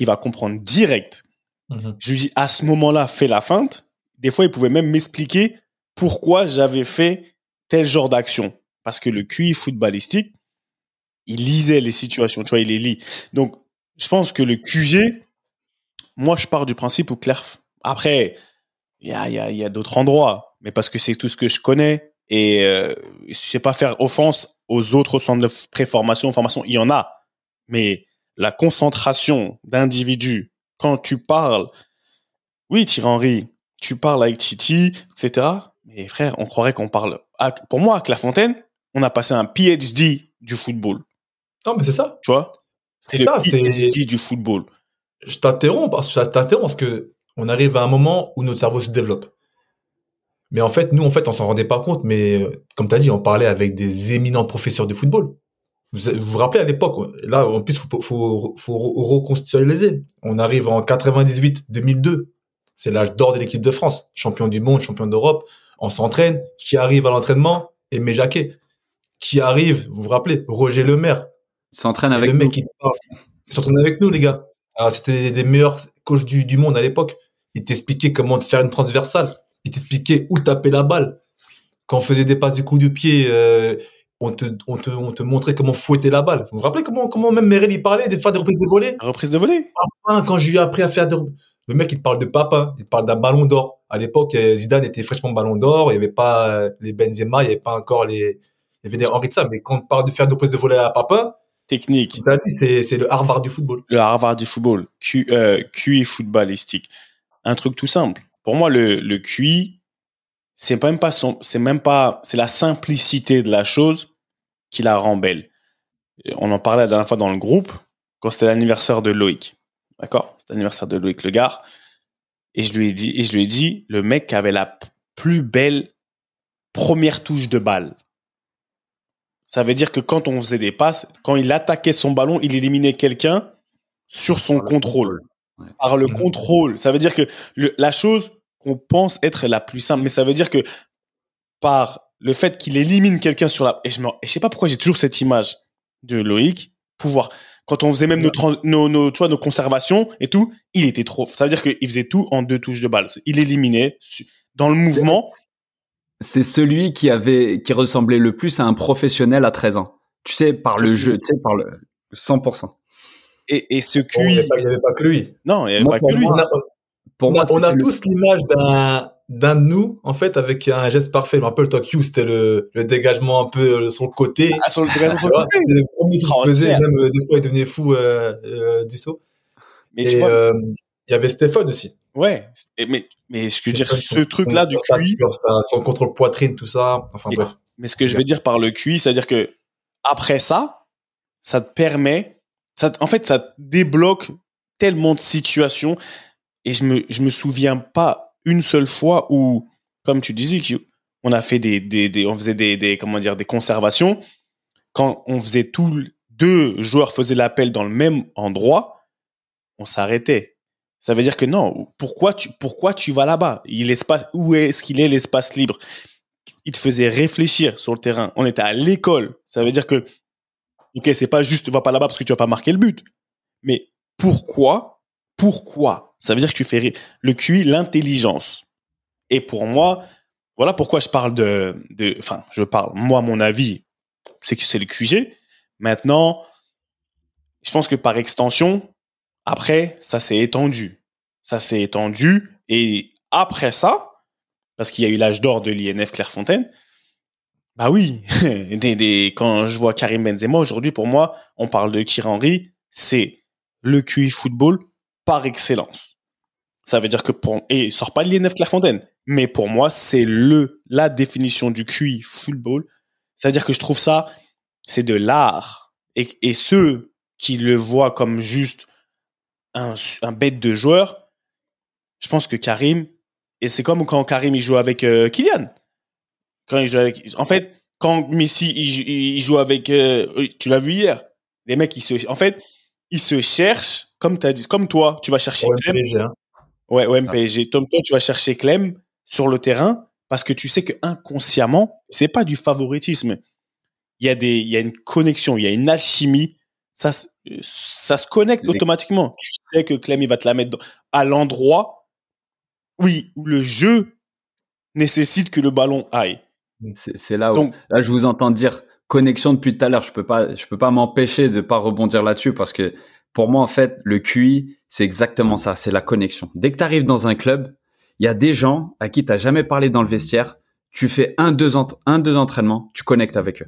il 0.00 0.06
va 0.06 0.16
comprendre 0.16 0.60
direct. 0.60 1.24
Mhm. 1.68 1.96
Je 1.98 2.10
lui 2.10 2.18
dis, 2.18 2.32
à 2.34 2.48
ce 2.48 2.64
moment-là, 2.64 3.06
fais 3.06 3.28
la 3.28 3.40
feinte. 3.40 3.86
Des 4.18 4.30
fois, 4.30 4.44
il 4.44 4.50
pouvait 4.50 4.68
même 4.68 4.90
m'expliquer 4.90 5.56
pourquoi 5.94 6.46
j'avais 6.46 6.84
fait 6.84 7.34
tel 7.68 7.86
genre 7.86 8.08
d'action. 8.08 8.58
Parce 8.82 9.00
que 9.00 9.10
le 9.10 9.22
QI 9.22 9.54
footballistique, 9.54 10.34
il 11.26 11.36
lisait 11.36 11.80
les 11.80 11.92
situations, 11.92 12.42
tu 12.42 12.50
vois, 12.50 12.60
il 12.60 12.68
les 12.68 12.78
lit. 12.78 13.02
Donc, 13.32 13.56
je 13.96 14.08
pense 14.08 14.32
que 14.32 14.42
le 14.42 14.56
QG, 14.56 15.23
moi, 16.16 16.36
je 16.36 16.46
pars 16.46 16.66
du 16.66 16.74
principe 16.74 17.10
où 17.10 17.16
Claire, 17.16 17.42
après, 17.82 18.36
il 19.00 19.08
y 19.08 19.12
a, 19.12 19.28
il 19.28 19.34
y 19.34 19.38
a, 19.38 19.50
il 19.50 19.56
y 19.56 19.64
a 19.64 19.68
d'autres 19.68 19.98
endroits, 19.98 20.56
mais 20.60 20.72
parce 20.72 20.88
que 20.88 20.98
c'est 20.98 21.14
tout 21.14 21.28
ce 21.28 21.36
que 21.36 21.48
je 21.48 21.60
connais 21.60 22.12
et 22.28 22.64
euh, 22.64 22.94
je 23.28 23.34
sais 23.34 23.58
pas 23.58 23.72
faire 23.72 24.00
offense 24.00 24.56
aux 24.68 24.94
autres 24.94 25.18
centres 25.18 25.42
de 25.46 25.52
préformation, 25.70 26.32
formation, 26.32 26.64
il 26.64 26.72
y 26.72 26.78
en 26.78 26.88
a. 26.90 27.12
Mais 27.68 28.06
la 28.36 28.50
concentration 28.52 29.58
d'individus, 29.64 30.52
quand 30.78 30.96
tu 30.96 31.22
parles, 31.22 31.66
oui, 32.70 32.86
Thierry 32.86 33.08
Henry, 33.08 33.46
tu 33.80 33.96
parles 33.96 34.22
avec 34.22 34.38
Titi, 34.38 34.92
etc. 35.18 35.46
Mais 35.84 36.08
frère, 36.08 36.34
on 36.38 36.46
croirait 36.46 36.72
qu'on 36.72 36.88
parle. 36.88 37.18
à- 37.38 37.50
pour 37.52 37.80
moi, 37.80 37.96
à 37.96 38.00
Clairefontaine, 38.00 38.54
on 38.94 39.02
a 39.02 39.10
passé 39.10 39.34
un 39.34 39.44
PhD 39.44 40.30
du 40.40 40.54
football. 40.56 41.00
Non, 41.66 41.76
mais 41.76 41.84
c'est 41.84 41.92
ça. 41.92 42.18
Tu 42.22 42.30
vois? 42.32 42.52
C'est 43.02 43.18
ça, 43.24 43.38
c'est- 43.40 43.50
PhD 43.50 44.06
du 44.06 44.16
football. 44.18 44.64
Je 45.26 45.38
t'interromps 45.38 45.90
parce, 45.90 46.12
je 46.12 46.20
t'interromps 46.20 46.62
parce 46.62 46.76
que 46.76 47.12
on 47.36 47.48
arrive 47.48 47.76
à 47.76 47.82
un 47.82 47.88
moment 47.88 48.32
où 48.36 48.44
notre 48.44 48.60
cerveau 48.60 48.80
se 48.80 48.90
développe. 48.90 49.26
Mais 50.50 50.60
en 50.60 50.68
fait, 50.68 50.92
nous, 50.92 51.02
en 51.02 51.10
fait, 51.10 51.26
on 51.26 51.32
s'en 51.32 51.46
rendait 51.46 51.64
pas 51.64 51.80
compte, 51.80 52.04
mais 52.04 52.40
euh, 52.40 52.62
comme 52.76 52.88
tu 52.88 52.94
as 52.94 52.98
dit, 52.98 53.10
on 53.10 53.18
parlait 53.18 53.46
avec 53.46 53.74
des 53.74 54.12
éminents 54.12 54.44
professeurs 54.44 54.86
de 54.86 54.94
football. 54.94 55.34
Vous 55.92 55.98
vous, 55.98 56.24
vous 56.24 56.38
rappelez 56.38 56.60
à 56.62 56.64
l'époque, 56.64 57.10
là, 57.22 57.46
en 57.46 57.60
plus, 57.62 57.76
faut, 57.76 58.00
faut, 58.00 58.54
faut. 58.56 59.26
On 60.22 60.38
arrive 60.38 60.68
en 60.68 60.80
98-2002. 60.82 62.28
C'est 62.76 62.90
l'âge 62.90 63.16
d'or 63.16 63.32
de 63.32 63.38
l'équipe 63.38 63.62
de 63.62 63.70
France. 63.70 64.10
Champion 64.14 64.48
du 64.48 64.60
monde, 64.60 64.80
champion 64.80 65.06
d'Europe. 65.06 65.44
On 65.78 65.90
s'entraîne. 65.90 66.42
Qui 66.58 66.76
arrive 66.76 67.06
à 67.06 67.10
l'entraînement? 67.10 67.70
Aimé 67.90 68.12
Jacquet. 68.12 68.56
Qui 69.20 69.40
arrive? 69.40 69.88
Vous 69.90 70.02
vous 70.02 70.08
rappelez? 70.08 70.44
Roger 70.48 70.82
Lemaire. 70.82 71.26
S'entraîne 71.72 72.12
avec 72.12 72.30
le 72.30 72.38
nous. 72.38 72.44
mec, 72.44 72.60
parle. 72.80 72.94
Il 73.48 73.52
s'entraîne 73.52 73.78
avec 73.78 74.00
nous, 74.00 74.10
les 74.10 74.20
gars. 74.20 74.46
Ah, 74.76 74.90
c'était 74.90 75.30
des 75.30 75.44
meilleurs 75.44 75.78
coachs 76.04 76.24
du, 76.24 76.44
du 76.44 76.56
monde 76.56 76.76
à 76.76 76.82
l'époque. 76.82 77.16
Il 77.54 77.64
t'expliquait 77.64 78.12
comment 78.12 78.38
te 78.38 78.44
faire 78.44 78.60
une 78.60 78.70
transversale. 78.70 79.28
Il 79.64 79.70
t'expliquait 79.70 80.26
où 80.30 80.38
taper 80.38 80.70
la 80.70 80.82
balle. 80.82 81.20
Quand 81.86 81.98
on 81.98 82.00
faisait 82.00 82.24
des 82.24 82.36
passes 82.36 82.56
du 82.56 82.64
coup 82.64 82.78
de 82.78 82.88
pied, 82.88 83.26
euh, 83.28 83.76
on 84.20 84.32
te, 84.32 84.46
on 84.66 84.76
te, 84.76 84.90
on 84.90 85.12
te 85.12 85.22
montrait 85.22 85.54
comment 85.54 85.72
fouetter 85.72 86.10
la 86.10 86.22
balle. 86.22 86.46
Vous 86.50 86.58
vous 86.58 86.64
rappelez 86.64 86.82
comment, 86.82 87.08
comment 87.08 87.30
même 87.30 87.46
Merel, 87.46 87.72
il 87.72 87.82
parlait 87.82 88.08
des 88.08 88.20
fois 88.20 88.32
des 88.32 88.38
reprises 88.38 88.58
de 88.58 88.68
volée? 88.68 88.96
Reprise 89.00 89.30
de 89.30 89.38
volée? 89.38 89.70
Quand 90.04 90.38
j'ai 90.38 90.58
appris 90.58 90.82
à 90.82 90.88
faire 90.88 91.06
des... 91.06 91.16
Le 91.66 91.74
mec, 91.74 91.92
il 91.92 91.98
te 91.98 92.02
parle 92.02 92.18
de 92.18 92.26
papa. 92.26 92.74
Il 92.78 92.84
te 92.84 92.88
parle 92.90 93.06
d'un 93.06 93.16
ballon 93.16 93.46
d'or. 93.46 93.80
À 93.88 93.96
l'époque, 93.96 94.34
euh, 94.34 94.56
Zidane 94.56 94.84
était 94.84 95.02
fraîchement 95.02 95.32
ballon 95.32 95.56
d'or. 95.56 95.92
Il 95.92 95.98
n'y 95.98 96.04
avait 96.04 96.12
pas 96.12 96.48
euh, 96.48 96.70
les 96.80 96.92
Benzema, 96.92 97.42
il 97.42 97.46
n'y 97.46 97.52
avait 97.52 97.60
pas 97.60 97.76
encore 97.76 98.04
les, 98.04 98.40
il 98.82 98.84
y 98.84 98.88
avait 98.88 98.98
des 98.98 99.06
Henri 99.06 99.28
de 99.28 99.32
ça. 99.32 99.46
Mais 99.50 99.60
quand 99.60 99.76
on 99.76 99.80
te 99.80 99.86
parle 99.86 100.04
de 100.04 100.10
faire 100.10 100.26
des 100.26 100.34
reprises 100.34 100.50
de 100.50 100.56
volée 100.56 100.76
à 100.76 100.90
papa, 100.90 101.38
Technique. 101.66 102.20
c'est, 102.46 102.98
le 102.98 103.10
Harvard 103.12 103.40
du 103.40 103.48
football. 103.48 103.82
le 103.88 103.98
Harvard 103.98 104.36
du 104.36 104.44
football, 104.44 104.86
Q, 105.00 105.26
euh, 105.30 105.62
QI 105.72 106.04
footballistique. 106.04 106.90
Un 107.44 107.54
truc 107.54 107.74
tout 107.74 107.86
simple. 107.86 108.22
Pour 108.42 108.56
moi, 108.56 108.68
le, 108.68 109.00
le 109.00 109.18
QI, 109.18 109.80
c'est 110.56 110.82
même 110.82 110.98
pas 110.98 111.10
c'est 111.10 111.58
même 111.58 111.80
pas, 111.80 112.20
c'est 112.22 112.36
la 112.36 112.48
simplicité 112.48 113.42
de 113.42 113.50
la 113.50 113.64
chose 113.64 114.14
qui 114.70 114.82
la 114.82 114.96
rend 114.96 115.16
belle. 115.16 115.50
Et 116.24 116.34
On 116.36 116.52
en 116.52 116.58
parlait 116.58 116.82
la 116.82 116.88
dernière 116.88 117.08
fois 117.08 117.16
dans 117.16 117.30
le 117.30 117.38
groupe, 117.38 117.72
quand 118.20 118.30
c'était 118.30 118.46
l'anniversaire 118.46 119.02
de 119.02 119.10
Loïc. 119.10 119.56
D'accord? 119.98 120.36
C'était 120.38 120.54
l'anniversaire 120.54 120.88
de 120.88 120.96
Loïc 120.96 121.22
Le 121.22 121.30
Gars. 121.30 121.62
Et 122.54 122.62
je 122.62 122.72
lui 122.74 122.88
ai 122.88 122.92
dit, 122.92 123.12
et 123.16 123.24
je 123.24 123.32
lui 123.32 123.42
ai 123.42 123.46
dit, 123.46 123.84
le 123.88 124.02
mec 124.02 124.26
qui 124.26 124.34
avait 124.34 124.52
la 124.52 124.78
plus 125.16 125.42
belle 125.42 125.90
première 126.72 127.22
touche 127.22 127.48
de 127.48 127.58
balle. 127.58 127.96
Ça 129.46 129.62
veut 129.62 129.74
dire 129.74 129.92
que 129.92 130.00
quand 130.00 130.26
on 130.28 130.36
faisait 130.40 130.58
des 130.58 130.72
passes, 130.72 131.06
quand 131.22 131.36
il 131.36 131.52
attaquait 131.52 131.92
son 131.92 132.12
ballon, 132.12 132.40
il 132.42 132.54
éliminait 132.54 132.94
quelqu'un 132.94 133.50
sur 134.08 134.38
son 134.38 134.54
Par 134.54 134.64
le 134.64 134.68
contrôle. 134.70 135.20
Par 135.78 135.96
le 135.96 136.06
Mhm. 136.06 136.14
contrôle. 136.18 136.78
Ça 136.78 136.90
veut 136.92 136.98
dire 136.98 137.14
que 137.14 137.26
le- 137.54 137.74
la 137.78 137.92
chose 137.92 138.32
qu'on 138.58 138.76
pense 138.76 139.18
être 139.22 139.46
la 139.46 139.60
plus 139.60 139.80
simple, 139.80 140.02
mais 140.02 140.08
ça 140.08 140.24
veut 140.24 140.34
dire 140.34 140.50
que 140.50 140.62
par 141.60 142.00
le 142.20 142.32
fait 142.32 142.56
qu'il 142.58 142.76
élimine 142.76 143.20
quelqu'un 143.20 143.48
sur 143.48 143.64
la... 143.64 143.80
Et 143.84 143.90
je, 143.90 144.00
me... 144.00 144.08
et 144.08 144.26
je 144.26 144.30
sais 144.30 144.40
pas 144.40 144.48
pourquoi 144.50 144.68
j'ai 144.68 144.76
toujours 144.76 144.96
cette 144.96 145.20
image 145.20 145.56
de 146.02 146.16
Loïc, 146.18 146.72
pouvoir... 146.98 147.30
Quand 147.66 147.82
on 147.82 147.90
faisait 147.92 148.06
même 148.06 148.20
nos, 148.20 148.28
trans- 148.30 148.56
nos, 148.62 148.90
nos, 148.90 149.10
tu 149.10 149.18
vois, 149.18 149.28
nos 149.28 149.38
conservations 149.38 150.10
et 150.20 150.28
tout, 150.28 150.52
il 150.74 150.84
était 150.84 151.04
trop... 151.04 151.24
Ça 151.26 151.44
veut 151.44 151.50
dire 151.50 151.62
qu'il 151.62 151.88
faisait 151.88 152.04
tout 152.04 152.26
en 152.30 152.42
deux 152.42 152.58
touches 152.58 152.82
de 152.82 152.88
balle. 152.88 153.06
Il 153.24 153.38
éliminait 153.38 153.96
dans 154.54 154.68
le 154.68 154.74
mouvement. 154.74 155.30
C'est 156.20 156.42
celui 156.42 156.92
qui 156.92 157.10
avait, 157.10 157.60
qui 157.62 157.72
ressemblait 157.72 158.18
le 158.18 158.34
plus 158.36 158.60
à 158.60 158.64
un 158.64 158.74
professionnel 158.74 159.44
à 159.44 159.50
13 159.50 159.76
ans. 159.76 159.96
Tu 160.24 160.32
sais, 160.32 160.52
par 160.52 160.78
le 160.78 160.94
jeu, 160.96 161.18
tu 161.18 161.26
sais, 161.26 161.40
par 161.42 161.54
le 161.54 161.80
100%. 162.14 162.70
Et, 163.48 163.76
et 163.76 163.80
ce 163.82 163.98
Bon, 163.98 164.06
il 164.20 164.26
n'y 164.28 164.32
QI... 164.32 164.38
avait, 164.38 164.48
pas- 164.48 164.56
il 164.58 164.62
y 164.62 164.66
avait 164.66 164.80
pas 164.80 164.92
que 164.94 165.02
lui. 165.02 165.34
non, 165.44 165.66
il 165.66 165.70
n'y 165.70 165.74
avait 165.76 165.84
Moi, 165.84 165.98
pas 165.98 166.06
que 166.08 166.14
lui. 166.14 166.26
On 166.26 166.38
a, 166.38 166.48
Pour 167.18 167.28
on 167.28 167.32
moi, 167.32 167.42
a, 167.42 167.52
on 167.52 167.62
a 167.62 167.74
tous 167.76 168.04
l'image 168.04 168.40
d'un 168.48 169.10
d'un 169.30 169.56
de 169.56 169.60
nous, 169.62 170.00
en 170.02 170.12
fait, 170.12 170.36
avec 170.36 170.68
un 170.68 170.88
geste 170.90 171.10
parfait. 171.10 171.38
Je 171.38 171.40
me 171.40 171.46
rappelle, 171.46 171.68
toi, 171.70 171.80
Q, 171.80 172.02
c'était 172.02 172.24
le, 172.24 172.70
le 172.74 172.84
dégagement 172.84 173.40
un 173.46 173.48
peu 173.48 173.84
euh, 173.84 173.90
sur 173.90 174.04
le 174.04 174.10
côté. 174.10 174.50
Ah, 174.66 174.70
sur 174.70 174.82
le, 174.84 174.90
sur 174.90 174.98
Tu 174.98 175.06
le 175.06 175.30
côté. 175.30 175.58
Le 175.66 175.82
premier 175.96 176.44
faisait. 176.46 176.78
Même, 176.78 176.98
euh, 176.98 177.10
des 177.10 177.26
fois, 177.26 177.38
il 177.38 177.40
devenait 177.40 177.64
fou 177.64 177.94
euh, 177.94 178.34
euh, 178.44 178.84
du 178.84 178.98
saut. 178.98 179.22
Mais 179.96 180.04
Et 180.04 180.08
tu 180.08 180.18
vois, 180.18 180.28
euh, 180.28 180.52
il 181.08 181.12
y 181.12 181.14
avait 181.14 181.28
Stéphane 181.30 181.66
aussi. 181.68 181.96
Ouais. 182.14 182.48
Et- 182.76 182.86
mais, 182.86 183.08
mais 183.28 183.50
ce 183.50 183.60
que 183.62 183.70
je 183.70 183.76
veux 183.76 183.84
dire, 183.84 183.92
ce 183.92 184.20
truc-là 184.20 184.66
du 184.66 184.76
sa- 184.86 184.96
Son 185.70 185.82
contrôle 185.82 186.14
poitrine, 186.14 186.56
tout 186.56 186.66
ça. 186.66 187.08
Enfin, 187.12 187.30
Et- 187.30 187.36
bref. 187.36 187.56
Mais 187.78 187.88
ce 187.88 187.96
que 187.96 188.06
je 188.06 188.16
veux 188.16 188.22
dire 188.24 188.42
par 188.42 188.58
le 188.58 188.70
QI, 188.70 188.98
c'est-à-dire 188.98 189.26
que 189.26 189.52
après 190.04 190.38
ça, 190.38 190.86
ça 191.40 191.60
te 191.60 191.72
permet, 191.72 192.40
ça, 192.78 192.92
en 193.00 193.06
fait, 193.08 193.26
ça 193.26 193.38
te 193.40 193.52
débloque 193.58 194.28
tellement 194.78 195.14
de 195.14 195.20
situations. 195.20 195.96
Et 196.64 196.72
je 196.72 196.84
me, 196.84 197.02
je 197.08 197.22
me 197.22 197.30
souviens 197.30 197.76
pas 197.76 198.36
une 198.44 198.62
seule 198.62 198.86
fois 198.86 199.26
où, 199.30 199.68
comme 200.04 200.20
tu 200.20 200.32
disais, 200.32 200.60
on 201.24 201.32
a 201.32 201.40
fait 201.42 201.58
des, 201.58 201.80
des, 201.80 202.08
des- 202.08 202.26
on 202.26 202.34
faisait 202.34 202.54
des, 202.54 202.76
des, 202.76 202.96
comment 202.96 203.18
dire, 203.18 203.34
des 203.36 203.44
conservations. 203.44 204.20
Quand 204.92 205.24
on 205.26 205.38
faisait 205.40 205.64
tous 205.64 206.04
deux 206.30 206.80
joueurs 206.80 207.12
faisaient 207.12 207.34
l'appel 207.34 207.72
dans 207.72 207.82
le 207.84 207.90
même 207.90 208.24
endroit, 208.36 209.00
on 209.78 209.86
s'arrêtait. 209.86 210.53
Ça 211.04 211.12
veut 211.12 211.22
dire 211.22 211.36
que 211.36 211.44
non, 211.44 211.88
pourquoi 211.98 212.32
tu, 212.32 212.48
pourquoi 212.58 212.94
tu 212.94 213.12
vas 213.12 213.26
là-bas? 213.26 213.62
Il 213.66 213.88
l'espace, 213.88 214.24
où 214.32 214.54
est-ce 214.54 214.82
qu'il 214.82 215.00
est 215.00 215.08
l'espace 215.08 215.54
libre? 215.54 215.78
il 216.64 216.72
te 216.72 216.78
faisait 216.78 217.08
réfléchir 217.08 217.78
sur 217.78 217.92
le 217.92 217.98
terrain. 217.98 218.32
On 218.36 218.46
était 218.46 218.62
à 218.62 218.72
l'école. 218.72 219.36
Ça 219.46 219.62
veut 219.62 219.72
dire 219.72 219.86
que, 219.86 220.06
ok, 220.94 221.10
c'est 221.14 221.26
pas 221.26 221.42
juste, 221.42 221.68
va 221.68 221.80
pas 221.82 221.92
là-bas 221.92 222.06
parce 222.06 222.18
que 222.18 222.24
tu 222.24 222.32
vas 222.32 222.36
pas 222.36 222.46
marquer 222.46 222.72
le 222.72 222.78
but. 222.78 223.04
Mais 223.62 223.88
pourquoi, 224.16 225.02
pourquoi? 225.36 226.14
Ça 226.18 226.34
veut 226.34 226.40
dire 226.40 226.50
que 226.50 226.56
tu 226.56 226.64
fais 226.64 226.94
le 227.20 227.32
QI, 227.34 227.64
l'intelligence. 227.64 228.64
Et 229.30 229.40
pour 229.40 229.66
moi, 229.66 230.04
voilà 230.56 230.72
pourquoi 230.72 231.00
je 231.00 231.08
parle 231.08 231.34
de, 231.34 231.78
de, 231.90 232.16
enfin, 232.18 232.44
je 232.52 232.62
parle, 232.62 232.92
moi, 232.94 233.20
mon 233.20 233.40
avis, 233.40 233.84
c'est 234.40 234.56
que 234.56 234.62
c'est 234.62 234.78
le 234.78 234.86
QG. 234.86 235.36
Maintenant, 235.80 236.42
je 237.62 237.70
pense 237.70 237.88
que 237.88 237.96
par 237.96 238.16
extension, 238.16 238.93
après, 239.44 239.98
ça 240.00 240.20
s'est 240.20 240.38
étendu. 240.38 241.02
Ça 241.42 241.60
s'est 241.60 241.82
étendu. 241.82 242.60
Et 242.68 243.12
après 243.30 243.72
ça, 243.72 244.10
parce 244.76 244.90
qu'il 244.90 245.04
y 245.04 245.06
a 245.06 245.10
eu 245.10 245.16
l'âge 245.16 245.40
d'or 245.40 245.60
de 245.60 245.70
l'INF 245.70 246.12
Clairefontaine, 246.12 246.70
bah 247.76 247.90
oui, 247.90 248.22
des, 248.70 248.96
des, 248.96 249.32
quand 249.36 249.66
je 249.66 249.78
vois 249.78 249.94
Karim 249.94 250.24
Benzema 250.24 250.58
aujourd'hui, 250.58 250.92
pour 250.92 251.06
moi, 251.06 251.36
on 251.56 251.68
parle 251.68 251.92
de 251.92 252.02
Thierry 252.02 252.28
Henry, 252.28 252.70
c'est 252.90 253.44
le 253.82 254.00
QI 254.00 254.30
football 254.30 254.78
par 255.24 255.44
excellence. 255.44 256.16
Ça 256.86 257.00
veut 257.00 257.08
dire 257.08 257.22
que 257.22 257.32
pour 257.32 257.62
et 257.68 257.86
il 257.86 257.92
sort 257.92 258.12
pas 258.12 258.24
de 258.24 258.30
l'INF 258.30 258.54
Clairefontaine, 258.54 259.06
mais 259.26 259.48
pour 259.48 259.68
moi, 259.68 259.90
c'est 259.90 260.24
le 260.24 260.82
la 260.88 261.08
définition 261.08 261.70
du 261.70 261.84
QI 261.84 262.22
football. 262.22 262.86
Ça 263.34 263.48
veut 263.48 263.52
dire 263.52 263.64
que 263.64 263.72
je 263.72 263.80
trouve 263.80 263.98
ça, 263.98 264.26
c'est 264.86 265.02
de 265.02 265.14
l'art. 265.14 265.94
Et, 266.14 266.28
et 266.42 266.54
ceux 266.54 267.12
qui 267.38 267.56
le 267.56 267.74
voient 267.74 268.12
comme 268.12 268.40
juste 268.40 268.86
un, 269.74 269.94
un 270.22 270.32
bête 270.32 270.60
de 270.60 270.74
joueur, 270.74 271.28
je 272.20 272.28
pense 272.28 272.46
que 272.46 272.56
Karim, 272.56 273.06
et 273.60 273.68
c'est 273.68 273.82
comme 273.82 274.04
quand 274.06 274.24
Karim 274.24 274.54
il 274.54 274.60
joue 274.60 274.76
avec 274.76 275.04
euh, 275.04 275.28
Kylian. 275.28 275.72
Quand 276.66 276.78
il 276.78 276.88
joue 276.88 276.98
avec, 276.98 277.28
en 277.36 277.44
fait, 277.44 277.82
quand 277.98 278.28
Messi 278.28 278.70
il, 278.70 279.08
il 279.36 279.40
joue 279.40 279.58
avec, 279.58 279.90
euh, 279.90 280.48
tu 280.58 280.68
l'as 280.68 280.78
vu 280.78 280.92
hier, 280.92 281.22
les 281.66 281.76
mecs 281.76 281.96
ils 281.96 282.00
se, 282.00 282.26
en 282.28 282.34
fait, 282.34 282.62
ils 283.10 283.20
se 283.20 283.40
cherchent 283.40 284.08
comme 284.24 284.38
as 284.42 284.54
dit, 284.54 284.64
comme 284.64 284.88
toi, 284.88 285.18
tu 285.22 285.30
vas 285.30 285.38
chercher 285.38 285.66
Clem. 285.82 285.98
Hein. 286.18 286.32
Ouais, 286.88 287.06
ouais, 287.06 287.20
MPG. 287.20 287.68
Comme 287.70 287.86
toi, 287.86 288.00
tu 288.02 288.14
vas 288.14 288.20
chercher 288.20 288.56
Clem 288.56 288.98
sur 289.26 289.48
le 289.48 289.58
terrain 289.58 290.08
parce 290.28 290.44
que 290.44 290.54
tu 290.54 290.66
sais 290.66 290.82
que 290.82 290.94
inconsciemment, 291.02 292.02
c'est 292.08 292.28
pas 292.28 292.44
du 292.44 292.56
favoritisme. 292.56 293.36
Il 294.20 294.26
y 294.26 294.30
a 294.30 294.34
des, 294.34 294.56
il 294.60 294.68
y 294.68 294.78
a 294.78 294.80
une 294.80 294.96
connexion, 294.96 295.58
il 295.58 295.64
y 295.64 295.66
a 295.66 295.70
une 295.70 295.90
alchimie. 295.90 296.56
Ça, 296.94 297.10
ça 297.60 298.16
se 298.16 298.26
connecte 298.26 298.66
automatiquement. 298.66 299.34
Tu 299.38 299.50
sais 299.78 299.84
que 299.84 299.94
Clem, 299.94 300.22
il 300.22 300.28
va 300.28 300.36
te 300.36 300.46
la 300.46 300.54
mettre 300.54 300.78
à 301.12 301.24
l'endroit, 301.24 302.08
oui, 302.98 303.32
où 303.36 303.44
le 303.46 303.62
jeu 303.62 304.16
nécessite 304.94 305.50
que 305.50 305.60
le 305.60 305.70
ballon 305.70 306.06
aille. 306.12 306.40
C'est 306.94 307.36
là 307.36 307.52
où, 307.52 307.56
Donc, 307.56 307.74
là, 307.90 308.02
je 308.02 308.10
vous 308.10 308.24
entends 308.24 308.50
dire 308.50 308.82
connexion 309.06 309.54
depuis 309.54 309.76
tout 309.76 309.84
à 309.84 309.88
l'heure. 309.88 310.02
Je 310.02 310.12
peux 310.12 310.26
pas, 310.26 310.54
je 310.54 310.66
peux 310.66 310.78
pas 310.78 310.90
m'empêcher 310.90 311.48
de 311.48 311.60
pas 311.60 311.78
rebondir 311.78 312.22
là-dessus 312.22 312.52
parce 312.52 312.72
que 312.72 312.94
pour 313.32 313.50
moi, 313.50 313.62
en 313.62 313.66
fait, 313.66 313.98
le 314.04 314.18
QI, 314.20 314.78
c'est 314.88 315.04
exactement 315.04 315.56
ça. 315.56 315.76
C'est 315.76 315.90
la 315.90 316.00
connexion. 316.00 316.50
Dès 316.54 316.70
que 316.72 316.76
tu 316.76 316.84
arrives 316.84 317.04
dans 317.04 317.26
un 317.26 317.34
club, 317.34 317.74
il 318.18 318.26
y 318.26 318.28
a 318.28 318.34
des 318.34 318.54
gens 318.54 318.96
à 319.00 319.08
qui 319.08 319.24
tu 319.24 319.38
jamais 319.38 319.64
parlé 319.64 319.90
dans 319.90 320.02
le 320.02 320.08
vestiaire. 320.08 320.56
Tu 320.90 321.08
fais 321.08 321.34
un, 321.38 321.50
deux, 321.50 321.72
un, 322.06 322.18
deux 322.20 322.36
entraînements, 322.36 322.92
tu 322.94 323.02
connectes 323.02 323.36
avec 323.36 323.62
eux. 323.62 323.66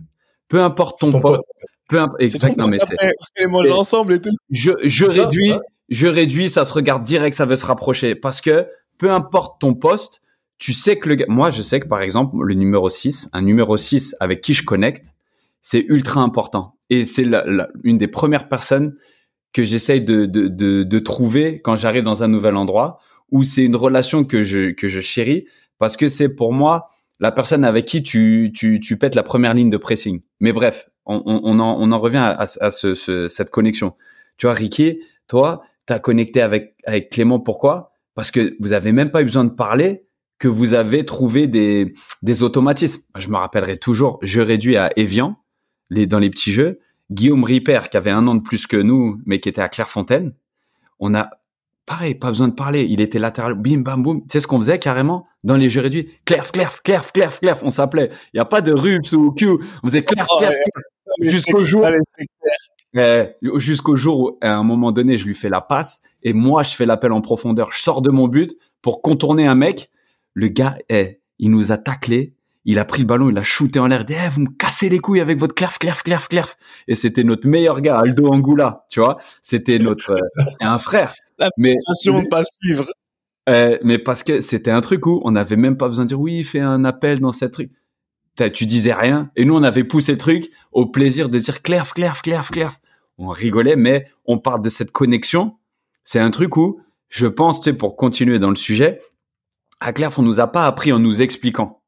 Peu 0.49 0.63
importe 0.63 1.01
ton, 1.01 1.11
poste, 1.21 1.43
peu 1.89 1.99
importe, 1.99 2.23
exactement, 2.23 2.69
mais 2.69 2.79
c'est, 2.79 3.47
ensemble 3.73 4.15
et 4.15 4.21
tout. 4.21 4.31
Je, 4.51 4.71
je 4.85 5.05
réduis, 5.05 5.55
je 5.89 6.07
réduis, 6.07 6.49
ça 6.49 6.64
se 6.64 6.72
regarde 6.72 7.03
direct, 7.03 7.37
ça 7.37 7.47
veut 7.47 7.57
se 7.57 7.66
rapprocher 7.66 8.14
parce 8.14 8.41
que 8.41 8.66
peu 8.99 9.11
importe 9.11 9.61
ton 9.61 9.74
poste, 9.74 10.22
tu 10.59 10.72
sais 10.72 10.97
que 10.99 11.09
le 11.09 11.14
gars, 11.16 11.26
moi, 11.28 11.51
je 11.51 11.62
sais 11.62 11.80
que 11.80 11.87
par 11.87 12.03
exemple, 12.03 12.37
le 12.43 12.55
numéro 12.55 12.89
6, 12.89 13.28
un 13.32 13.43
numéro 13.43 13.76
6 13.76 14.16
avec 14.20 14.41
qui 14.41 14.55
je 14.55 14.64
connecte, 14.64 15.14
c'est 15.62 15.84
ultra 15.89 16.20
important. 16.20 16.76
Et 16.91 17.05
c'est 17.05 17.26
une 17.82 17.99
des 17.99 18.09
premières 18.09 18.49
personnes 18.49 18.97
que 19.53 19.64
j'essaye 19.64 20.01
de, 20.03 20.26
de, 20.26 20.49
de, 20.49 20.82
de, 20.82 20.99
trouver 20.99 21.61
quand 21.61 21.76
j'arrive 21.76 22.03
dans 22.05 22.22
un 22.22 22.28
nouvel 22.28 22.57
endroit, 22.57 23.01
où 23.30 23.43
c'est 23.43 23.64
une 23.64 23.76
relation 23.76 24.24
que 24.24 24.43
je, 24.43 24.70
que 24.70 24.89
je 24.89 25.01
chéris, 25.01 25.47
parce 25.78 25.97
que 25.97 26.09
c'est 26.09 26.34
pour 26.34 26.53
moi 26.53 26.91
la 27.18 27.32
personne 27.32 27.64
avec 27.64 27.87
qui 27.87 28.03
tu, 28.03 28.53
tu, 28.55 28.80
tu 28.80 28.99
pètes 28.99 29.14
la 29.14 29.22
première 29.22 29.55
ligne 29.55 29.70
de 29.70 29.78
pressing. 29.78 30.20
Mais 30.41 30.53
bref, 30.53 30.89
on, 31.07 31.22
on, 31.24 31.59
en, 31.59 31.76
on 31.80 31.91
en 31.91 31.99
revient 31.99 32.18
à, 32.18 32.37
à 32.39 32.70
ce, 32.70 32.95
ce, 32.95 33.28
cette 33.28 33.51
connexion. 33.51 33.95
Tu 34.37 34.47
vois, 34.47 34.55
Ricky, 34.55 35.01
toi, 35.26 35.62
as 35.93 35.99
connecté 35.99 36.43
avec, 36.43 36.74
avec 36.84 37.11
Clément, 37.11 37.41
pourquoi? 37.41 37.93
Parce 38.14 38.30
que 38.30 38.57
vous 38.61 38.72
avez 38.72 38.93
même 38.93 39.11
pas 39.11 39.22
eu 39.22 39.24
besoin 39.24 39.45
de 39.45 39.51
parler, 39.51 40.07
que 40.39 40.49
vous 40.49 40.74
avez 40.74 41.07
trouvé 41.07 41.47
des, 41.47 41.95
des 42.22 42.43
automatismes. 42.43 43.03
Je 43.16 43.28
me 43.28 43.37
rappellerai 43.37 43.78
toujours, 43.78 44.18
je 44.22 44.41
réduis 44.41 44.76
à 44.76 44.91
Evian, 44.97 45.37
les, 45.91 46.07
dans 46.07 46.18
les 46.18 46.30
petits 46.30 46.53
jeux, 46.53 46.80
Guillaume 47.11 47.45
Ripper, 47.45 47.80
qui 47.91 47.97
avait 47.97 48.11
un 48.11 48.26
an 48.26 48.34
de 48.34 48.43
plus 48.43 48.66
que 48.66 48.76
nous, 48.76 49.20
mais 49.24 49.41
qui 49.41 49.49
était 49.49 49.61
à 49.61 49.68
Clairefontaine, 49.68 50.34
on 50.99 51.14
a, 51.14 51.30
pareil, 51.87 52.14
pas 52.14 52.28
besoin 52.28 52.49
de 52.49 52.55
parler, 52.55 52.82
il 52.82 53.01
était 53.01 53.18
latéral, 53.18 53.55
bim, 53.55 53.80
bam, 53.80 54.03
boum. 54.03 54.22
Tu 54.22 54.26
sais 54.30 54.41
ce 54.41 54.47
qu'on 54.47 54.59
faisait 54.59 54.78
carrément? 54.78 55.26
Dans 55.45 55.57
les 55.57 55.70
jeux 55.70 55.82
réduits 55.82 56.11
Claire, 56.24 56.51
Claire, 56.51 56.82
Claire, 56.82 57.12
Claire, 57.12 57.39
Claire, 57.39 57.59
on 57.62 57.70
s'appelait. 57.70 58.11
Il 58.32 58.37
n'y 58.37 58.41
a 58.41 58.45
pas 58.45 58.61
de 58.61 58.72
Rups 58.72 59.12
ou 59.12 59.30
Q, 59.32 59.47
on 59.82 59.87
faisait 59.87 60.03
Claire, 60.03 60.26
Claire, 60.39 60.53
Jusqu'au 61.20 61.64
jour, 61.64 61.87
jusqu'au 63.57 63.97
jour 63.97 64.20
où, 64.20 64.38
à 64.40 64.55
un 64.55 64.62
moment 64.62 64.92
donné, 64.92 65.18
je 65.18 65.26
lui 65.26 65.34
fais 65.34 65.49
la 65.49 65.61
passe 65.61 66.03
et 66.22 66.32
moi, 66.32 66.62
je 66.62 66.74
fais 66.74 66.86
l'appel 66.86 67.12
en 67.12 67.20
profondeur. 67.20 67.72
Je 67.72 67.80
sors 67.80 68.03
de 68.03 68.11
mon 68.11 68.28
but 68.28 68.57
pour 68.82 69.03
contourner 69.03 69.47
un 69.47 69.55
mec. 69.55 69.90
Le 70.34 70.49
gars, 70.49 70.76
eh, 70.88 71.20
il 71.38 71.51
nous 71.51 71.72
a 71.72 71.78
taclé 71.78 72.36
il 72.68 72.80
a 72.80 72.84
pris 72.84 73.03
le 73.03 73.07
ballon, 73.07 73.30
il 73.30 73.38
a 73.38 73.44
shooté 73.44 73.78
en 73.78 73.86
l'air, 73.86 74.05
dit 74.05 74.14
eh, 74.14 74.28
vous 74.28 74.40
me 74.40 74.49
cassez 74.59 74.88
les 74.88 74.99
couilles 74.99 75.20
avec 75.20 75.38
votre 75.38 75.55
clerf, 75.55 75.78
clerf, 75.78 76.03
clerf, 76.03 76.28
clerf. 76.28 76.57
Et 76.88 76.97
c'était 76.97 77.22
notre 77.22 77.49
meilleur 77.49 77.80
gars, 77.80 78.01
Aldo 78.01 78.26
Angula, 78.26 78.84
tu 78.90 78.99
vois. 78.99 79.18
C'était 79.40 79.78
notre 79.78 80.11
euh, 80.11 80.44
un 80.61 80.78
frère. 80.78 81.14
La 81.38 81.49
mais 81.59 81.74
de 81.74 82.28
pas 82.28 82.42
suivre. 82.44 82.86
Euh, 83.49 83.78
mais 83.84 83.99
parce 83.99 84.24
que 84.24 84.40
c'était 84.40 84.72
un 84.72 84.80
truc 84.80 85.07
où 85.07 85.20
on 85.24 85.30
n'avait 85.30 85.57
même 85.57 85.76
pas 85.76 85.86
besoin 85.86 86.05
de 86.05 86.09
dire 86.09 86.20
oui, 86.20 86.42
fais 86.42 86.59
un 86.59 86.84
appel 86.84 87.20
dans 87.20 87.30
cette 87.30 87.53
truc. 87.53 87.70
Tu 88.53 88.66
disais 88.66 88.92
rien. 88.92 89.30
Et 89.36 89.44
nous, 89.44 89.55
on 89.55 89.62
avait 89.62 89.84
poussé 89.84 90.12
le 90.12 90.18
truc 90.18 90.51
au 90.72 90.86
plaisir 90.86 91.28
de 91.28 91.38
dire 91.38 91.62
clerf, 91.62 91.94
clerf, 91.94 92.20
clerf, 92.20 92.51
clerf. 92.51 92.80
On 93.19 93.29
rigolait, 93.29 93.77
mais 93.77 94.09
on 94.27 94.39
parle 94.39 94.62
de 94.62 94.69
cette 94.69 94.93
connexion. 94.93 95.57
C'est 96.05 96.21
un 96.21 96.31
truc 96.31 96.57
où, 96.57 96.81
je 97.09 97.27
pense, 97.27 97.61
tu 97.61 97.71
sais, 97.71 97.77
pour 97.77 97.97
continuer 97.97 98.39
dans 98.39 98.51
le 98.51 98.57
sujet, 98.57 99.01
à 99.81 99.93
Clerf, 99.93 100.19
on 100.19 100.23
nous 100.23 100.41
a 100.41 100.47
pas 100.47 100.67
appris 100.67 100.93
en 100.93 100.99
nous 100.99 101.23
expliquant 101.23 101.83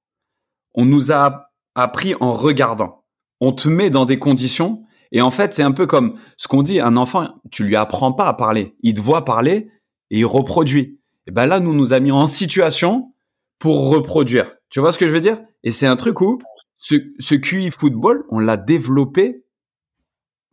on 0.78 0.84
nous 0.84 1.10
a 1.10 1.50
appris 1.74 2.14
en 2.20 2.32
regardant. 2.32 3.04
On 3.40 3.52
te 3.52 3.68
met 3.68 3.90
dans 3.90 4.06
des 4.06 4.20
conditions 4.20 4.84
et 5.10 5.20
en 5.20 5.32
fait, 5.32 5.52
c'est 5.52 5.64
un 5.64 5.72
peu 5.72 5.86
comme 5.86 6.18
ce 6.36 6.46
qu'on 6.46 6.62
dit, 6.62 6.78
un 6.78 6.96
enfant, 6.96 7.40
tu 7.50 7.64
lui 7.64 7.74
apprends 7.74 8.12
pas 8.12 8.26
à 8.26 8.32
parler. 8.32 8.76
Il 8.82 8.94
te 8.94 9.00
voit 9.00 9.24
parler 9.24 9.70
et 10.10 10.20
il 10.20 10.24
reproduit. 10.24 11.00
Et 11.26 11.32
ben 11.32 11.46
là, 11.46 11.58
nous 11.58 11.74
nous 11.74 11.92
a 11.92 11.98
mis 11.98 12.12
en 12.12 12.28
situation 12.28 13.12
pour 13.58 13.90
reproduire. 13.90 14.52
Tu 14.70 14.78
vois 14.78 14.92
ce 14.92 14.98
que 14.98 15.08
je 15.08 15.12
veux 15.12 15.20
dire? 15.20 15.40
Et 15.64 15.72
c'est 15.72 15.86
un 15.86 15.96
truc 15.96 16.20
où 16.20 16.38
ce, 16.76 16.94
ce 17.18 17.34
QI 17.34 17.72
football, 17.72 18.24
on 18.30 18.38
l'a 18.38 18.56
développé 18.56 19.44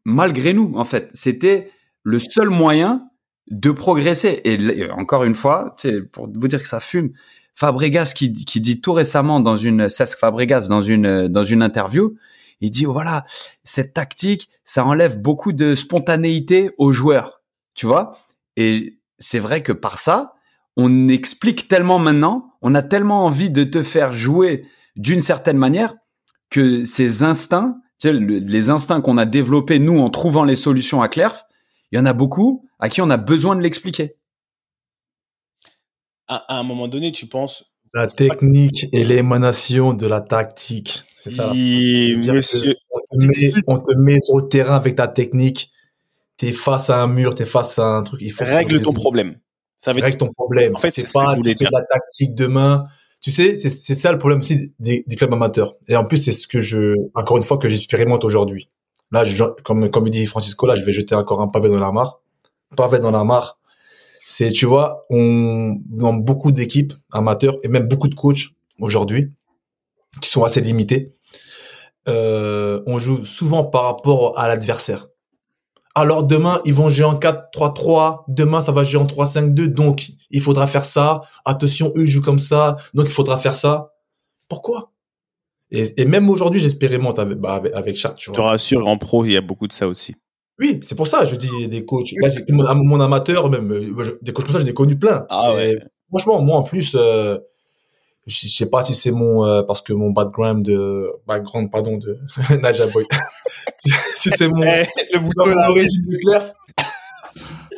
malgré 0.06 0.54
nous, 0.54 0.74
en 0.76 0.86
fait. 0.86 1.10
C'était 1.14 1.72
le 2.04 2.20
seul 2.20 2.50
moyen 2.50 3.10
de 3.50 3.72
progresser. 3.72 4.42
Et 4.44 4.90
encore 4.92 5.24
une 5.24 5.36
fois, 5.36 5.76
pour 6.12 6.30
vous 6.34 6.48
dire 6.48 6.62
que 6.62 6.68
ça 6.68 6.80
fume, 6.80 7.12
Fabregas 7.56 8.12
qui, 8.14 8.34
qui 8.34 8.60
dit 8.60 8.82
tout 8.82 8.94
récemment 8.94 9.40
dans 9.40 9.58
une 9.58 9.90
Cesc 9.90 10.20
Fabregas 10.20 10.68
dans 10.68 10.82
une 10.82 11.30
dans 11.30 11.46
une 11.46 11.62
interview, 11.62 12.16
il 12.60 12.70
dit 12.70 12.84
voilà 12.84 13.24
cette 13.64 13.94
tactique 13.94 14.50
ça 14.66 14.86
enlève 14.86 15.22
beaucoup 15.22 15.54
de 15.54 15.74
spontanéité 15.74 16.72
aux 16.78 16.92
joueurs, 16.92 17.42
tu 17.74 17.86
vois 17.86 18.18
Et 18.58 19.00
c'est 19.20 19.40
vrai 19.40 19.64
que 19.64 19.72
par 19.72 20.00
ça 20.00 20.34
on 20.76 21.08
explique 21.08 21.70
tellement 21.70 22.00
maintenant, 22.00 22.52
on 22.62 22.76
a 22.76 22.82
tellement 22.82 23.26
envie 23.26 23.50
de 23.50 23.64
te 23.64 23.84
faire 23.84 24.12
jouer 24.12 24.66
d'une 24.98 25.22
certaine 25.22 25.58
manière 25.58 25.96
que 26.50 26.84
ces 26.84 27.24
instincts, 27.24 27.78
tu 28.00 28.10
sais, 28.10 28.14
les 28.14 28.70
instincts 28.70 29.02
qu'on 29.02 29.18
a 29.18 29.26
développés 29.26 29.80
nous 29.80 30.00
en 30.00 30.10
trouvant 30.10 30.44
les 30.44 30.56
solutions 30.56 31.02
à 31.02 31.08
Clerf, 31.08 31.46
il 31.92 31.98
y 31.98 32.00
en 32.00 32.06
a 32.06 32.14
beaucoup 32.14 32.68
à 32.80 32.90
qui 32.90 33.02
on 33.02 33.10
a 33.10 33.18
besoin 33.18 33.56
de 33.56 33.62
l'expliquer 33.62 34.16
à, 36.28 36.60
un 36.60 36.64
moment 36.64 36.88
donné, 36.88 37.12
tu 37.12 37.28
penses. 37.28 37.66
La 37.94 38.08
technique 38.08 38.88
et 38.92 39.04
l'émanation 39.04 39.94
de 39.94 40.08
la 40.08 40.22
tactique. 40.22 41.04
C'est 41.18 41.32
ça. 41.32 41.48
monsieur. 41.54 42.76
On 43.68 43.78
te, 43.78 43.96
met, 43.96 44.20
sur 44.22 44.38
le 44.38 44.48
terrain 44.48 44.76
avec 44.76 44.96
ta 44.96 45.08
technique. 45.08 45.72
T'es 46.38 46.52
face 46.52 46.90
à 46.90 47.02
un 47.02 47.08
mur, 47.08 47.34
t'es 47.34 47.46
face 47.46 47.80
à 47.80 47.86
un 47.86 48.04
truc. 48.04 48.20
Il 48.22 48.32
faut 48.32 48.44
règle 48.44 48.82
ton 48.82 48.94
problème. 48.94 49.38
Ça 49.78 49.94
veut 49.94 50.02
règle 50.02 50.18
ton 50.18 50.28
problème. 50.28 50.76
En 50.76 50.80
fait, 50.80 50.92
c'est 50.92 51.12
pas 51.14 51.28
que 51.28 51.64
la 51.72 51.82
tactique 51.84 52.36
demain. 52.36 52.88
Tu 53.26 53.32
sais, 53.32 53.58
c'est 53.58 53.96
ça 53.96 54.12
le 54.12 54.20
problème 54.20 54.42
aussi 54.42 54.72
des, 54.78 55.04
clubs 55.18 55.34
amateurs. 55.34 55.74
Et 55.88 55.96
en 55.96 56.06
plus, 56.06 56.18
c'est 56.18 56.32
ce 56.32 56.48
que 56.48 56.60
je, 56.60 56.94
encore 57.16 57.38
une 57.38 57.44
fois, 57.44 57.58
que 57.58 57.68
j'expérimente 57.68 58.24
aujourd'hui. 58.24 58.70
Là, 59.12 59.24
comme, 59.64 59.90
comme 59.90 60.08
dit 60.12 60.28
Francisco, 60.28 60.68
là, 60.68 60.76
je 60.76 60.84
vais 60.84 60.94
jeter 60.94 61.16
encore 61.16 61.42
un 61.42 61.48
pavé 61.48 61.70
dans 61.70 61.80
la 61.80 61.92
mare. 61.92 62.22
Pavé 62.78 63.00
dans 63.00 63.10
la 63.10 63.24
mare 63.24 63.58
c'est, 64.28 64.52
tu 64.52 64.68
vois, 64.68 65.08
on, 65.10 65.76
dans 65.88 66.14
beaucoup 66.14 66.52
d'équipes 66.52 66.94
amateurs 67.12 67.56
et 67.64 67.68
même 67.68 67.88
beaucoup 67.88 68.10
de 68.10 68.14
coachs 68.14 68.52
aujourd'hui, 68.80 69.32
qui 70.22 70.30
sont 70.30 70.44
assez 70.44 70.62
limités, 70.62 71.16
euh, 72.08 72.84
on 72.86 73.00
joue 73.00 73.26
souvent 73.26 73.64
par 73.64 73.86
rapport 73.86 74.38
à 74.38 74.48
l'adversaire. 74.48 75.08
Alors 75.98 76.24
demain, 76.24 76.62
ils 76.66 76.74
vont 76.74 76.90
jouer 76.90 77.06
en 77.06 77.16
4-3-3, 77.18 78.26
demain 78.28 78.62
ça 78.62 78.72
va 78.74 78.84
jouer 78.84 79.02
en 79.02 79.06
3-5-2, 79.06 79.68
donc 79.68 80.10
il 80.30 80.42
faudra 80.42 80.68
faire 80.68 80.84
ça. 80.86 81.22
Attention, 81.46 81.94
eux 81.96 82.06
jouent 82.06 82.22
comme 82.22 82.40
ça, 82.40 82.76
donc 82.94 83.06
il 83.06 83.12
faudra 83.12 83.38
faire 83.38 83.56
ça. 83.56 83.94
Pourquoi? 84.50 84.92
Et, 85.72 86.02
et 86.02 86.06
même 86.06 86.30
aujourd'hui, 86.30 86.60
j'expérimente 86.60 87.18
avec, 87.18 87.38
bah, 87.40 87.62
avec, 87.74 87.96
tu 87.96 88.08
Je 88.18 88.32
te 88.32 88.36
vois. 88.38 88.50
rassure, 88.52 88.88
en 88.88 88.98
pro, 88.98 89.26
il 89.26 89.32
y 89.32 89.38
a 89.38 89.42
beaucoup 89.42 89.68
de 89.68 89.74
ça 89.74 89.88
aussi. 89.88 90.16
Oui, 90.60 90.80
c'est 90.84 90.96
pour 90.96 91.08
ça, 91.08 91.26
je 91.26 91.36
dis 91.36 91.68
des 91.68 91.86
coachs. 91.86 92.12
Là, 92.22 92.30
j'ai 92.30 92.44
mon, 92.54 92.64
mon 92.76 93.00
amateur, 93.02 93.50
même, 93.50 93.72
euh, 93.72 94.04
je- 94.04 94.12
des 94.22 94.32
coachs 94.32 94.46
comme 94.46 94.54
ça, 94.54 94.60
j'en 94.60 94.66
ai 94.68 94.74
connu 94.74 94.98
plein. 94.98 95.26
Ah 95.30 95.54
ouais. 95.54 95.72
Et 95.74 95.80
franchement, 96.10 96.42
moi, 96.42 96.58
en 96.58 96.64
plus, 96.64 96.96
euh, 96.98 97.38
je 98.28 98.48
sais 98.48 98.70
pas 98.70 98.82
si 98.82 98.96
c'est 98.96 99.12
mon, 99.12 99.46
euh, 99.46 99.62
parce 99.64 99.82
que 99.82 99.94
mon 99.94 100.10
background 100.10 100.66
de, 100.66 101.12
background, 101.28 101.70
pardon, 101.70 101.98
de 101.98 102.18
Naja 102.62 102.88
Boy. 102.88 103.06
si 104.18 104.30
c'est 104.36 104.48
mon, 104.48 104.64
Eh, 104.64 104.86
le 105.14 105.20
bouton 105.20 105.46
là, 105.46 105.70
origine 105.70 106.06
de 106.08 106.18
Claire. 106.18 106.54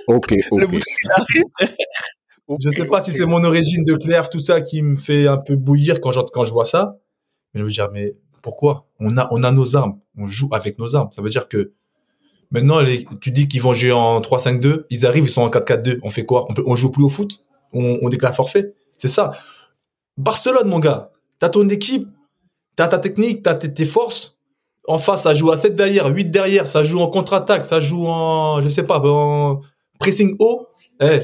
Ok, 0.08 0.32
le 0.32 0.64
ok. 0.64 0.72
bouton. 0.72 1.66
Je 2.64 2.72
sais 2.72 2.86
pas 2.86 3.04
si 3.04 3.12
c'est 3.12 3.26
mon 3.26 3.44
origine 3.44 3.84
de 3.84 3.96
Claire, 3.96 4.30
tout 4.30 4.40
ça 4.40 4.62
qui 4.62 4.82
me 4.82 4.96
fait 4.96 5.28
un 5.28 5.36
peu 5.38 5.58
bouillir 5.58 6.00
quand 6.00 6.14
je, 6.14 6.22
quand 6.22 6.46
je 6.46 6.52
vois 6.52 6.64
ça. 6.64 6.98
Mais 7.54 7.60
je 7.60 7.66
veux 7.66 7.72
dire, 7.72 7.90
mais 7.92 8.16
pourquoi? 8.42 8.88
On 9.02 9.18
a, 9.18 9.28
on 9.32 9.44
a 9.44 9.52
nos 9.52 9.76
armes. 9.76 10.00
On 10.18 10.28
joue 10.28 10.48
avec 10.54 10.80
nos 10.80 10.96
armes. 10.96 11.10
Ça 11.12 11.22
veut 11.22 11.30
dire 11.30 11.50
que 11.50 11.74
maintenant, 12.52 12.80
les, 12.80 13.06
tu 13.20 13.32
dis 13.32 13.50
qu'ils 13.50 13.62
vont 13.62 13.74
jouer 13.74 13.92
en 13.92 14.22
3-5-2. 14.22 14.86
Ils 14.90 15.06
arrivent, 15.06 15.26
ils 15.26 15.30
sont 15.30 15.42
en 15.42 15.50
4-4-2. 15.50 16.00
On 16.04 16.10
fait 16.10 16.26
quoi? 16.26 16.46
On, 16.50 16.54
peut, 16.54 16.64
on 16.66 16.76
joue 16.76 16.90
plus 16.90 17.04
au 17.04 17.10
foot? 17.10 17.44
On, 17.74 18.00
on 18.02 18.08
déclare 18.08 18.34
forfait? 18.34 18.74
C'est 18.96 19.10
ça. 19.10 19.34
Barcelone, 20.18 20.68
mon 20.68 20.80
gars. 20.80 21.12
T'as 21.40 21.50
ton 21.50 21.68
équipe. 21.70 22.08
T'as 22.76 22.88
ta 22.88 23.00
technique, 23.00 23.44
t'as 23.44 23.56
tes, 23.56 23.74
tes 23.74 23.86
forces. 23.86 24.38
En 24.88 24.98
face, 24.98 25.24
ça 25.24 25.34
joue 25.34 25.52
à 25.52 25.58
7 25.58 25.76
derrière, 25.76 26.08
8 26.08 26.26
derrière. 26.32 26.68
Ça 26.68 26.84
joue 26.84 27.00
en 27.00 27.10
contre-attaque. 27.10 27.66
Ça 27.66 27.80
joue 27.80 28.06
en, 28.08 28.62
je 28.62 28.70
sais 28.70 28.84
pas, 28.84 29.00
en 29.00 29.62
pressing 30.00 30.36
haut. 30.40 30.68
Eh, 31.02 31.20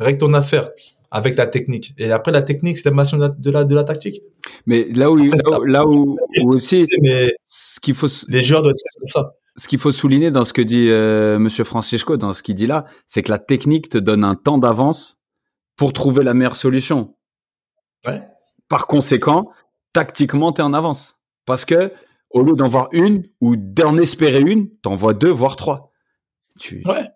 règle 0.00 0.18
ton 0.18 0.32
affaire 0.34 0.70
avec 1.10 1.36
ta 1.36 1.46
technique. 1.46 1.92
Et 1.98 2.10
après, 2.10 2.32
la 2.32 2.42
technique, 2.42 2.78
c'est 2.78 2.88
l'émation 2.88 3.16
de 3.18 3.22
la, 3.22 3.28
de 3.28 3.50
la, 3.50 3.64
de 3.64 3.74
la 3.74 3.84
tactique. 3.84 4.22
Mais 4.66 4.86
là 4.94 5.10
où, 5.10 5.16
là 5.16 5.58
où, 5.60 5.64
là 5.64 5.86
où- 5.86 6.16
où 6.42 6.48
aussi, 6.54 6.84
Mais 7.02 7.32
ce 7.44 7.78
qu'il 7.80 7.94
faut, 7.94 8.08
les 8.28 8.40
joueurs 8.40 8.62
doivent 8.62 8.74
être 8.74 8.98
comme 8.98 9.08
ça. 9.08 9.32
ce 9.56 9.68
qu'il 9.68 9.78
faut 9.78 9.92
souligner 9.92 10.30
dans 10.30 10.44
ce 10.44 10.52
que 10.52 10.62
dit 10.62 10.88
euh, 10.90 11.38
Monsieur 11.38 11.64
Francisco, 11.64 12.16
dans 12.16 12.34
ce 12.34 12.42
qu'il 12.42 12.54
dit 12.54 12.66
là, 12.66 12.86
c'est 13.06 13.22
que 13.22 13.30
la 13.30 13.38
technique 13.38 13.88
te 13.88 13.98
donne 13.98 14.24
un 14.24 14.34
temps 14.34 14.58
d'avance 14.58 15.18
pour 15.76 15.92
trouver 15.92 16.24
la 16.24 16.34
meilleure 16.34 16.56
solution. 16.56 17.14
Ouais. 18.06 18.22
Par 18.68 18.86
conséquent, 18.86 19.50
tactiquement, 19.92 20.52
tu 20.52 20.60
es 20.60 20.64
en 20.64 20.74
avance. 20.74 21.18
Parce 21.44 21.64
que 21.64 21.92
au 22.30 22.42
lieu 22.42 22.54
d'en 22.54 22.68
voir 22.68 22.88
une 22.92 23.24
ou 23.40 23.56
d'en 23.56 23.96
espérer 23.98 24.40
une, 24.40 24.68
t'en 24.78 24.96
vois 24.96 25.14
deux, 25.14 25.30
voire 25.30 25.56
trois. 25.56 25.92
Tu, 26.58 26.82
Ouais. 26.86 27.08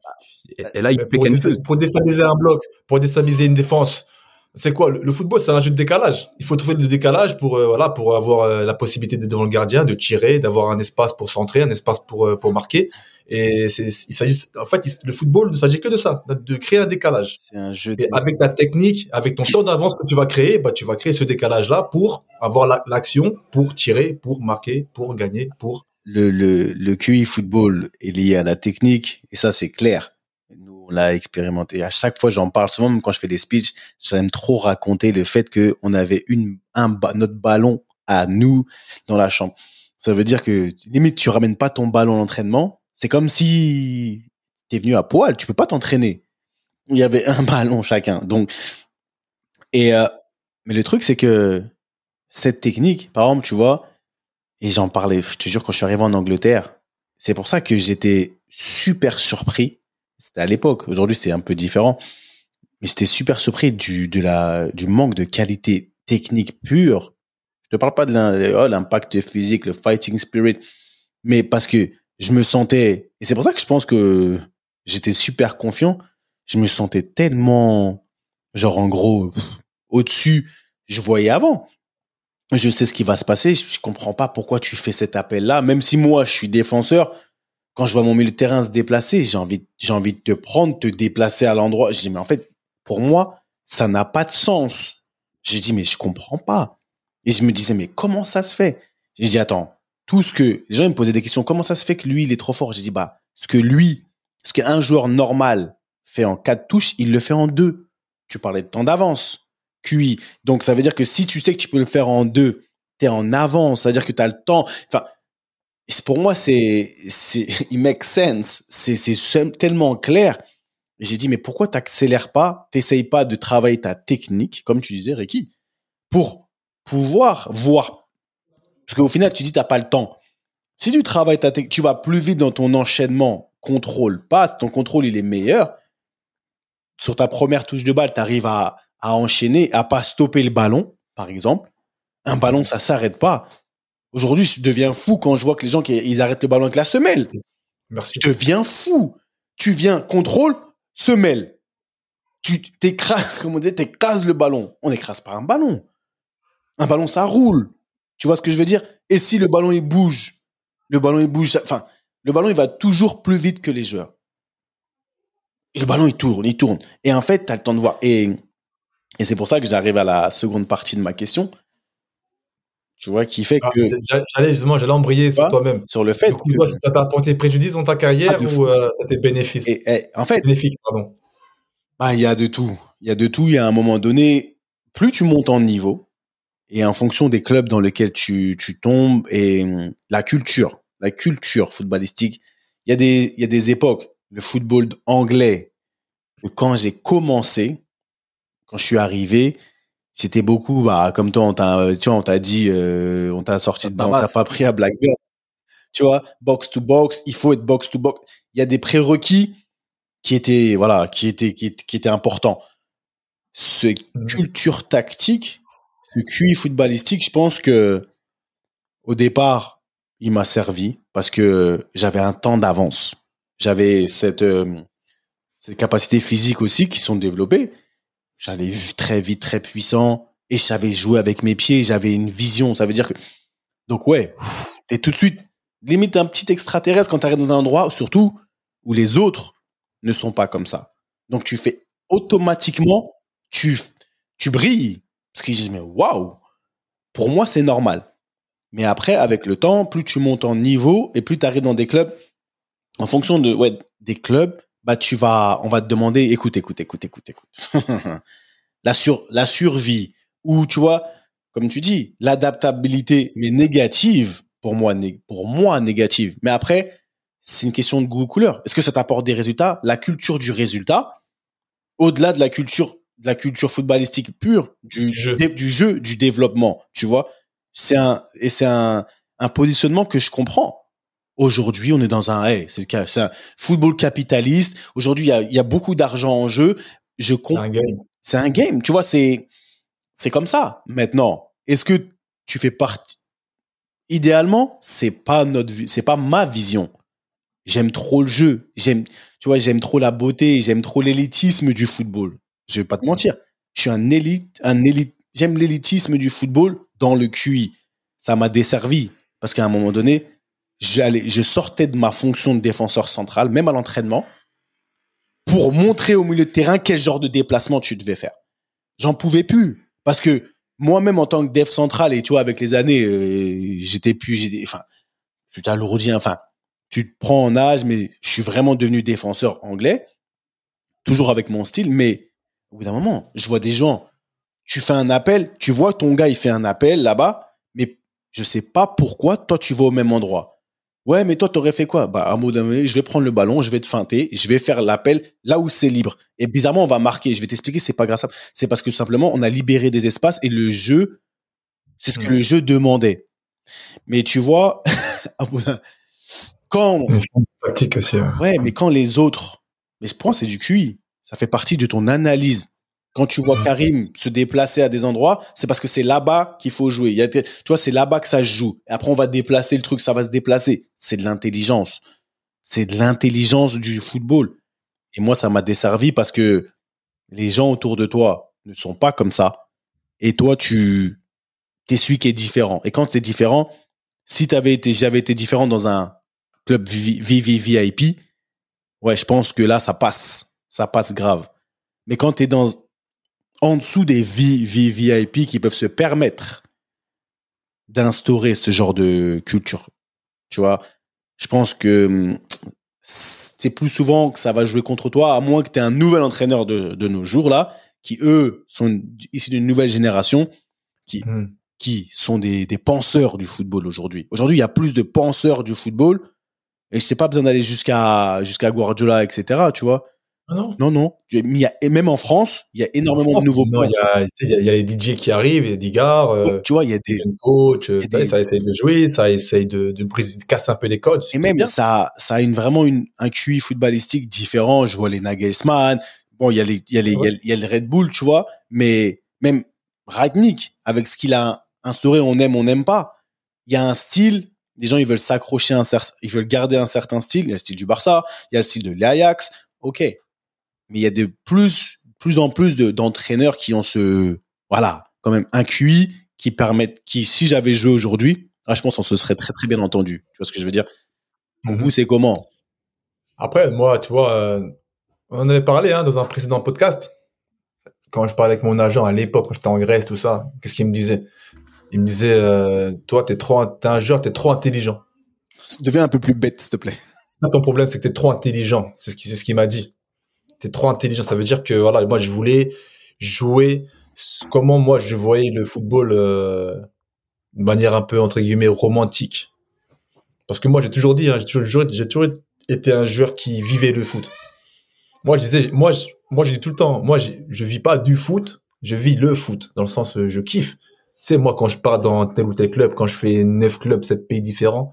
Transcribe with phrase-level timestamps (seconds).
[0.59, 1.63] et, et là, il pour, choose.
[1.65, 4.07] pour déstabiliser un bloc, pour déstabiliser une défense,
[4.55, 6.29] c'est quoi le, football C'est un jeu de décalage.
[6.41, 9.45] Il faut trouver le décalage pour euh, voilà pour avoir euh, la possibilité d'être devant
[9.45, 12.91] le gardien, de tirer, d'avoir un espace pour centrer, un espace pour euh, pour marquer.
[13.33, 16.57] Et c'est il s'agit en fait il- le football ne s'agit que de ça, de
[16.57, 17.37] créer un décalage.
[17.41, 18.03] C'est un jeu de...
[18.03, 20.97] Et avec ta technique, avec ton temps d'avance que tu vas créer, bah, tu vas
[20.97, 25.85] créer ce décalage-là pour avoir la- l'action, pour tirer, pour marquer, pour gagner, pour...
[26.05, 30.13] le, le, le QI football est lié à la technique, et ça, c'est clair.
[30.91, 31.83] On l'a expérimenté.
[31.83, 35.13] À chaque fois, j'en parle souvent, même quand je fais des speeches, j'aime trop raconter
[35.13, 38.67] le fait que on avait une, un, notre ballon à nous
[39.07, 39.55] dans la chambre.
[39.99, 42.81] Ça veut dire que, limite, tu ramènes pas ton ballon à l'entraînement.
[42.97, 44.25] C'est comme si
[44.69, 46.25] t'es venu à poil, tu peux pas t'entraîner.
[46.89, 48.19] Il y avait un ballon chacun.
[48.21, 48.53] Donc,
[49.73, 50.09] et, euh,
[50.67, 51.63] mais le truc, c'est que
[52.29, 53.89] cette technique, par exemple, tu vois,
[54.61, 56.75] et j'en parlais, je te jure, quand je suis arrivé en Angleterre,
[57.19, 59.80] c'est pour ça que j'étais super surpris.
[60.21, 60.87] C'était à l'époque.
[60.87, 61.99] Aujourd'hui, c'est un peu différent.
[62.81, 67.15] Mais j'étais super surpris du, de la, du manque de qualité technique pure.
[67.65, 70.59] Je te parle pas de oh, l'impact physique, le fighting spirit.
[71.25, 74.39] Mais parce que je me sentais, et c'est pour ça que je pense que
[74.85, 75.99] j'étais super confiant.
[76.45, 78.07] Je me sentais tellement,
[78.55, 79.33] genre, en gros,
[79.89, 80.51] au-dessus.
[80.87, 81.69] Je voyais avant
[82.53, 83.55] je sais ce qui va se passer.
[83.55, 85.63] Je, je comprends pas pourquoi tu fais cet appel-là.
[85.63, 87.15] Même si moi, je suis défenseur,
[87.75, 90.33] quand je vois mon milieu de terrain se déplacer, j'ai envie, j'ai envie de te
[90.33, 91.93] prendre, te déplacer à l'endroit.
[91.93, 92.49] Je dis, mais en fait,
[92.85, 94.97] pour moi, ça n'a pas de sens.
[95.43, 96.79] J'ai dit, mais je comprends pas.
[97.25, 98.81] Et je me disais, mais comment ça se fait?
[99.15, 99.73] J'ai dit, attends,
[100.07, 102.25] tout ce que, les gens me posaient des questions, comment ça se fait que lui,
[102.25, 102.73] il est trop fort?
[102.73, 104.05] J'ai dit, bah, ce que lui,
[104.45, 107.89] ce qu'un joueur normal fait en quatre touches, il le fait en deux.
[108.29, 109.47] Tu parlais de temps d'avance.
[109.83, 110.19] QI.
[110.45, 112.65] Donc, ça veut dire que si tu sais que tu peux le faire en deux,
[112.99, 114.67] tu es en avance, c'est-à-dire que tu as le temps.
[114.89, 115.07] Enfin,
[116.05, 118.65] pour moi, c'est, c'est, it makes sense.
[118.69, 120.41] C'est, c'est tellement clair.
[120.99, 125.15] J'ai dit, mais pourquoi t'accélères pas, t'essayes pas de travailler ta technique, comme tu disais,
[125.15, 125.49] Ricky,
[126.11, 126.49] pour
[126.85, 128.09] pouvoir voir?
[128.87, 130.17] Parce qu'au final, tu dis, t'as pas le temps.
[130.77, 134.69] Si tu travailles ta technique, tu vas plus vite dans ton enchaînement contrôle passe, ton
[134.69, 135.75] contrôle, il est meilleur.
[136.99, 140.51] Sur ta première touche de balle, tu arrives à, à enchaîner, à pas stopper le
[140.51, 141.71] ballon, par exemple.
[142.25, 143.49] Un ballon, ça s'arrête pas.
[144.13, 146.65] Aujourd'hui, je deviens fou quand je vois que les gens qui, ils arrêtent le ballon
[146.65, 147.29] avec la semelle.
[147.91, 148.19] Merci.
[148.23, 149.17] Je deviens fou.
[149.57, 150.55] Tu viens, contrôle,
[150.95, 151.59] semelle.
[152.43, 154.75] Tu t'écrases, comme on dit, t'écrases le ballon.
[154.83, 155.85] On n'écrase pas un ballon.
[156.79, 157.71] Un ballon, ça roule.
[158.19, 158.83] Tu vois ce que je veux dire?
[159.09, 160.37] Et si le ballon, il bouge,
[160.89, 161.85] le ballon, il bouge, ça- enfin,
[162.23, 164.13] le ballon, il va toujours plus vite que les joueurs.
[165.75, 166.79] Et le ballon, il tourne, il tourne.
[167.05, 167.97] Et en fait, tu as le temps de voir.
[168.03, 168.31] Et,
[169.19, 171.51] et c'est pour ça que j'arrive à la seconde partie de ma question.
[173.01, 173.81] Tu vois, qui fait Ah, que
[174.11, 175.83] j'a- J'allais justement, j'allais embrayer sur toi-même.
[175.87, 178.91] sur le fait toi, que, ça t'a apporté préjudice dans ta carrière Ah, ou euh,
[179.01, 179.67] ça t'est bénéfice?
[179.67, 181.17] Et, et, en fait, Bénéfique, pardon.
[181.99, 182.79] Bah, il y a de tout.
[183.01, 183.45] Il y a de tout.
[183.47, 184.59] Il y a un moment donné,
[184.93, 186.09] plus tu montes en niveau,
[186.69, 191.11] et en fonction des clubs dans lesquels tu, tu tombes, et hum, la culture, la
[191.11, 192.43] culture footballistique,
[192.85, 194.11] il y a des, il y a des époques.
[194.31, 195.73] Le football anglais,
[196.55, 197.83] quand j'ai commencé,
[198.67, 199.57] quand je suis arrivé,
[200.21, 203.59] c'était beaucoup, bah, comme toi, on t'a, tu vois, on t'a dit, euh, on t'a
[203.59, 205.15] sorti dedans, on t'a pas pris à Blackburn.
[205.93, 208.21] Tu vois, box to box, il faut être box to box.
[208.55, 209.57] Il y a des prérequis
[210.23, 212.61] qui étaient, voilà, qui étaient, qui, étaient- qui étaient importants.
[213.55, 214.27] Ce Mhm.
[214.27, 215.61] culture tactique,
[216.15, 218.07] ce QI footballistique, je pense que
[219.05, 219.81] au départ,
[220.21, 223.15] il m'a servi parce que j'avais un temps d'avance.
[223.59, 224.81] J'avais cette, euh,
[225.59, 227.73] cette capacité physique aussi qui sont développées.
[228.41, 231.85] J'allais très vite, très puissant et je savais jouer avec mes pieds.
[231.85, 232.75] J'avais une vision.
[232.75, 233.15] Ça veut dire que,
[233.87, 234.35] donc ouais,
[234.89, 235.39] et tout de suite,
[235.83, 238.41] limite un petit extraterrestre quand tu arrives dans un endroit, surtout
[238.85, 239.55] où les autres
[240.03, 240.95] ne sont pas comme ça.
[241.29, 243.13] Donc tu fais automatiquement,
[243.51, 243.79] tu,
[244.39, 245.03] tu brilles.
[245.35, 246.35] Parce qu'ils disent, mais waouh,
[247.13, 248.11] pour moi c'est normal.
[248.73, 251.75] Mais après, avec le temps, plus tu montes en niveau et plus tu arrives dans
[251.75, 252.17] des clubs,
[252.99, 256.81] en fonction de, ouais, des clubs, bah, tu vas, on va te demander, écoute, écoute,
[256.81, 257.51] écoute, écoute, écoute.
[258.85, 260.15] la sur, la survie,
[260.45, 261.07] ou tu vois,
[261.53, 264.95] comme tu dis, l'adaptabilité, mais négative, pour moi,
[265.27, 266.37] pour moi, négative.
[266.43, 266.99] Mais après,
[267.41, 268.63] c'est une question de goût couleur.
[268.65, 269.81] Est-ce que ça t'apporte des résultats?
[269.83, 271.13] La culture du résultat,
[271.99, 276.83] au-delà de la culture, de la culture footballistique pure, du jeu, du, jeu, du développement,
[276.93, 277.29] tu vois?
[277.73, 279.07] C'est un, et c'est un,
[279.39, 280.80] un positionnement que je comprends.
[281.37, 284.77] Aujourd'hui, on est dans un, hey, c'est un football capitaliste.
[284.95, 286.77] Aujourd'hui, il y a, y a beaucoup d'argent en jeu.
[287.19, 287.71] Je comprends.
[288.23, 288.83] C'est un game.
[288.83, 289.49] Tu vois, c'est,
[290.15, 290.83] c'est comme ça.
[290.87, 292.07] Maintenant, est-ce que
[292.47, 293.17] tu fais partie,
[294.09, 296.91] idéalement, c'est pas notre, c'est pas ma vision.
[297.65, 298.71] J'aime trop le jeu.
[298.77, 300.61] J'aime, tu vois, j'aime trop la beauté.
[300.63, 302.37] J'aime trop l'élitisme du football.
[302.69, 303.37] Je vais pas te mentir.
[303.75, 305.15] Je suis un élite, un élite.
[305.35, 307.73] J'aime l'élitisme du football dans le QI.
[308.19, 310.27] Ça m'a desservi parce qu'à un moment donné,
[310.81, 314.25] j'allais, je sortais de ma fonction de défenseur central, même à l'entraînement,
[315.45, 318.33] pour montrer au milieu de terrain quel genre de déplacement tu devais faire.
[318.99, 322.59] J'en pouvais plus parce que moi-même en tant que dev central et tu vois avec
[322.59, 324.83] les années euh, j'étais plus enfin
[325.53, 326.39] je t'alourdis enfin
[326.89, 330.07] tu te prends en âge mais je suis vraiment devenu défenseur anglais
[331.05, 332.33] toujours avec mon style mais
[332.71, 334.09] au bout d'un moment je vois des gens
[334.65, 337.99] tu fais un appel tu vois ton gars il fait un appel là-bas mais
[338.31, 340.50] je sais pas pourquoi toi tu vas au même endroit
[341.07, 342.07] Ouais, mais toi, t'aurais fait quoi?
[342.07, 344.49] Bah, à un moment donné, je vais prendre le ballon, je vais te feinter, je
[344.49, 346.19] vais faire l'appel là où c'est libre.
[346.39, 347.35] Et bizarrement, on va marquer.
[347.35, 350.07] Je vais t'expliquer, c'est pas grâce à C'est parce que simplement, on a libéré des
[350.07, 351.23] espaces et le jeu,
[351.99, 353.27] c'est ce que le jeu demandait.
[354.07, 354.83] Mais tu vois,
[356.69, 357.07] quand.
[358.41, 359.63] Ouais, mais quand les autres.
[360.01, 360.99] Mais ce point, c'est du QI.
[361.25, 362.71] Ça fait partie de ton analyse.
[363.13, 366.71] Quand tu vois Karim se déplacer à des endroits, c'est parce que c'est là-bas qu'il
[366.71, 367.11] faut jouer.
[367.11, 368.81] Il y a, tu vois, c'est là-bas que ça se joue.
[368.89, 370.89] Et après, on va déplacer le truc, ça va se déplacer.
[370.97, 372.01] C'est de l'intelligence.
[372.63, 374.57] C'est de l'intelligence du football.
[375.15, 376.69] Et moi, ça m'a desservi parce que
[377.31, 379.53] les gens autour de toi ne sont pas comme ça.
[380.21, 381.21] Et toi, tu
[381.89, 382.81] es celui qui est différent.
[382.85, 383.71] Et quand tu es différent,
[384.27, 386.15] si t'avais été, j'avais été différent dans un
[386.65, 388.21] club VVVIP,
[389.01, 390.59] ouais, je pense que là, ça passe.
[390.69, 391.49] Ça passe grave.
[392.07, 392.69] Mais quand tu es dans
[393.61, 396.63] en dessous des VIP qui peuvent se permettre
[397.89, 399.91] d'instaurer ce genre de culture.
[400.49, 400.81] Tu vois,
[401.37, 402.39] je pense que hum,
[403.03, 405.91] c'est plus souvent que ça va jouer contre toi, à moins que tu aies un
[405.91, 409.01] nouvel entraîneur de, de, nos jours là, qui eux sont
[409.33, 410.49] issus d'une nouvelle génération,
[411.07, 411.51] qui, hmm.
[411.79, 414.29] qui sont des, des penseurs du football aujourd'hui.
[414.31, 416.21] Aujourd'hui, il y a plus de penseurs du football,
[416.93, 419.71] et je n'ai pas besoin d'aller jusqu'à jusqu'à Guardiola, etc.
[419.73, 420.05] Tu vois,
[420.51, 421.13] ah non Non, non.
[421.33, 423.65] et même en France, il y a énormément de nouveaux
[424.41, 426.27] Il y, a les DJ qui arrivent, il y a des gars.
[426.29, 429.93] Euh, tu vois, il y a des coachs, ça essaye de jouer, ça essaye de,
[429.93, 430.07] de,
[430.47, 431.25] casser un peu les codes.
[431.33, 434.87] Et même, ça, ça a une, vraiment une, un QI footballistique différent.
[434.87, 436.01] Je vois les Nagelsmann.
[436.39, 437.13] Bon, il y a les, il y a les,
[437.45, 438.47] il y a, le Red Bull, tu vois.
[438.71, 439.63] Mais même
[440.09, 443.15] Ragnick, avec ce qu'il a instauré, on aime, on n'aime pas.
[443.69, 445.83] Il y a un style les gens ils veulent s'accrocher un
[446.23, 448.57] ils veulent garder un certain style il y a le style du Barça il y
[448.57, 450.03] a le style de l'Ajax ok
[450.91, 454.39] mais il y a de plus, plus en plus d'entraîneurs qui ont ce,
[454.69, 458.97] voilà, quand même un QI qui permettent, qui, si j'avais joué aujourd'hui, ah, je pense
[458.97, 460.25] qu'on se serait très très bien entendu.
[460.33, 460.85] Tu vois ce que je veux dire?
[461.65, 461.81] Pour mhm.
[461.81, 462.49] vous, c'est comment?
[463.39, 464.69] Après, moi, tu vois, euh,
[465.31, 467.11] on en avait parlé hein, dans un précédent podcast.
[468.11, 470.75] Quand je parlais avec mon agent à l'époque, quand j'étais en Grèce, tout ça, qu'est-ce
[470.75, 471.25] qu'il me disait?
[471.93, 475.01] Il me disait, euh, toi, t'es trop, t'es un joueur, t'es trop intelligent.
[475.81, 476.97] Deviens un peu plus bête, s'il te plaît.
[477.53, 478.93] Ton problème, c'est que t'es trop intelligent.
[478.97, 479.95] C'est ce qui, c'est ce qu'il m'a dit
[480.61, 481.25] t'es trop intelligent.
[481.25, 482.73] Ça veut dire que voilà, moi je voulais
[483.19, 483.87] jouer
[484.51, 486.77] comment moi je voyais le football euh,
[487.55, 489.53] de manière un peu entre guillemets romantique.
[490.47, 491.85] Parce que moi j'ai toujours dit, hein, j'ai toujours,
[492.69, 494.31] été un joueur qui vivait le foot.
[495.25, 497.81] Moi je disais, moi je, moi je dis tout le temps, moi je, je vis
[497.81, 500.77] pas du foot, je vis le foot dans le sens euh, je kiffe.
[501.19, 504.05] C'est moi quand je pars dans tel ou tel club, quand je fais neuf clubs,
[504.05, 504.93] sept pays différents.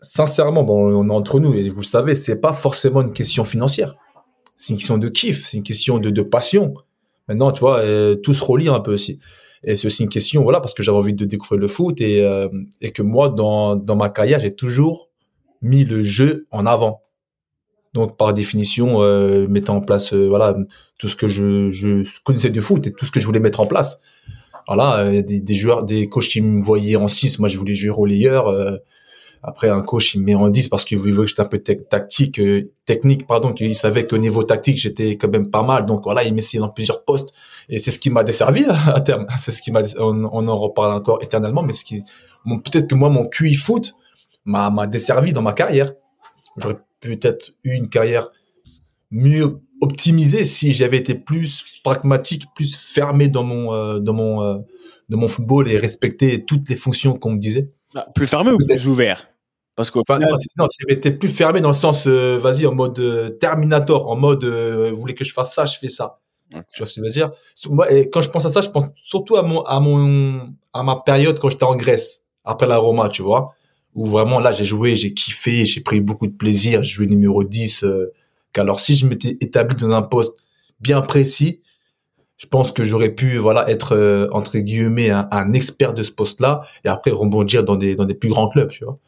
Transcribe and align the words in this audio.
Sincèrement, 0.00 0.62
bon, 0.62 0.96
on 0.96 1.08
est 1.08 1.12
entre 1.12 1.38
nous 1.38 1.54
et 1.54 1.68
vous 1.68 1.80
le 1.80 1.86
savez, 1.86 2.14
c'est 2.14 2.40
pas 2.40 2.52
forcément 2.52 3.02
une 3.02 3.12
question 3.12 3.44
financière 3.44 3.96
c'est 4.56 4.72
une 4.72 4.78
question 4.78 4.98
de 4.98 5.08
kiff, 5.08 5.46
c'est 5.46 5.56
une 5.56 5.62
question 5.62 5.98
de, 5.98 6.10
de 6.10 6.22
passion. 6.22 6.74
Maintenant, 7.28 7.52
tu 7.52 7.60
vois, 7.60 7.80
euh, 7.80 8.14
tout 8.14 8.34
se 8.34 8.44
relie 8.44 8.68
un 8.68 8.80
peu 8.80 8.94
aussi. 8.94 9.18
Et 9.64 9.74
c'est 9.74 9.86
aussi 9.86 10.02
une 10.02 10.08
question, 10.08 10.42
voilà, 10.42 10.60
parce 10.60 10.74
que 10.74 10.82
j'avais 10.82 10.96
envie 10.96 11.14
de 11.14 11.24
découvrir 11.24 11.60
le 11.60 11.68
foot 11.68 12.00
et, 12.00 12.22
euh, 12.22 12.48
et 12.80 12.92
que 12.92 13.02
moi, 13.02 13.28
dans, 13.28 13.74
dans 13.74 13.96
ma 13.96 14.08
carrière, 14.08 14.40
j'ai 14.40 14.54
toujours 14.54 15.08
mis 15.62 15.84
le 15.84 16.02
jeu 16.02 16.46
en 16.50 16.66
avant. 16.66 17.02
Donc, 17.94 18.16
par 18.16 18.34
définition, 18.34 19.02
euh, 19.02 19.48
mettant 19.48 19.76
en 19.76 19.80
place, 19.80 20.12
euh, 20.12 20.28
voilà, 20.28 20.56
tout 20.98 21.08
ce 21.08 21.16
que 21.16 21.28
je, 21.28 21.70
je 21.70 22.04
connaissais 22.24 22.50
du 22.50 22.60
foot 22.60 22.86
et 22.86 22.92
tout 22.92 23.06
ce 23.06 23.10
que 23.10 23.20
je 23.20 23.26
voulais 23.26 23.40
mettre 23.40 23.60
en 23.60 23.66
place. 23.66 24.02
Voilà, 24.68 24.98
euh, 24.98 25.22
des, 25.22 25.40
des 25.40 25.54
joueurs, 25.54 25.82
des 25.82 26.08
coachs 26.08 26.28
qui 26.28 26.40
me 26.40 26.62
voyaient 26.62 26.96
en 26.96 27.08
6, 27.08 27.38
moi 27.38 27.48
je 27.48 27.56
voulais 27.56 27.74
jouer 27.74 27.90
relayeur. 27.90 28.52
Après, 29.48 29.68
un 29.68 29.80
coach, 29.80 30.14
il 30.14 30.20
me 30.22 30.26
met 30.26 30.34
en 30.34 30.48
10 30.48 30.68
parce 30.68 30.84
qu'il 30.84 30.98
voulait 30.98 31.14
que 31.14 31.26
j'étais 31.28 31.40
un 31.40 31.44
peu 31.44 31.58
tactique, 31.58 32.40
euh, 32.40 32.72
technique, 32.84 33.28
pardon, 33.28 33.52
qu'il 33.52 33.76
savait 33.76 34.04
qu'au 34.04 34.18
niveau 34.18 34.42
tactique, 34.42 34.76
j'étais 34.76 35.16
quand 35.16 35.28
même 35.28 35.50
pas 35.50 35.62
mal. 35.62 35.86
Donc 35.86 36.02
voilà, 36.02 36.24
il 36.24 36.34
m'essayait 36.34 36.60
dans 36.60 36.68
plusieurs 36.68 37.04
postes. 37.04 37.32
Et 37.68 37.78
c'est 37.78 37.92
ce 37.92 38.00
qui 38.00 38.10
m'a 38.10 38.24
desservi 38.24 38.64
à 38.68 39.00
terme. 39.00 39.26
C'est 39.38 39.52
ce 39.52 39.62
qui 39.62 39.70
m'a, 39.70 39.82
on, 39.98 40.24
on, 40.24 40.48
en 40.48 40.58
reparle 40.58 40.92
encore 40.92 41.22
éternellement, 41.22 41.62
mais 41.62 41.72
ce 41.72 41.84
qui, 41.84 42.02
peut-être 42.44 42.88
que 42.88 42.96
moi, 42.96 43.08
mon 43.08 43.28
QI 43.28 43.54
foot 43.54 43.94
m'a, 44.44 44.68
m'a 44.70 44.88
desservi 44.88 45.32
dans 45.32 45.42
ma 45.42 45.52
carrière. 45.52 45.92
J'aurais 46.56 46.78
peut-être 47.00 47.52
eu 47.62 47.74
une 47.74 47.88
carrière 47.88 48.30
mieux 49.12 49.60
optimisée 49.80 50.44
si 50.44 50.72
j'avais 50.72 50.96
été 50.96 51.14
plus 51.14 51.80
pragmatique, 51.84 52.46
plus 52.56 52.76
fermé 52.76 53.28
dans 53.28 53.44
mon, 53.44 53.72
euh, 53.72 54.00
dans 54.00 54.14
mon, 54.14 54.42
euh, 54.42 54.58
dans 55.08 55.18
mon 55.18 55.28
football 55.28 55.68
et 55.68 55.78
respecté 55.78 56.44
toutes 56.44 56.68
les 56.68 56.76
fonctions 56.76 57.14
qu'on 57.14 57.30
me 57.30 57.38
disait. 57.38 57.70
Bah, 57.94 58.08
plus 58.12 58.26
fermé 58.26 58.50
ou 58.50 58.58
plus 58.58 58.88
ouvert? 58.88 59.28
Parce 59.76 59.90
qu'au 59.90 60.02
final, 60.04 60.34
non, 60.58 60.66
j'étais 60.88 61.12
plus 61.12 61.28
fermé 61.28 61.60
dans 61.60 61.68
le 61.68 61.74
sens, 61.74 62.06
euh, 62.06 62.38
vas-y, 62.38 62.66
en 62.66 62.74
mode 62.74 62.98
euh, 62.98 63.28
Terminator, 63.28 64.10
en 64.10 64.16
mode, 64.16 64.44
euh, 64.44 64.90
vous 64.90 65.00
voulez 65.00 65.14
que 65.14 65.24
je 65.24 65.32
fasse 65.32 65.54
ça, 65.54 65.66
je 65.66 65.78
fais 65.78 65.90
ça. 65.90 66.18
Okay. 66.52 66.64
Tu 66.74 66.78
vois 66.78 66.86
ce 66.86 66.94
que 66.94 67.00
je 67.02 67.06
veux 67.06 67.12
dire? 67.12 67.30
Moi, 67.68 67.92
et 67.92 68.08
quand 68.08 68.22
je 68.22 68.30
pense 68.30 68.46
à 68.46 68.48
ça, 68.48 68.62
je 68.62 68.70
pense 68.70 68.86
surtout 68.94 69.36
à 69.36 69.42
mon, 69.42 69.62
à 69.62 69.78
mon, 69.80 70.54
à 70.72 70.82
ma 70.82 70.96
période 70.96 71.38
quand 71.38 71.50
j'étais 71.50 71.64
en 71.64 71.76
Grèce, 71.76 72.26
après 72.44 72.66
la 72.66 72.78
Roma, 72.78 73.08
tu 73.10 73.20
vois, 73.20 73.54
où 73.94 74.06
vraiment 74.06 74.40
là, 74.40 74.52
j'ai 74.52 74.64
joué, 74.64 74.96
j'ai 74.96 75.12
kiffé, 75.12 75.66
j'ai 75.66 75.82
pris 75.82 76.00
beaucoup 76.00 76.26
de 76.26 76.36
plaisir, 76.36 76.82
j'ai 76.82 76.92
joué 76.94 77.06
numéro 77.06 77.44
10. 77.44 77.84
Euh, 77.84 78.12
alors 78.56 78.80
si 78.80 78.96
je 78.96 79.06
m'étais 79.06 79.36
établi 79.42 79.76
dans 79.76 79.90
un 79.90 80.00
poste 80.00 80.32
bien 80.80 81.02
précis, 81.02 81.60
je 82.38 82.46
pense 82.46 82.72
que 82.72 82.84
j'aurais 82.84 83.14
pu 83.14 83.36
voilà 83.38 83.68
être 83.68 83.94
euh, 83.94 84.28
entre 84.32 84.58
guillemets 84.58 85.10
un, 85.10 85.28
un, 85.30 85.52
expert 85.52 85.92
de 85.92 86.02
ce 86.02 86.12
poste-là 86.12 86.62
et 86.84 86.88
après 86.88 87.10
rebondir 87.10 87.64
dans 87.64 87.76
des 87.76 87.94
dans 87.94 88.04
des 88.06 88.14
plus 88.14 88.28
grands 88.30 88.48
clubs, 88.48 88.70
tu 88.70 88.84
vois? 88.84 88.98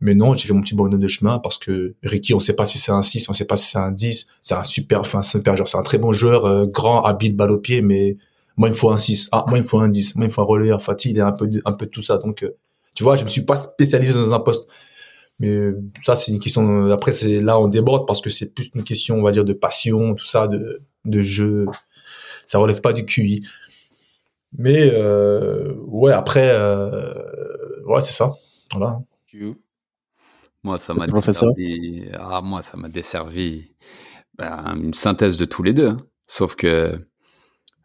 Mais 0.00 0.14
non, 0.14 0.34
j'ai 0.34 0.48
fait 0.48 0.52
mon 0.52 0.60
petit 0.60 0.74
bonhomme 0.74 1.00
de 1.00 1.08
chemin 1.08 1.38
parce 1.38 1.58
que 1.58 1.94
Ricky, 2.02 2.34
on 2.34 2.40
sait 2.40 2.56
pas 2.56 2.64
si 2.64 2.78
c'est 2.78 2.92
un 2.92 3.02
6, 3.02 3.28
on 3.28 3.34
sait 3.34 3.46
pas 3.46 3.56
si 3.56 3.70
c'est 3.70 3.78
un 3.78 3.92
10. 3.92 4.28
C'est 4.40 4.54
un 4.54 4.64
super, 4.64 5.00
enfin, 5.00 5.22
super 5.22 5.56
joueur. 5.56 5.68
C'est 5.68 5.78
un 5.78 5.82
très 5.82 5.98
bon 5.98 6.12
joueur, 6.12 6.46
euh, 6.46 6.66
grand, 6.66 7.02
habile, 7.02 7.36
balle 7.36 7.50
au 7.50 7.58
pied, 7.58 7.82
mais 7.82 8.16
moi, 8.56 8.68
il 8.68 8.72
me 8.72 8.76
faut 8.76 8.90
un 8.90 8.98
6. 8.98 9.28
Ah, 9.32 9.44
moi, 9.48 9.58
il 9.58 9.62
me 9.62 9.66
faut 9.66 9.78
un 9.78 9.88
10. 9.88 10.16
Moi, 10.16 10.26
il 10.26 10.28
me 10.28 10.32
faut 10.32 10.42
un 10.42 10.44
relayeur. 10.44 10.82
Fatih, 10.82 11.10
il 11.10 11.18
est 11.18 11.22
un 11.22 11.32
peu, 11.32 11.48
un 11.64 11.72
peu 11.72 11.86
de 11.86 11.90
tout 11.90 12.02
ça. 12.02 12.18
Donc, 12.18 12.42
euh, 12.42 12.56
tu 12.94 13.04
vois, 13.04 13.16
je 13.16 13.24
me 13.24 13.28
suis 13.28 13.44
pas 13.44 13.56
spécialisé 13.56 14.14
dans 14.14 14.32
un 14.32 14.40
poste. 14.40 14.68
Mais 15.38 15.70
ça, 16.04 16.16
c'est 16.16 16.32
une 16.32 16.38
question, 16.38 16.90
après, 16.90 17.12
c'est 17.12 17.40
là, 17.40 17.58
on 17.58 17.68
déborde 17.68 18.06
parce 18.06 18.20
que 18.20 18.28
c'est 18.28 18.52
plus 18.52 18.70
une 18.74 18.84
question, 18.84 19.16
on 19.16 19.22
va 19.22 19.32
dire, 19.32 19.46
de 19.46 19.54
passion, 19.54 20.14
tout 20.14 20.26
ça, 20.26 20.48
de, 20.48 20.80
de 21.06 21.22
jeu. 21.22 21.66
Ça 22.44 22.58
relève 22.58 22.82
pas 22.82 22.92
du 22.92 23.06
QI. 23.06 23.42
Mais, 24.58 24.90
euh, 24.92 25.72
ouais, 25.86 26.12
après, 26.12 26.50
euh, 26.52 27.14
ouais, 27.86 28.02
c'est 28.02 28.12
ça. 28.12 28.34
Voilà. 28.72 29.00
Moi, 30.62 30.78
ça 30.78 30.94
m'a 30.94 31.06
desservi. 31.06 32.04
Ah, 32.18 32.40
moi, 32.42 32.62
ça 32.62 32.76
m'a 32.76 32.88
desservi 32.88 33.72
ben, 34.36 34.78
une 34.82 34.94
synthèse 34.94 35.36
de 35.36 35.44
tous 35.44 35.62
les 35.62 35.72
deux. 35.72 35.88
Hein. 35.88 35.96
Sauf 36.26 36.54
que 36.54 36.92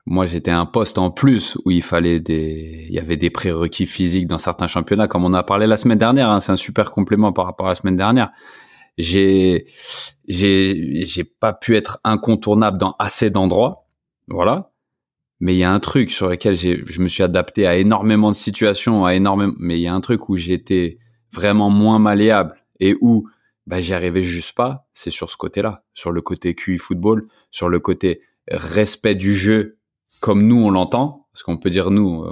moi, 0.06 0.26
j'étais 0.26 0.52
un 0.52 0.66
poste 0.66 0.98
en 0.98 1.10
plus 1.10 1.58
où 1.66 1.72
il 1.72 1.82
fallait 1.82 2.20
des, 2.20 2.86
il 2.90 2.94
y 2.94 3.00
avait 3.00 3.18
des 3.18 3.30
prérequis 3.30 3.86
physiques 3.88 4.28
dans 4.28 4.40
certains 4.40 4.68
championnats, 4.68 5.08
comme 5.08 5.26
on 5.26 5.34
a 5.34 5.44
parlé 5.44 5.68
la 5.68 5.78
semaine 5.78 5.98
dernière. 5.98 6.30
Hein. 6.30 6.42
C'est 6.42 6.52
un 6.52 6.58
super 6.58 6.92
complément 6.92 7.32
par 7.34 7.46
rapport 7.46 7.68
à 7.68 7.70
la 7.70 7.76
semaine 7.76 7.96
dernière. 7.96 8.32
J'ai, 8.98 9.68
j'ai, 10.28 11.06
j'ai 11.06 11.24
pas 11.24 11.54
pu 11.54 11.76
être 11.76 12.00
incontournable 12.04 12.78
dans 12.78 12.96
assez 13.00 13.30
d'endroits. 13.30 13.88
Voilà. 14.28 14.72
Mais 15.40 15.54
il 15.56 15.58
y 15.58 15.64
a 15.64 15.72
un 15.72 15.80
truc 15.80 16.12
sur 16.12 16.30
lequel 16.30 16.56
je 16.56 17.02
me 17.02 17.08
suis 17.08 17.24
adapté 17.24 17.68
à 17.68 17.76
énormément 17.76 18.30
de 18.30 18.36
situations, 18.36 19.06
à 19.06 19.16
énormément, 19.16 19.54
mais 19.60 19.78
il 19.78 19.82
y 19.82 19.88
a 19.88 19.94
un 19.94 20.02
truc 20.02 20.30
où 20.30 20.38
j'étais 20.38 20.98
vraiment 21.34 21.70
moins 21.70 22.00
malléable 22.00 22.65
et 22.80 22.96
où 23.02 23.28
bah, 23.68 23.82
j'y 23.82 23.94
arrivais 23.94 24.24
juste 24.24 24.54
pas, 24.54 24.88
c'est 24.94 25.12
sur 25.12 25.32
ce 25.32 25.38
côté-là, 25.38 25.84
sur 25.94 26.12
le 26.12 26.22
côté 26.22 26.54
QI 26.56 26.78
football, 26.78 27.28
sur 27.52 27.70
le 27.70 27.80
côté 27.80 28.22
respect 28.50 29.16
du 29.16 29.36
jeu 29.36 29.78
comme 30.22 30.46
nous 30.48 30.58
on 30.58 30.72
l'entend, 30.72 31.28
parce 31.34 31.44
qu'on 31.44 31.58
peut 31.58 31.70
dire 31.70 31.92
nous, 31.92 32.26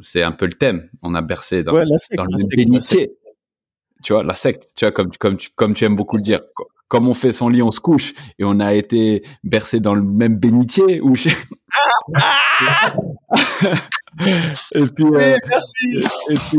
c'est 0.00 0.22
un 0.22 0.32
peu 0.32 0.46
le 0.46 0.52
thème, 0.52 0.88
on 1.02 1.14
a 1.14 1.22
bercé 1.22 1.62
dans, 1.62 1.72
ouais, 1.72 1.84
secte, 1.98 2.16
dans 2.16 2.24
le 2.24 2.56
bénitier. 2.56 3.12
Tu 4.02 4.12
vois, 4.12 4.22
la 4.22 4.34
secte, 4.34 4.68
tu 4.76 4.84
vois, 4.84 4.92
comme, 4.92 5.10
comme, 5.18 5.36
tu, 5.36 5.50
comme 5.54 5.74
tu 5.74 5.84
aimes 5.84 5.96
beaucoup 5.96 6.16
le 6.16 6.22
dire. 6.22 6.40
Comme 6.88 7.06
on 7.06 7.14
fait 7.14 7.32
son 7.32 7.48
lit, 7.48 7.62
on 7.62 7.70
se 7.70 7.78
couche 7.78 8.14
et 8.38 8.44
on 8.44 8.58
a 8.58 8.74
été 8.74 9.24
bercé 9.44 9.78
dans 9.78 9.94
le 9.94 10.02
même 10.02 10.36
bénitier 10.36 11.00
ou 11.00 11.14
chez... 11.14 11.30
et 14.20 14.86
puis, 14.96 15.04
euh, 15.04 15.36
merci. 15.48 15.98
Et 16.30 16.34
puis, 16.34 16.58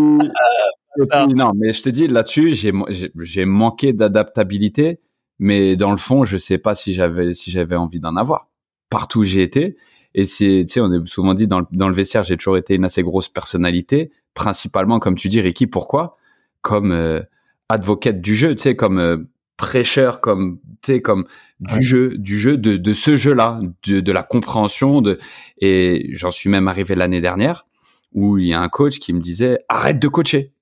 non, 0.97 1.51
mais 1.55 1.73
je 1.73 1.81
te 1.81 1.89
dis 1.89 2.07
là-dessus, 2.07 2.53
j'ai 2.53 2.73
j'ai 3.19 3.45
manqué 3.45 3.93
d'adaptabilité, 3.93 4.99
mais 5.39 5.75
dans 5.75 5.91
le 5.91 5.97
fond, 5.97 6.25
je 6.25 6.37
sais 6.37 6.57
pas 6.57 6.75
si 6.75 6.93
j'avais 6.93 7.33
si 7.33 7.51
j'avais 7.51 7.75
envie 7.75 7.99
d'en 7.99 8.15
avoir. 8.15 8.49
Partout 8.89 9.19
où 9.21 9.23
j'ai 9.23 9.41
été, 9.41 9.77
et 10.13 10.25
c'est 10.25 10.65
tu 10.67 10.73
sais, 10.73 10.81
on 10.81 10.91
est 10.91 11.07
souvent 11.07 11.33
dit 11.33 11.47
dans 11.47 11.61
le, 11.61 11.65
dans 11.71 11.87
le 11.87 11.93
vestiaire, 11.93 12.23
j'ai 12.23 12.37
toujours 12.37 12.57
été 12.57 12.75
une 12.75 12.85
assez 12.85 13.03
grosse 13.03 13.29
personnalité, 13.29 14.11
principalement 14.33 14.99
comme 14.99 15.15
tu 15.15 15.29
dis, 15.29 15.41
Ricky, 15.41 15.67
pourquoi? 15.67 16.17
Comme 16.61 16.91
euh, 16.91 17.21
advocate 17.69 18.21
du 18.21 18.35
jeu, 18.35 18.55
tu 18.55 18.63
sais, 18.63 18.75
comme 18.75 18.99
euh, 18.99 19.17
prêcheur, 19.57 20.19
comme 20.21 20.59
tu 20.81 20.93
sais, 20.93 21.01
comme 21.01 21.25
du 21.61 21.75
ouais. 21.75 21.81
jeu, 21.81 22.17
du 22.17 22.37
jeu 22.37 22.57
de 22.57 22.75
de 22.75 22.93
ce 22.93 23.15
jeu-là, 23.15 23.61
de 23.83 24.01
de 24.01 24.11
la 24.11 24.23
compréhension 24.23 25.01
de. 25.01 25.19
Et 25.59 26.09
j'en 26.13 26.31
suis 26.31 26.49
même 26.49 26.67
arrivé 26.67 26.95
l'année 26.95 27.21
dernière 27.21 27.65
où 28.13 28.37
il 28.37 28.47
y 28.47 28.53
a 28.53 28.59
un 28.59 28.69
coach 28.69 28.99
qui 28.99 29.13
me 29.13 29.19
disait 29.19 29.59
arrête 29.69 29.99
de 29.99 30.07
coacher 30.07 30.53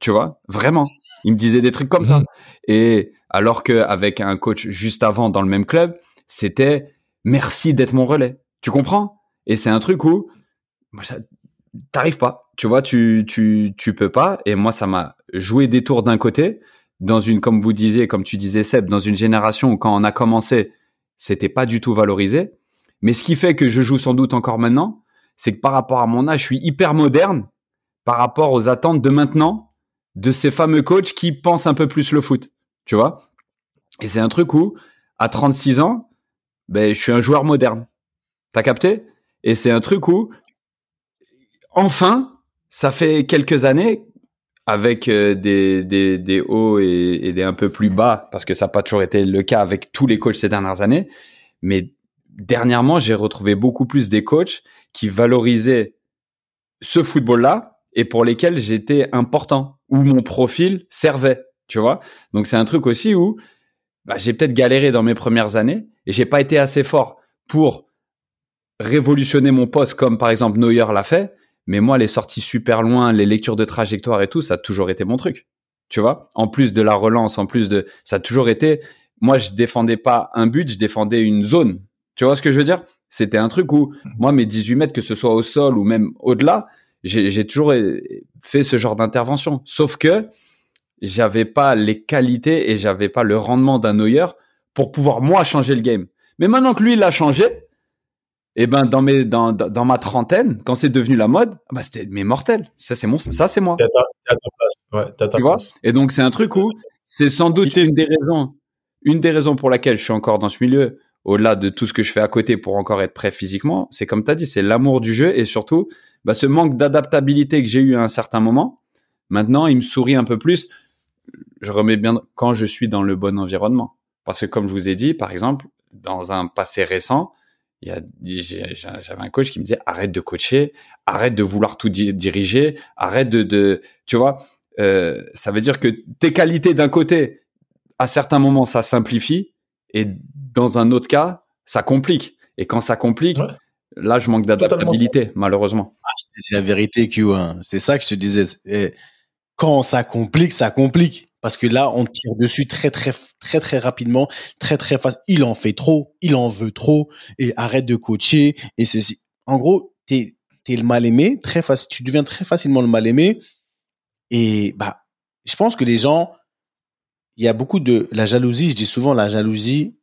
tu 0.00 0.10
vois, 0.10 0.40
vraiment. 0.48 0.86
Il 1.24 1.34
me 1.34 1.38
disait 1.38 1.60
des 1.60 1.72
trucs 1.72 1.88
comme 1.88 2.06
ça. 2.06 2.22
Et 2.66 3.12
alors 3.28 3.62
qu'avec 3.62 4.20
un 4.20 4.36
coach 4.36 4.68
juste 4.68 5.02
avant 5.02 5.30
dans 5.30 5.42
le 5.42 5.48
même 5.48 5.66
club, 5.66 5.98
c'était 6.26 6.94
merci 7.24 7.74
d'être 7.74 7.92
mon 7.92 8.06
relais. 8.06 8.40
Tu 8.62 8.70
comprends? 8.70 9.20
Et 9.46 9.56
c'est 9.56 9.70
un 9.70 9.78
truc 9.78 10.04
où 10.04 10.30
t'arrives 11.92 12.18
pas. 12.18 12.50
Tu 12.56 12.66
vois, 12.66 12.82
tu 12.82 13.24
tu 13.28 13.74
tu 13.76 13.94
peux 13.94 14.10
pas. 14.10 14.38
Et 14.46 14.54
moi, 14.54 14.72
ça 14.72 14.86
m'a 14.86 15.16
joué 15.32 15.66
des 15.66 15.84
tours 15.84 16.02
d'un 16.02 16.18
côté 16.18 16.60
dans 17.00 17.20
une, 17.20 17.40
comme 17.40 17.62
vous 17.62 17.72
disiez, 17.72 18.08
comme 18.08 18.24
tu 18.24 18.36
disais 18.36 18.62
Seb, 18.62 18.88
dans 18.88 19.00
une 19.00 19.16
génération 19.16 19.72
où 19.72 19.78
quand 19.78 19.94
on 19.94 20.04
a 20.04 20.12
commencé, 20.12 20.72
c'était 21.16 21.48
pas 21.48 21.66
du 21.66 21.80
tout 21.80 21.94
valorisé. 21.94 22.52
Mais 23.02 23.14
ce 23.14 23.24
qui 23.24 23.36
fait 23.36 23.54
que 23.54 23.68
je 23.68 23.80
joue 23.80 23.98
sans 23.98 24.14
doute 24.14 24.34
encore 24.34 24.58
maintenant, 24.58 25.02
c'est 25.36 25.54
que 25.54 25.60
par 25.60 25.72
rapport 25.72 26.00
à 26.00 26.06
mon 26.06 26.28
âge, 26.28 26.40
je 26.40 26.44
suis 26.44 26.60
hyper 26.62 26.92
moderne 26.92 27.48
par 28.04 28.18
rapport 28.18 28.52
aux 28.52 28.68
attentes 28.68 29.00
de 29.00 29.08
maintenant 29.08 29.69
de 30.16 30.32
ces 30.32 30.50
fameux 30.50 30.82
coachs 30.82 31.12
qui 31.12 31.32
pensent 31.32 31.66
un 31.66 31.74
peu 31.74 31.88
plus 31.88 32.12
le 32.12 32.20
foot, 32.20 32.50
tu 32.84 32.94
vois. 32.94 33.30
Et 34.00 34.08
c'est 34.08 34.20
un 34.20 34.28
truc 34.28 34.54
où, 34.54 34.76
à 35.18 35.28
36 35.28 35.80
ans, 35.80 36.10
ben, 36.68 36.94
je 36.94 37.00
suis 37.00 37.12
un 37.12 37.20
joueur 37.20 37.44
moderne. 37.44 37.86
T'as 38.52 38.62
capté? 38.62 39.04
Et 39.42 39.54
c'est 39.54 39.70
un 39.70 39.80
truc 39.80 40.08
où, 40.08 40.30
enfin, 41.70 42.38
ça 42.68 42.92
fait 42.92 43.26
quelques 43.26 43.64
années, 43.64 44.04
avec 44.66 45.08
euh, 45.08 45.34
des, 45.34 45.82
des, 45.84 46.18
des, 46.18 46.40
hauts 46.40 46.78
et, 46.78 47.18
et, 47.22 47.32
des 47.32 47.42
un 47.42 47.54
peu 47.54 47.70
plus 47.70 47.90
bas, 47.90 48.28
parce 48.30 48.44
que 48.44 48.54
ça 48.54 48.66
n'a 48.66 48.68
pas 48.68 48.82
toujours 48.82 49.02
été 49.02 49.24
le 49.24 49.42
cas 49.42 49.60
avec 49.60 49.90
tous 49.90 50.06
les 50.06 50.18
coachs 50.18 50.36
ces 50.36 50.48
dernières 50.48 50.80
années, 50.80 51.08
mais 51.62 51.92
dernièrement, 52.28 53.00
j'ai 53.00 53.14
retrouvé 53.14 53.54
beaucoup 53.54 53.86
plus 53.86 54.08
des 54.08 54.22
coachs 54.22 54.62
qui 54.92 55.08
valorisaient 55.08 55.96
ce 56.80 57.02
football-là 57.02 57.80
et 57.94 58.04
pour 58.04 58.24
lesquels 58.24 58.58
j'étais 58.58 59.08
important, 59.12 59.79
où 59.90 59.96
mon 59.96 60.22
profil 60.22 60.86
servait, 60.88 61.44
tu 61.68 61.78
vois. 61.78 62.00
Donc 62.32 62.46
c'est 62.46 62.56
un 62.56 62.64
truc 62.64 62.86
aussi 62.86 63.14
où 63.14 63.36
bah, 64.04 64.16
j'ai 64.16 64.32
peut-être 64.32 64.54
galéré 64.54 64.92
dans 64.92 65.02
mes 65.02 65.14
premières 65.14 65.56
années 65.56 65.86
et 66.06 66.12
j'ai 66.12 66.24
pas 66.24 66.40
été 66.40 66.58
assez 66.58 66.82
fort 66.82 67.18
pour 67.48 67.86
révolutionner 68.78 69.50
mon 69.50 69.66
poste 69.66 69.94
comme 69.94 70.16
par 70.18 70.30
exemple 70.30 70.58
Neuer 70.58 70.86
l'a 70.92 71.02
fait. 71.02 71.34
Mais 71.66 71.80
moi, 71.80 71.98
les 71.98 72.08
sorties 72.08 72.40
super 72.40 72.82
loin, 72.82 73.12
les 73.12 73.26
lectures 73.26 73.54
de 73.54 73.64
trajectoire 73.64 74.22
et 74.22 74.28
tout, 74.28 74.42
ça 74.42 74.54
a 74.54 74.58
toujours 74.58 74.90
été 74.90 75.04
mon 75.04 75.16
truc. 75.16 75.46
Tu 75.88 76.00
vois, 76.00 76.30
en 76.34 76.48
plus 76.48 76.72
de 76.72 76.82
la 76.82 76.94
relance, 76.94 77.38
en 77.38 77.46
plus 77.46 77.68
de, 77.68 77.86
ça 78.02 78.16
a 78.16 78.20
toujours 78.20 78.48
été. 78.48 78.80
Moi, 79.20 79.38
je 79.38 79.52
défendais 79.52 79.96
pas 79.96 80.30
un 80.34 80.46
but, 80.46 80.68
je 80.68 80.78
défendais 80.78 81.20
une 81.20 81.44
zone. 81.44 81.80
Tu 82.14 82.24
vois 82.24 82.34
ce 82.34 82.42
que 82.42 82.50
je 82.50 82.58
veux 82.58 82.64
dire? 82.64 82.82
C'était 83.08 83.38
un 83.38 83.48
truc 83.48 83.72
où 83.72 83.92
moi, 84.18 84.32
mes 84.32 84.46
18 84.46 84.76
mètres, 84.76 84.92
que 84.92 85.00
ce 85.00 85.14
soit 85.14 85.34
au 85.34 85.42
sol 85.42 85.76
ou 85.76 85.84
même 85.84 86.10
au-delà, 86.20 86.66
j'ai 87.04 87.46
toujours 87.46 87.72
fait 88.42 88.62
ce 88.62 88.76
genre 88.78 88.96
d'intervention. 88.96 89.62
Sauf 89.64 89.96
que 89.96 90.28
j'avais 91.02 91.44
pas 91.46 91.74
les 91.74 92.02
qualités 92.02 92.70
et 92.70 92.76
j'avais 92.76 93.08
pas 93.08 93.22
le 93.22 93.36
rendement 93.38 93.78
d'un 93.78 93.94
Neuer 93.94 94.26
pour 94.74 94.92
pouvoir 94.92 95.22
moi 95.22 95.44
changer 95.44 95.74
le 95.74 95.80
game. 95.80 96.06
Mais 96.38 96.48
maintenant 96.48 96.74
que 96.74 96.82
lui 96.82 96.92
il 96.94 97.02
a 97.02 97.10
changé, 97.10 97.44
Et 98.56 98.66
ben 98.66 98.82
dans 98.82 99.00
mes 99.02 99.24
dans, 99.24 99.52
dans 99.52 99.84
ma 99.84 99.96
trentaine, 99.98 100.60
quand 100.64 100.74
c'est 100.74 100.88
devenu 100.88 101.16
la 101.16 101.28
mode, 101.28 101.56
bah 101.72 101.82
c'était 101.82 102.06
mes 102.06 102.24
mortels. 102.24 102.70
Ça 102.76 102.94
c'est 102.96 103.06
mon 103.06 103.16
ça 103.18 103.48
c'est 103.48 103.60
moi. 103.60 103.76
T'as 103.78 103.86
ta, 103.86 104.34
ta 104.34 104.50
place. 104.58 104.74
Ouais, 105.06 105.12
t'as 105.16 105.28
ta 105.28 105.36
Tu 105.38 105.42
vois? 105.42 105.52
place. 105.52 105.74
Et 105.82 105.92
donc 105.92 106.12
c'est 106.12 106.22
un 106.22 106.30
truc 106.30 106.56
où 106.56 106.70
c'est 107.04 107.30
sans 107.30 107.50
doute 107.50 107.74
une 107.76 107.94
des 107.94 108.04
raisons 108.04 108.54
une 109.02 109.20
des 109.20 109.30
raisons 109.30 109.56
pour 109.56 109.70
laquelle 109.70 109.96
je 109.96 110.02
suis 110.04 110.12
encore 110.12 110.38
dans 110.38 110.48
ce 110.50 110.58
milieu 110.62 110.98
au-delà 111.24 111.54
de 111.56 111.68
tout 111.70 111.86
ce 111.86 111.92
que 111.92 112.02
je 112.02 112.12
fais 112.12 112.20
à 112.20 112.28
côté 112.28 112.56
pour 112.58 112.76
encore 112.76 113.00
être 113.02 113.14
prêt 113.14 113.30
physiquement, 113.30 113.86
c'est 113.90 114.06
comme 114.06 114.24
tu 114.24 114.30
as 114.30 114.34
dit, 114.34 114.46
c'est 114.46 114.62
l'amour 114.62 115.00
du 115.00 115.14
jeu 115.14 115.36
et 115.38 115.44
surtout 115.46 115.88
bah, 116.24 116.34
ce 116.34 116.46
manque 116.46 116.76
d'adaptabilité 116.76 117.62
que 117.62 117.68
j'ai 117.68 117.80
eu 117.80 117.96
à 117.96 118.00
un 118.00 118.08
certain 118.08 118.40
moment. 118.40 118.80
Maintenant, 119.28 119.66
il 119.66 119.76
me 119.76 119.80
sourit 119.80 120.14
un 120.14 120.24
peu 120.24 120.38
plus. 120.38 120.68
Je 121.60 121.70
remets 121.70 121.96
bien 121.96 122.20
quand 122.34 122.54
je 122.54 122.66
suis 122.66 122.88
dans 122.88 123.02
le 123.02 123.16
bon 123.16 123.38
environnement. 123.38 123.96
Parce 124.24 124.40
que 124.40 124.46
comme 124.46 124.66
je 124.68 124.72
vous 124.72 124.88
ai 124.88 124.96
dit, 124.96 125.14
par 125.14 125.30
exemple, 125.30 125.66
dans 125.92 126.32
un 126.32 126.46
passé 126.46 126.84
récent, 126.84 127.32
j'avais 127.82 128.02
un 129.18 129.30
coach 129.30 129.50
qui 129.50 129.58
me 129.58 129.64
disait 129.64 129.78
arrête 129.86 130.12
de 130.12 130.20
coacher, 130.20 130.72
arrête 131.06 131.34
de 131.34 131.42
vouloir 131.42 131.76
tout 131.76 131.88
di- 131.88 132.12
diriger, 132.12 132.78
arrête 132.96 133.30
de, 133.30 133.82
tu 134.06 134.16
vois, 134.16 134.46
euh, 134.78 135.24
ça 135.34 135.50
veut 135.50 135.60
dire 135.60 135.80
que 135.80 135.88
tes 136.18 136.32
qualités 136.32 136.74
d'un 136.74 136.88
côté, 136.88 137.40
à 137.98 138.06
certains 138.06 138.38
moments, 138.38 138.66
ça 138.66 138.82
simplifie 138.82 139.52
et 139.92 140.06
dans 140.54 140.78
un 140.78 140.90
autre 140.92 141.08
cas, 141.08 141.44
ça 141.64 141.82
complique. 141.82 142.36
Et 142.58 142.66
quand 142.66 142.80
ça 142.80 142.96
complique. 142.96 143.38
Là, 143.96 144.18
je 144.18 144.30
manque 144.30 144.46
d'adaptabilité, 144.46 145.32
malheureusement. 145.34 145.96
C'est 146.34 146.54
la 146.54 146.60
vérité, 146.60 147.08
Q. 147.08 147.32
hein. 147.32 147.56
C'est 147.62 147.80
ça 147.80 147.98
que 147.98 148.04
je 148.04 148.10
te 148.10 148.14
disais. 148.14 148.44
Quand 149.56 149.82
ça 149.82 150.04
complique, 150.04 150.52
ça 150.52 150.70
complique. 150.70 151.28
Parce 151.40 151.56
que 151.56 151.66
là, 151.66 151.90
on 151.94 152.04
tire 152.04 152.34
dessus 152.38 152.66
très, 152.66 152.90
très, 152.90 153.12
très, 153.38 153.60
très 153.60 153.78
rapidement, 153.78 154.28
très, 154.58 154.76
très 154.76 154.98
facile. 154.98 155.20
Il 155.26 155.44
en 155.44 155.54
fait 155.54 155.72
trop, 155.72 156.14
il 156.20 156.34
en 156.34 156.48
veut 156.48 156.70
trop, 156.70 157.10
et 157.38 157.54
arrête 157.56 157.86
de 157.86 157.96
coacher, 157.96 158.56
et 158.76 158.84
ceci. 158.84 159.22
En 159.46 159.56
gros, 159.58 159.94
t'es, 160.06 160.34
t'es 160.64 160.76
le 160.76 160.82
mal 160.82 161.06
aimé, 161.06 161.40
très 161.42 161.62
facile. 161.62 161.88
Tu 161.90 162.02
deviens 162.02 162.24
très 162.24 162.44
facilement 162.44 162.82
le 162.82 162.88
mal 162.88 163.06
aimé. 163.06 163.40
Et, 164.30 164.74
bah, 164.76 165.02
je 165.46 165.56
pense 165.56 165.76
que 165.76 165.84
les 165.84 165.96
gens, 165.96 166.32
il 167.36 167.44
y 167.44 167.48
a 167.48 167.54
beaucoup 167.54 167.80
de, 167.80 168.06
la 168.12 168.26
jalousie, 168.26 168.70
je 168.70 168.76
dis 168.76 168.86
souvent 168.86 169.14
la 169.14 169.30
jalousie. 169.30 169.96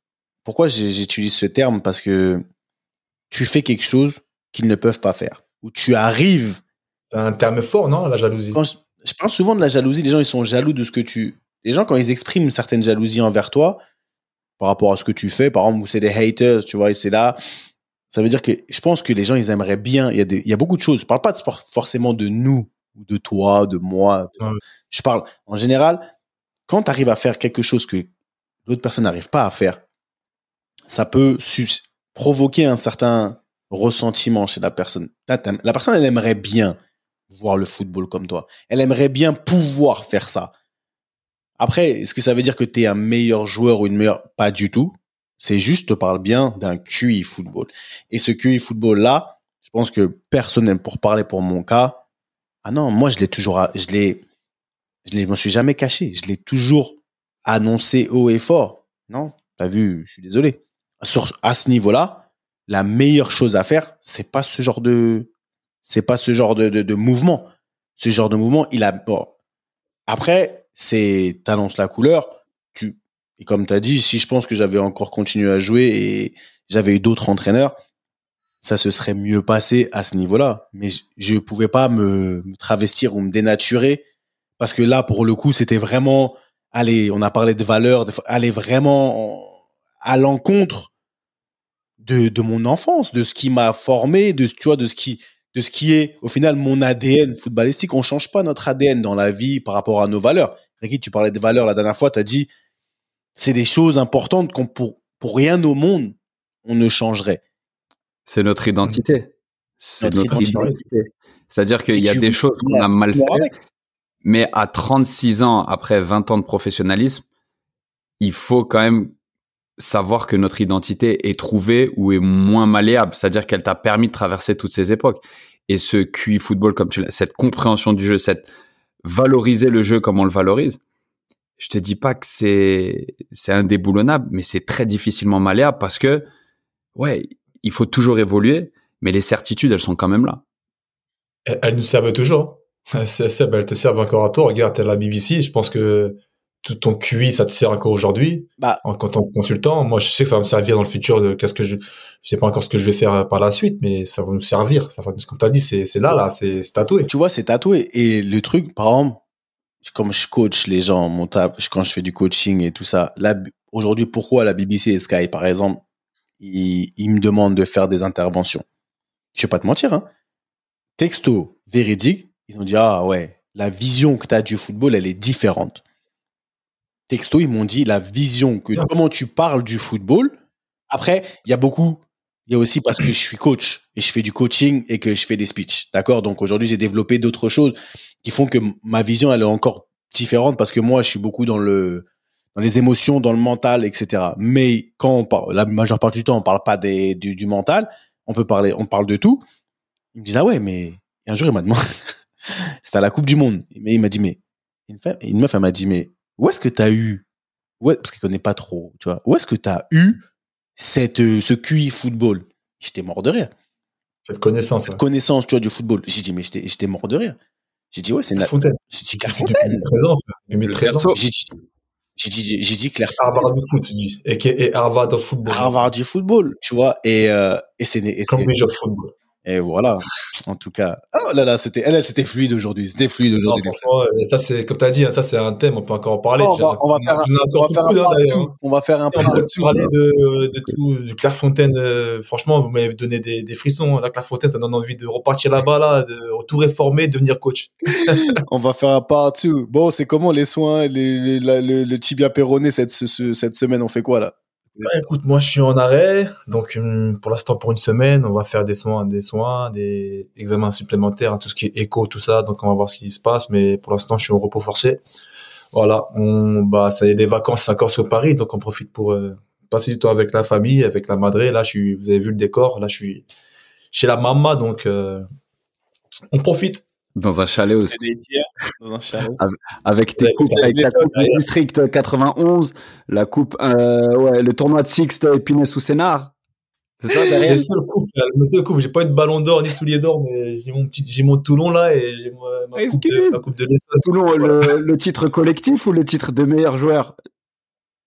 Pourquoi 0.44 0.68
j'utilise 0.68 1.34
ce 1.34 1.46
terme? 1.46 1.82
Parce 1.82 2.02
que 2.02 2.44
tu 3.30 3.46
fais 3.46 3.62
quelque 3.62 3.84
chose 3.84 4.20
qu'ils 4.52 4.68
ne 4.68 4.76
peuvent 4.76 5.00
pas 5.00 5.14
faire. 5.14 5.44
Ou 5.62 5.72
tu 5.72 5.96
arrives 5.96 6.62
C'est 7.12 7.18
un 7.20 7.34
terme 7.34 7.62
fort, 7.62 7.90
non, 7.90 8.08
la 8.08 8.18
jalousie? 8.18 8.52
quand 8.52 8.64
je, 8.64 8.78
je 9.04 9.14
parle 9.14 9.32
souvent 9.32 9.56
de 9.56 9.62
la 9.62 9.68
jalousie, 9.68 10.02
les 10.04 10.10
gens 10.12 10.20
ils 10.20 10.26
sont 10.26 10.44
jaloux 10.44 10.74
de 10.74 10.84
ce 10.84 10.92
que 10.92 11.02
tu. 11.02 11.36
Les 11.64 11.74
gens 11.74 11.86
quand 11.86 11.96
ils 11.96 12.10
expriment 12.12 12.44
une 12.46 12.52
certaine 12.52 12.84
jalousie 12.84 13.22
envers 13.22 13.50
toi 13.50 13.78
par 14.60 14.70
rapport 14.70 14.92
à 14.94 14.98
ce 14.98 15.04
que 15.04 15.12
tu 15.12 15.30
fais, 15.30 15.52
par 15.52 15.66
exemple, 15.68 15.88
c'est 15.88 16.00
des 16.00 16.10
haters, 16.10 16.64
tu 16.66 16.78
vois, 16.78 16.92
et 16.92 16.94
c'est 16.94 17.10
là. 17.10 17.36
Ça 18.10 18.22
veut 18.22 18.30
dire 18.30 18.42
que 18.42 18.54
je 18.70 18.80
pense 18.80 19.04
que 19.04 19.12
les 19.14 19.24
gens 19.26 19.36
ils 19.36 19.50
aimeraient 19.50 19.78
bien. 19.78 20.10
Il 20.12 20.18
y 20.18 20.22
a 20.22 20.26
des, 20.26 20.38
il 20.38 20.48
y 20.48 20.54
a 20.54 20.58
beaucoup 20.58 20.78
de 20.78 20.82
choses. 20.82 21.02
Je 21.02 21.06
parle 21.06 21.22
pas 21.22 21.34
de, 21.34 21.40
forcément 21.72 22.14
de 22.14 22.28
nous 22.28 22.70
ou 22.96 23.04
de 23.04 23.18
toi, 23.18 23.68
de 23.68 23.78
moi. 23.78 24.32
Ouais. 24.40 24.48
Je 24.90 25.02
parle 25.02 25.24
en 25.46 25.58
général 25.58 26.00
quand 26.68 26.84
tu 26.84 26.90
arrives 26.92 27.10
à 27.10 27.16
faire 27.16 27.38
quelque 27.38 27.62
chose 27.62 27.86
que 27.86 27.98
l'autre 28.66 28.82
personne 28.82 29.04
n'arrive 29.04 29.30
pas 29.30 29.46
à 29.46 29.52
faire, 29.52 29.82
ça 30.88 31.06
peut 31.06 31.38
sus- 31.40 31.84
provoquer 32.18 32.66
un 32.66 32.78
certain 32.78 33.40
ressentiment 33.70 34.48
chez 34.48 34.60
la 34.60 34.72
personne. 34.72 35.10
La 35.28 35.38
personne 35.38 35.94
elle 35.94 36.04
aimerait 36.04 36.34
bien 36.34 36.76
voir 37.30 37.58
le 37.58 37.66
football 37.66 38.10
comme 38.10 38.26
toi. 38.26 38.48
Elle 38.70 38.82
aimerait 38.82 39.10
bien 39.10 39.34
pouvoir 39.34 40.04
faire 40.04 40.28
ça. 40.28 40.52
Après, 41.60 41.92
est-ce 41.92 42.16
que 42.16 42.22
ça 42.22 42.34
veut 42.34 42.42
dire 42.42 42.56
que 42.56 42.64
tu 42.64 42.82
es 42.82 42.88
un 42.88 42.96
meilleur 42.96 43.46
joueur 43.46 43.82
ou 43.82 43.86
une 43.86 43.96
meilleure? 43.96 44.32
Pas 44.36 44.50
du 44.50 44.72
tout. 44.72 44.94
C'est 45.38 45.60
juste, 45.60 45.82
je 45.82 45.94
te 45.94 45.94
parle 45.94 46.18
bien 46.18 46.56
d'un 46.58 46.78
QI 46.78 47.22
football. 47.22 47.68
Et 48.10 48.18
ce 48.18 48.32
QI 48.32 48.58
football 48.58 49.00
là, 49.00 49.40
je 49.62 49.70
pense 49.70 49.92
que 49.92 50.08
personnellement, 50.32 50.82
pour 50.82 50.98
parler 50.98 51.24
pour 51.24 51.44
mon 51.44 51.62
cas, 51.62 52.08
ah 52.64 52.72
non, 52.72 52.90
moi 52.90 53.12
je 53.12 53.20
l'ai 53.20 53.28
toujours, 53.28 53.68
je 53.76 53.88
l'ai, 53.90 54.22
je 55.06 55.20
je 55.20 55.26
m'en 55.28 55.36
suis 55.36 55.52
jamais 55.52 55.76
caché. 55.76 56.16
Je 56.16 56.26
l'ai 56.26 56.38
toujours 56.38 56.96
annoncé 57.44 58.08
haut 58.08 58.32
et 58.32 58.40
fort. 58.40 58.88
Non, 59.08 59.34
t'as 59.58 59.68
vu, 59.68 60.04
je 60.08 60.14
suis 60.14 60.24
désolé. 60.24 60.67
Sur, 61.04 61.32
à 61.42 61.54
ce 61.54 61.70
niveau-là, 61.70 62.32
la 62.68 62.84
meilleure 62.84 63.32
chose 63.32 63.56
à 63.56 63.64
faire, 63.64 63.96
c'est 64.02 64.32
pas 64.32 64.44
ce 64.44 64.62
genre 64.62 64.82
de, 64.82 65.32
c'est 65.82 66.02
pas 66.02 66.18
ce 66.18 66.34
genre 66.34 66.56
de, 66.56 66.70
de, 66.70 66.82
de 66.82 66.94
mouvement. 66.96 67.46
Ce 67.96 68.10
genre 68.10 68.30
de 68.30 68.36
mouvement, 68.36 68.68
il 68.72 68.84
a, 68.84 68.92
bon. 68.92 69.26
Après, 70.06 70.68
c'est, 70.74 71.42
t'annonces 71.44 71.78
la 71.78 71.88
couleur, 71.88 72.28
tu, 72.74 73.00
et 73.40 73.46
comme 73.46 73.66
t'as 73.66 73.80
dit, 73.80 74.02
si 74.02 74.20
je 74.20 74.28
pense 74.28 74.48
que 74.48 74.56
j'avais 74.56 74.80
encore 74.80 75.12
continué 75.12 75.52
à 75.52 75.60
jouer 75.60 75.86
et 75.86 76.34
j'avais 76.70 76.96
eu 76.96 77.00
d'autres 77.00 77.30
entraîneurs, 77.30 77.76
ça 78.60 78.78
se 78.78 78.92
serait 78.92 79.14
mieux 79.14 79.42
passé 79.42 79.90
à 79.92 80.04
ce 80.04 80.18
niveau-là. 80.18 80.70
Mais 80.74 80.90
je, 80.90 81.02
je 81.18 81.36
pouvais 81.38 81.68
pas 81.68 81.90
me, 81.90 82.42
me 82.44 82.56
travestir 82.56 83.16
ou 83.16 83.22
me 83.22 83.30
dénaturer 83.30 84.04
parce 84.58 84.74
que 84.74 84.82
là, 84.82 85.04
pour 85.04 85.26
le 85.26 85.36
coup, 85.36 85.54
c'était 85.54 85.78
vraiment, 85.78 86.36
allez, 86.72 87.12
on 87.12 87.22
a 87.22 87.32
parlé 87.32 87.54
de 87.54 87.64
valeur, 87.64 88.06
de, 88.06 88.12
aller 88.26 88.52
vraiment 88.52 89.40
à 90.00 90.18
l'encontre 90.18 90.94
de, 92.00 92.30
de 92.30 92.42
mon 92.42 92.66
enfance, 92.66 93.14
de 93.14 93.24
ce 93.24 93.34
qui 93.34 93.50
m'a 93.50 93.74
formé, 93.74 94.34
de, 94.34 94.46
tu 94.48 94.64
vois, 94.66 94.78
de 94.78 94.88
ce 94.88 94.96
qui, 94.96 95.22
de 95.56 95.62
ce 95.62 95.72
qui 95.72 95.94
est 95.94 96.18
au 96.22 96.28
final 96.28 96.56
mon 96.56 96.82
ADN 96.82 97.36
footballistique. 97.36 97.94
On 97.94 98.02
change 98.02 98.32
pas 98.32 98.44
notre 98.44 98.68
ADN 98.68 99.02
dans 99.02 99.16
la 99.16 99.32
vie 99.32 99.60
par 99.60 99.74
rapport 99.74 100.02
à 100.02 100.08
nos 100.08 100.20
valeurs. 100.20 100.56
Ricky, 100.82 101.00
tu 101.00 101.12
parlais 101.12 101.32
de 101.32 101.40
valeurs 101.40 101.66
la 101.66 101.74
dernière 101.74 101.98
fois, 101.98 102.12
tu 102.12 102.20
as 102.20 102.24
dit, 102.24 102.48
c'est 103.34 103.54
des 103.54 103.66
choses 103.66 103.98
importantes 103.98 104.52
qu'on 104.52 104.68
pour, 104.68 105.02
pour 105.20 105.36
rien 105.36 105.64
au 105.64 105.74
monde, 105.74 106.14
on 106.64 106.76
ne 106.76 106.88
changerait. 106.90 107.44
C'est 108.26 108.44
notre 108.44 108.68
identité. 108.68 109.34
C'est 109.80 110.14
notre, 110.14 110.30
Notre 110.30 110.42
identité. 110.44 110.70
identité. 110.70 111.14
C'est-à-dire 111.50 111.84
qu'il 111.84 112.04
y 112.04 112.10
a 112.10 112.16
des 112.16 112.32
choses 112.32 112.58
qu'on 112.60 112.82
a 112.82 112.88
mal 112.88 113.14
tu 113.14 113.20
mors 113.20 113.36
fait, 113.38 113.44
avec. 113.44 113.54
mais 114.24 114.50
à 114.54 114.68
36 114.68 115.42
ans, 115.44 115.62
après 115.64 116.02
20 116.02 116.30
ans 116.32 116.38
de 116.38 116.44
professionnalisme, 116.44 117.24
il 118.20 118.34
faut 118.34 118.66
quand 118.66 118.80
même 118.80 119.12
savoir 119.78 120.28
que 120.28 120.36
notre 120.36 120.62
identité 120.62 121.30
est 121.30 121.40
trouvée 121.40 121.92
ou 121.98 122.12
est 122.12 122.20
moins 122.20 122.66
malléable. 122.66 123.14
C'est-à-dire 123.16 123.46
qu'elle 123.46 123.64
t'a 123.64 123.76
permis 123.76 124.08
de 124.08 124.12
traverser 124.12 124.56
toutes 124.56 124.72
ces 124.72 124.92
époques. 124.92 125.24
Et 125.70 125.78
ce 125.78 125.98
QI 126.04 126.40
football, 126.40 126.74
comme 126.74 126.90
tu 126.90 127.02
l'as, 127.02 127.12
cette 127.12 127.34
compréhension 127.34 127.94
du 127.94 128.06
jeu, 128.06 128.18
cette 128.18 128.50
valoriser 129.04 129.70
le 129.70 129.84
jeu 129.84 130.00
comme 130.00 130.20
on 130.20 130.26
le 130.26 130.32
valorise, 130.32 130.80
je 131.58 131.70
te 131.70 131.78
dis 131.78 131.96
pas 131.96 132.14
que 132.14 132.26
c'est, 132.26 133.16
c'est 133.32 133.52
indéboulonnable, 133.52 134.28
mais 134.32 134.44
c'est 134.44 134.66
très 134.66 134.86
difficilement 134.86 135.40
malléable 135.40 135.78
parce 135.80 135.98
que, 135.98 136.24
ouais, 136.96 137.28
il 137.64 137.72
faut 137.72 137.86
toujours 137.86 138.20
évoluer, 138.20 138.72
mais 139.02 139.12
les 139.12 139.22
certitudes, 139.22 139.72
elles 139.72 139.80
sont 139.80 139.96
quand 139.96 140.08
même 140.08 140.26
là. 140.26 140.44
Elles, 141.46 141.76
nous 141.76 141.82
servent 141.82 142.14
toujours. 142.14 142.60
C'est- 143.06 143.30
Seb, 143.30 143.54
elles 143.54 143.66
te 143.66 143.76
servent 143.76 144.00
encore 144.00 144.26
à 144.26 144.30
toi. 144.30 144.46
Regarde, 144.46 144.76
t'es 144.76 144.82
à 144.82 144.86
la 144.86 144.96
BBC. 144.96 145.42
Je 145.42 145.52
pense 145.52 145.70
que 145.70 146.18
tout 146.64 146.76
ton 146.76 146.96
QI, 146.96 147.32
ça 147.32 147.46
te 147.46 147.52
sert 147.52 147.72
encore 147.72 147.92
aujourd'hui? 147.92 148.48
Bah. 148.58 148.80
En 148.84 148.96
tant 148.96 149.10
que 149.10 149.34
consultant, 149.34 149.84
moi, 149.84 150.00
je 150.00 150.10
sais 150.10 150.24
que 150.24 150.30
ça 150.30 150.36
va 150.36 150.42
me 150.42 150.48
servir 150.48 150.76
dans 150.76 150.84
le 150.84 150.90
futur 150.90 151.22
de 151.22 151.34
qu'est-ce 151.34 151.54
que 151.54 151.64
je, 151.64 151.78
je 151.78 152.30
sais 152.30 152.38
pas 152.38 152.48
encore 152.48 152.64
ce 152.64 152.70
que 152.70 152.78
je 152.78 152.86
vais 152.86 152.94
faire 152.94 153.14
euh, 153.14 153.24
par 153.24 153.40
la 153.40 153.52
suite, 153.52 153.78
mais 153.82 154.06
ça 154.06 154.24
va 154.24 154.34
nous 154.34 154.42
servir. 154.42 154.92
Ça 154.92 155.02
va, 155.02 155.14
comme 155.28 155.38
t'as 155.38 155.50
dit, 155.50 155.62
c'est, 155.62 155.86
c'est 155.86 156.00
là, 156.00 156.14
là, 156.14 156.30
c'est, 156.30 156.64
c'est 156.64 156.74
tatoué. 156.74 157.06
Tu 157.06 157.18
vois, 157.18 157.30
c'est 157.30 157.44
tatoué. 157.44 157.88
Et 157.94 158.22
le 158.22 158.42
truc, 158.42 158.76
par 158.76 158.88
exemple, 158.88 159.20
comme 159.94 160.12
je 160.12 160.28
coach 160.28 160.68
les 160.68 160.82
gens, 160.82 161.08
mon 161.08 161.28
taf, 161.28 161.70
quand 161.70 161.84
je 161.84 161.94
fais 161.94 162.02
du 162.02 162.12
coaching 162.12 162.62
et 162.62 162.72
tout 162.72 162.84
ça, 162.84 163.14
là, 163.16 163.36
aujourd'hui, 163.72 164.06
pourquoi 164.06 164.44
la 164.44 164.54
BBC 164.54 164.92
et 164.92 165.00
Sky, 165.00 165.28
par 165.28 165.46
exemple, 165.46 165.80
ils, 166.40 166.92
ils 166.98 167.10
me 167.10 167.20
demandent 167.20 167.56
de 167.56 167.66
faire 167.66 167.88
des 167.88 168.04
interventions? 168.04 168.64
Je 169.34 169.44
vais 169.44 169.48
pas 169.48 169.60
te 169.60 169.68
mentir, 169.68 169.94
hein. 169.94 170.04
Texto, 170.98 171.62
véridique, 171.72 172.28
ils 172.48 172.60
ont 172.60 172.64
dit, 172.64 172.76
ah 172.76 173.06
ouais, 173.06 173.40
la 173.54 173.70
vision 173.70 174.18
que 174.18 174.28
tu 174.28 174.36
as 174.36 174.42
du 174.42 174.58
football, 174.58 174.96
elle 174.96 175.08
est 175.08 175.14
différente. 175.14 175.84
Texto, 177.08 177.40
ils 177.40 177.48
m'ont 177.48 177.66
dit 177.66 177.86
la 177.86 178.00
vision 178.00 178.60
que, 178.60 178.74
comment 178.88 179.10
tu 179.10 179.28
parles 179.28 179.64
du 179.64 179.78
football. 179.78 180.32
Après, 180.90 181.24
il 181.46 181.50
y 181.50 181.54
a 181.54 181.58
beaucoup, 181.58 182.00
il 182.48 182.54
y 182.54 182.56
a 182.56 182.60
aussi 182.60 182.82
parce 182.82 182.98
que 182.98 183.08
je 183.08 183.12
suis 183.12 183.38
coach 183.38 183.82
et 183.96 184.02
je 184.02 184.12
fais 184.12 184.22
du 184.22 184.32
coaching 184.32 184.84
et 184.90 185.00
que 185.00 185.14
je 185.14 185.26
fais 185.26 185.38
des 185.38 185.46
speeches. 185.46 185.90
D'accord? 185.94 186.22
Donc 186.22 186.42
aujourd'hui, 186.42 186.68
j'ai 186.68 186.78
développé 186.78 187.20
d'autres 187.20 187.50
choses 187.50 187.74
qui 188.24 188.32
font 188.32 188.46
que 188.46 188.58
ma 188.84 189.04
vision, 189.04 189.34
elle 189.34 189.42
est 189.42 189.46
encore 189.46 189.88
différente 190.14 190.58
parce 190.58 190.72
que 190.72 190.80
moi, 190.80 191.02
je 191.02 191.10
suis 191.10 191.20
beaucoup 191.20 191.46
dans 191.46 191.58
le, 191.58 192.06
dans 192.56 192.62
les 192.62 192.78
émotions, 192.78 193.20
dans 193.20 193.34
le 193.34 193.40
mental, 193.40 193.86
etc. 193.86 194.32
Mais 194.38 194.94
quand 194.98 195.16
on 195.16 195.26
parle, 195.26 195.54
la 195.54 195.66
majeure 195.66 196.00
partie 196.00 196.20
du 196.20 196.24
temps, 196.24 196.38
on 196.38 196.42
parle 196.42 196.62
pas 196.66 196.78
des, 196.78 197.16
du, 197.16 197.36
du 197.36 197.46
mental. 197.46 197.90
On 198.26 198.34
peut 198.34 198.46
parler, 198.46 198.74
on 198.74 198.86
parle 198.86 199.06
de 199.06 199.16
tout. 199.16 199.44
Il 200.16 200.22
me 200.22 200.26
dit, 200.26 200.38
ah 200.38 200.44
ouais, 200.44 200.60
mais 200.60 200.94
et 201.28 201.32
un 201.32 201.36
jour, 201.36 201.48
il 201.48 201.54
m'a 201.54 201.62
demandé, 201.62 201.82
c'était 202.82 202.98
à 202.98 203.02
la 203.02 203.10
Coupe 203.12 203.26
du 203.26 203.36
Monde. 203.36 203.66
Mais 203.82 203.94
il 203.94 204.02
m'a 204.02 204.10
dit, 204.10 204.20
mais, 204.20 204.40
une, 204.88 204.98
femme, 204.98 205.18
une 205.22 205.40
meuf, 205.40 205.54
elle 205.54 205.60
m'a 205.60 205.72
dit, 205.72 205.86
mais 205.86 206.10
où 206.38 206.50
est-ce 206.50 206.60
que 206.60 206.70
tu 206.70 206.82
as 206.82 206.92
eu, 206.92 207.26
ouais, 207.82 207.96
parce 207.96 208.12
qu'elle 208.12 208.20
connaît 208.22 208.40
pas 208.40 208.54
trop, 208.54 208.94
tu 209.00 209.10
vois, 209.10 209.22
où 209.26 209.36
est-ce 209.36 209.48
que 209.48 209.56
tu 209.56 209.70
as 209.70 209.88
eu 209.92 210.22
cette, 210.76 211.20
euh, 211.20 211.42
ce 211.42 211.54
QI 211.54 211.90
football? 211.90 212.44
J'étais 212.80 213.02
mort 213.02 213.24
de 213.24 213.30
rire. 213.32 213.50
Cette 214.26 214.40
connaissance. 214.40 214.84
Cette 214.84 214.94
ouais. 214.94 214.98
connaissance, 214.98 215.48
tu 215.48 215.56
vois, 215.56 215.60
du 215.60 215.70
football. 215.70 216.02
J'ai 216.06 216.22
dit, 216.22 216.34
mais 216.34 216.44
j'étais 216.44 216.68
j'étais 216.68 216.88
mort 216.88 217.08
de 217.08 217.16
rire. 217.18 217.36
J'ai 217.92 218.02
dit, 218.02 218.12
ouais, 218.14 218.22
c'est 218.24 218.36
une. 218.36 218.44
Fontaine. 218.46 218.74
J'ai 218.90 219.04
dit, 219.06 219.18
Clairefontaine. 219.18 219.82
13 219.82 220.04
ans, 220.04 220.18
frère. 220.26 220.36
2013 220.50 220.96
ans. 220.98 221.00
perso- 221.00 221.16
J'ai 221.16 221.30
dit, 221.30 221.46
J'ai 222.18 222.30
dit, 222.30 222.62
j'ai 222.64 222.76
dit 222.76 222.92
Claire 222.92 223.10
Harvard 223.20 223.54
du 223.54 223.62
foot, 223.70 223.84
tu 223.86 223.94
dis. 223.94 224.22
Et, 224.26 224.34
et 224.66 224.74
Harvard 224.74 225.14
of 225.14 225.24
football. 225.24 225.54
Harvard 225.56 225.92
du 225.92 226.04
football, 226.04 226.56
tu 226.62 226.76
vois. 226.76 226.96
Et, 227.04 227.30
euh, 227.30 227.56
et 227.80 227.86
c'est, 227.86 228.00
et 228.00 228.16
c'est- 228.18 228.26
Cambridge 228.26 228.62
of 228.64 228.72
football. 228.80 229.12
Et 229.48 229.60
voilà. 229.60 229.98
En 230.46 230.56
tout 230.56 230.70
cas. 230.70 230.98
Oh 231.16 231.34
là 231.34 231.44
là, 231.46 231.58
c'était, 231.58 231.82
elle, 231.86 231.96
elle, 231.96 232.04
c'était 232.04 232.24
fluide 232.24 232.54
aujourd'hui. 232.54 232.88
C'était 232.88 233.08
fluide 233.08 233.34
aujourd'hui. 233.36 233.64
ça 234.30 234.38
c'est, 234.38 234.66
comme 234.66 234.78
t'as 234.78 234.90
dit, 234.92 235.04
hein, 235.06 235.12
ça 235.12 235.24
c'est 235.24 235.38
un 235.38 235.54
thème, 235.54 235.78
on 235.78 235.82
peut 235.82 235.94
encore 235.94 236.14
en 236.14 236.18
parler. 236.20 236.44
Oh, 236.48 236.54
on 236.54 236.58
va, 236.58 236.78
on 236.82 236.90
va 236.94 237.00
faire 237.00 237.20
un, 237.20 237.24
on 237.54 237.62
va 237.62 237.68
faire 237.74 237.84
un 237.86 237.90
hein, 237.90 237.94
d'ailleurs. 237.94 238.38
partout. 238.38 238.52
On 238.62 238.70
va 238.70 238.82
faire 238.82 239.02
un 239.02 239.10
parler 239.10 239.30
de, 239.92 240.48
de 240.54 240.64
tout, 240.76 240.96
du 241.04 241.16
Clairefontaine. 241.16 241.78
euh, 241.78 242.22
franchement, 242.24 242.60
vous 242.60 242.70
m'avez 242.70 242.94
donné 242.94 243.20
des, 243.20 243.42
des 243.42 243.56
frissons. 243.56 244.00
La 244.00 244.10
Clairefontaine, 244.10 244.50
ça 244.50 244.60
donne 244.60 244.74
envie 244.76 244.96
de 244.96 245.08
repartir 245.08 245.50
là-bas, 245.52 245.80
là, 245.80 246.04
de 246.04 246.18
tout 246.48 246.58
réformer, 246.58 247.08
devenir 247.08 247.40
coach. 247.40 247.72
On 248.52 248.58
va 248.60 248.74
faire 248.74 248.90
un 248.90 249.02
partout. 249.02 249.66
Bon, 249.70 249.92
c'est 249.92 250.06
comment 250.06 250.32
les 250.32 250.46
soins, 250.46 250.88
les, 250.88 251.18
les- 251.20 251.40
la- 251.40 251.62
le, 251.62 251.84
le 251.84 252.00
tibia 252.00 252.30
péroné 252.30 252.70
cette, 252.72 252.92
ce- 252.92 253.08
ce- 253.08 253.34
cette 253.34 253.56
semaine, 253.56 253.82
on 253.82 253.88
fait 253.88 254.02
quoi 254.02 254.20
là? 254.20 254.34
Bah, 254.80 254.92
écoute, 255.00 255.22
moi, 255.26 255.40
je 255.40 255.50
suis 255.50 255.62
en 255.62 255.76
arrêt. 255.76 256.30
Donc, 256.48 256.74
hum, 256.78 257.20
pour 257.20 257.32
l'instant, 257.32 257.56
pour 257.56 257.72
une 257.72 257.78
semaine, 257.78 258.26
on 258.26 258.32
va 258.32 258.44
faire 258.44 258.64
des 258.64 258.76
soins, 258.76 259.06
des 259.06 259.22
soins, 259.22 259.72
des 259.72 260.30
examens 260.36 260.72
supplémentaires, 260.72 261.34
hein, 261.34 261.38
tout 261.40 261.50
ce 261.50 261.56
qui 261.56 261.66
est 261.68 261.78
écho, 261.78 262.06
tout 262.06 262.20
ça. 262.20 262.44
Donc, 262.44 262.64
on 262.64 262.68
va 262.68 262.74
voir 262.76 262.90
ce 262.90 262.98
qui 263.00 263.10
se 263.10 263.20
passe. 263.20 263.50
Mais 263.50 263.78
pour 263.78 263.92
l'instant, 263.94 264.18
je 264.18 264.26
suis 264.26 264.34
au 264.34 264.40
repos 264.40 264.60
forcé. 264.60 265.00
Voilà. 265.74 266.06
On, 266.16 266.62
bah, 266.64 266.92
ça 266.92 267.08
y 267.08 267.12
est, 267.12 267.16
les 267.16 267.26
vacances, 267.26 267.64
c'est 267.64 267.72
encore 267.72 267.92
sur 267.92 268.08
Paris. 268.10 268.36
Donc, 268.36 268.54
on 268.54 268.60
profite 268.60 268.94
pour 268.94 269.14
euh, 269.14 269.36
passer 269.70 269.92
du 269.92 270.00
temps 270.00 270.12
avec 270.12 270.32
la 270.34 270.44
famille, 270.44 270.84
avec 270.84 271.08
la 271.08 271.16
madré. 271.18 271.52
Là, 271.52 271.64
je 271.64 271.70
suis, 271.70 271.96
vous 271.96 272.10
avez 272.10 272.20
vu 272.20 272.30
le 272.32 272.38
décor. 272.38 272.80
Là, 272.80 272.88
je 272.88 272.96
suis 272.96 273.26
chez 273.92 274.08
la 274.08 274.18
maman. 274.18 274.56
Donc, 274.56 274.86
euh, 274.86 275.24
on 276.32 276.40
profite. 276.40 276.87
Dans 277.18 277.42
un 277.42 277.46
chalet 277.48 277.76
aussi. 277.76 277.96
Dans 278.80 278.94
un 278.94 279.00
chalet. 279.00 279.32
Avec 279.84 280.16
tes 280.16 280.26
Ouais, 280.26 280.34
coupes, 280.36 280.48
avec 280.62 280.78
la 280.80 280.90
coupe 280.92 281.12
du 281.18 281.30
district 281.40 281.90
91, 281.90 282.74
la 283.10 283.26
coupe, 283.26 283.56
euh, 283.60 284.16
ouais, 284.18 284.44
le 284.44 284.54
tournoi 284.54 284.84
de 284.84 284.88
Sixte 284.88 285.24
Épinay 285.26 285.66
sous 285.66 285.80
Sénard. 285.80 286.34
C'est 287.02 287.10
ça 287.10 287.30
derrière? 287.30 287.56
Le 287.56 288.46
seul 288.46 288.64
coupe. 288.64 288.80
J'ai 288.80 288.90
pas 288.90 289.02
eu 289.02 289.06
de 289.06 289.14
ballon 289.14 289.40
d'or 289.40 289.62
ni 289.64 289.70
soulier 289.70 290.00
d'or, 290.00 290.24
mais 290.24 290.58
j'ai 290.58 290.72
mon 290.72 290.86
petit, 290.88 291.04
j'ai 291.08 291.24
mon 291.24 291.38
Toulon 291.38 291.70
là 291.72 291.96
et 291.96 292.18
j'ai 292.22 292.32
ma, 292.32 292.38
ma 292.78 292.88
coupe 292.88 293.02
de, 293.02 293.08
Excuse. 293.08 293.30
ma 293.32 293.40
coupe 293.40 293.58
de 293.58 293.64
l'Essonne. 293.66 294.02
Toulon, 294.04 294.36
le, 294.36 294.82
le 294.82 294.98
titre 294.98 295.28
collectif 295.28 295.86
ou 295.88 295.92
le 295.92 296.04
titre 296.04 296.32
de 296.32 296.44
meilleur 296.44 296.78
joueur? 296.78 297.16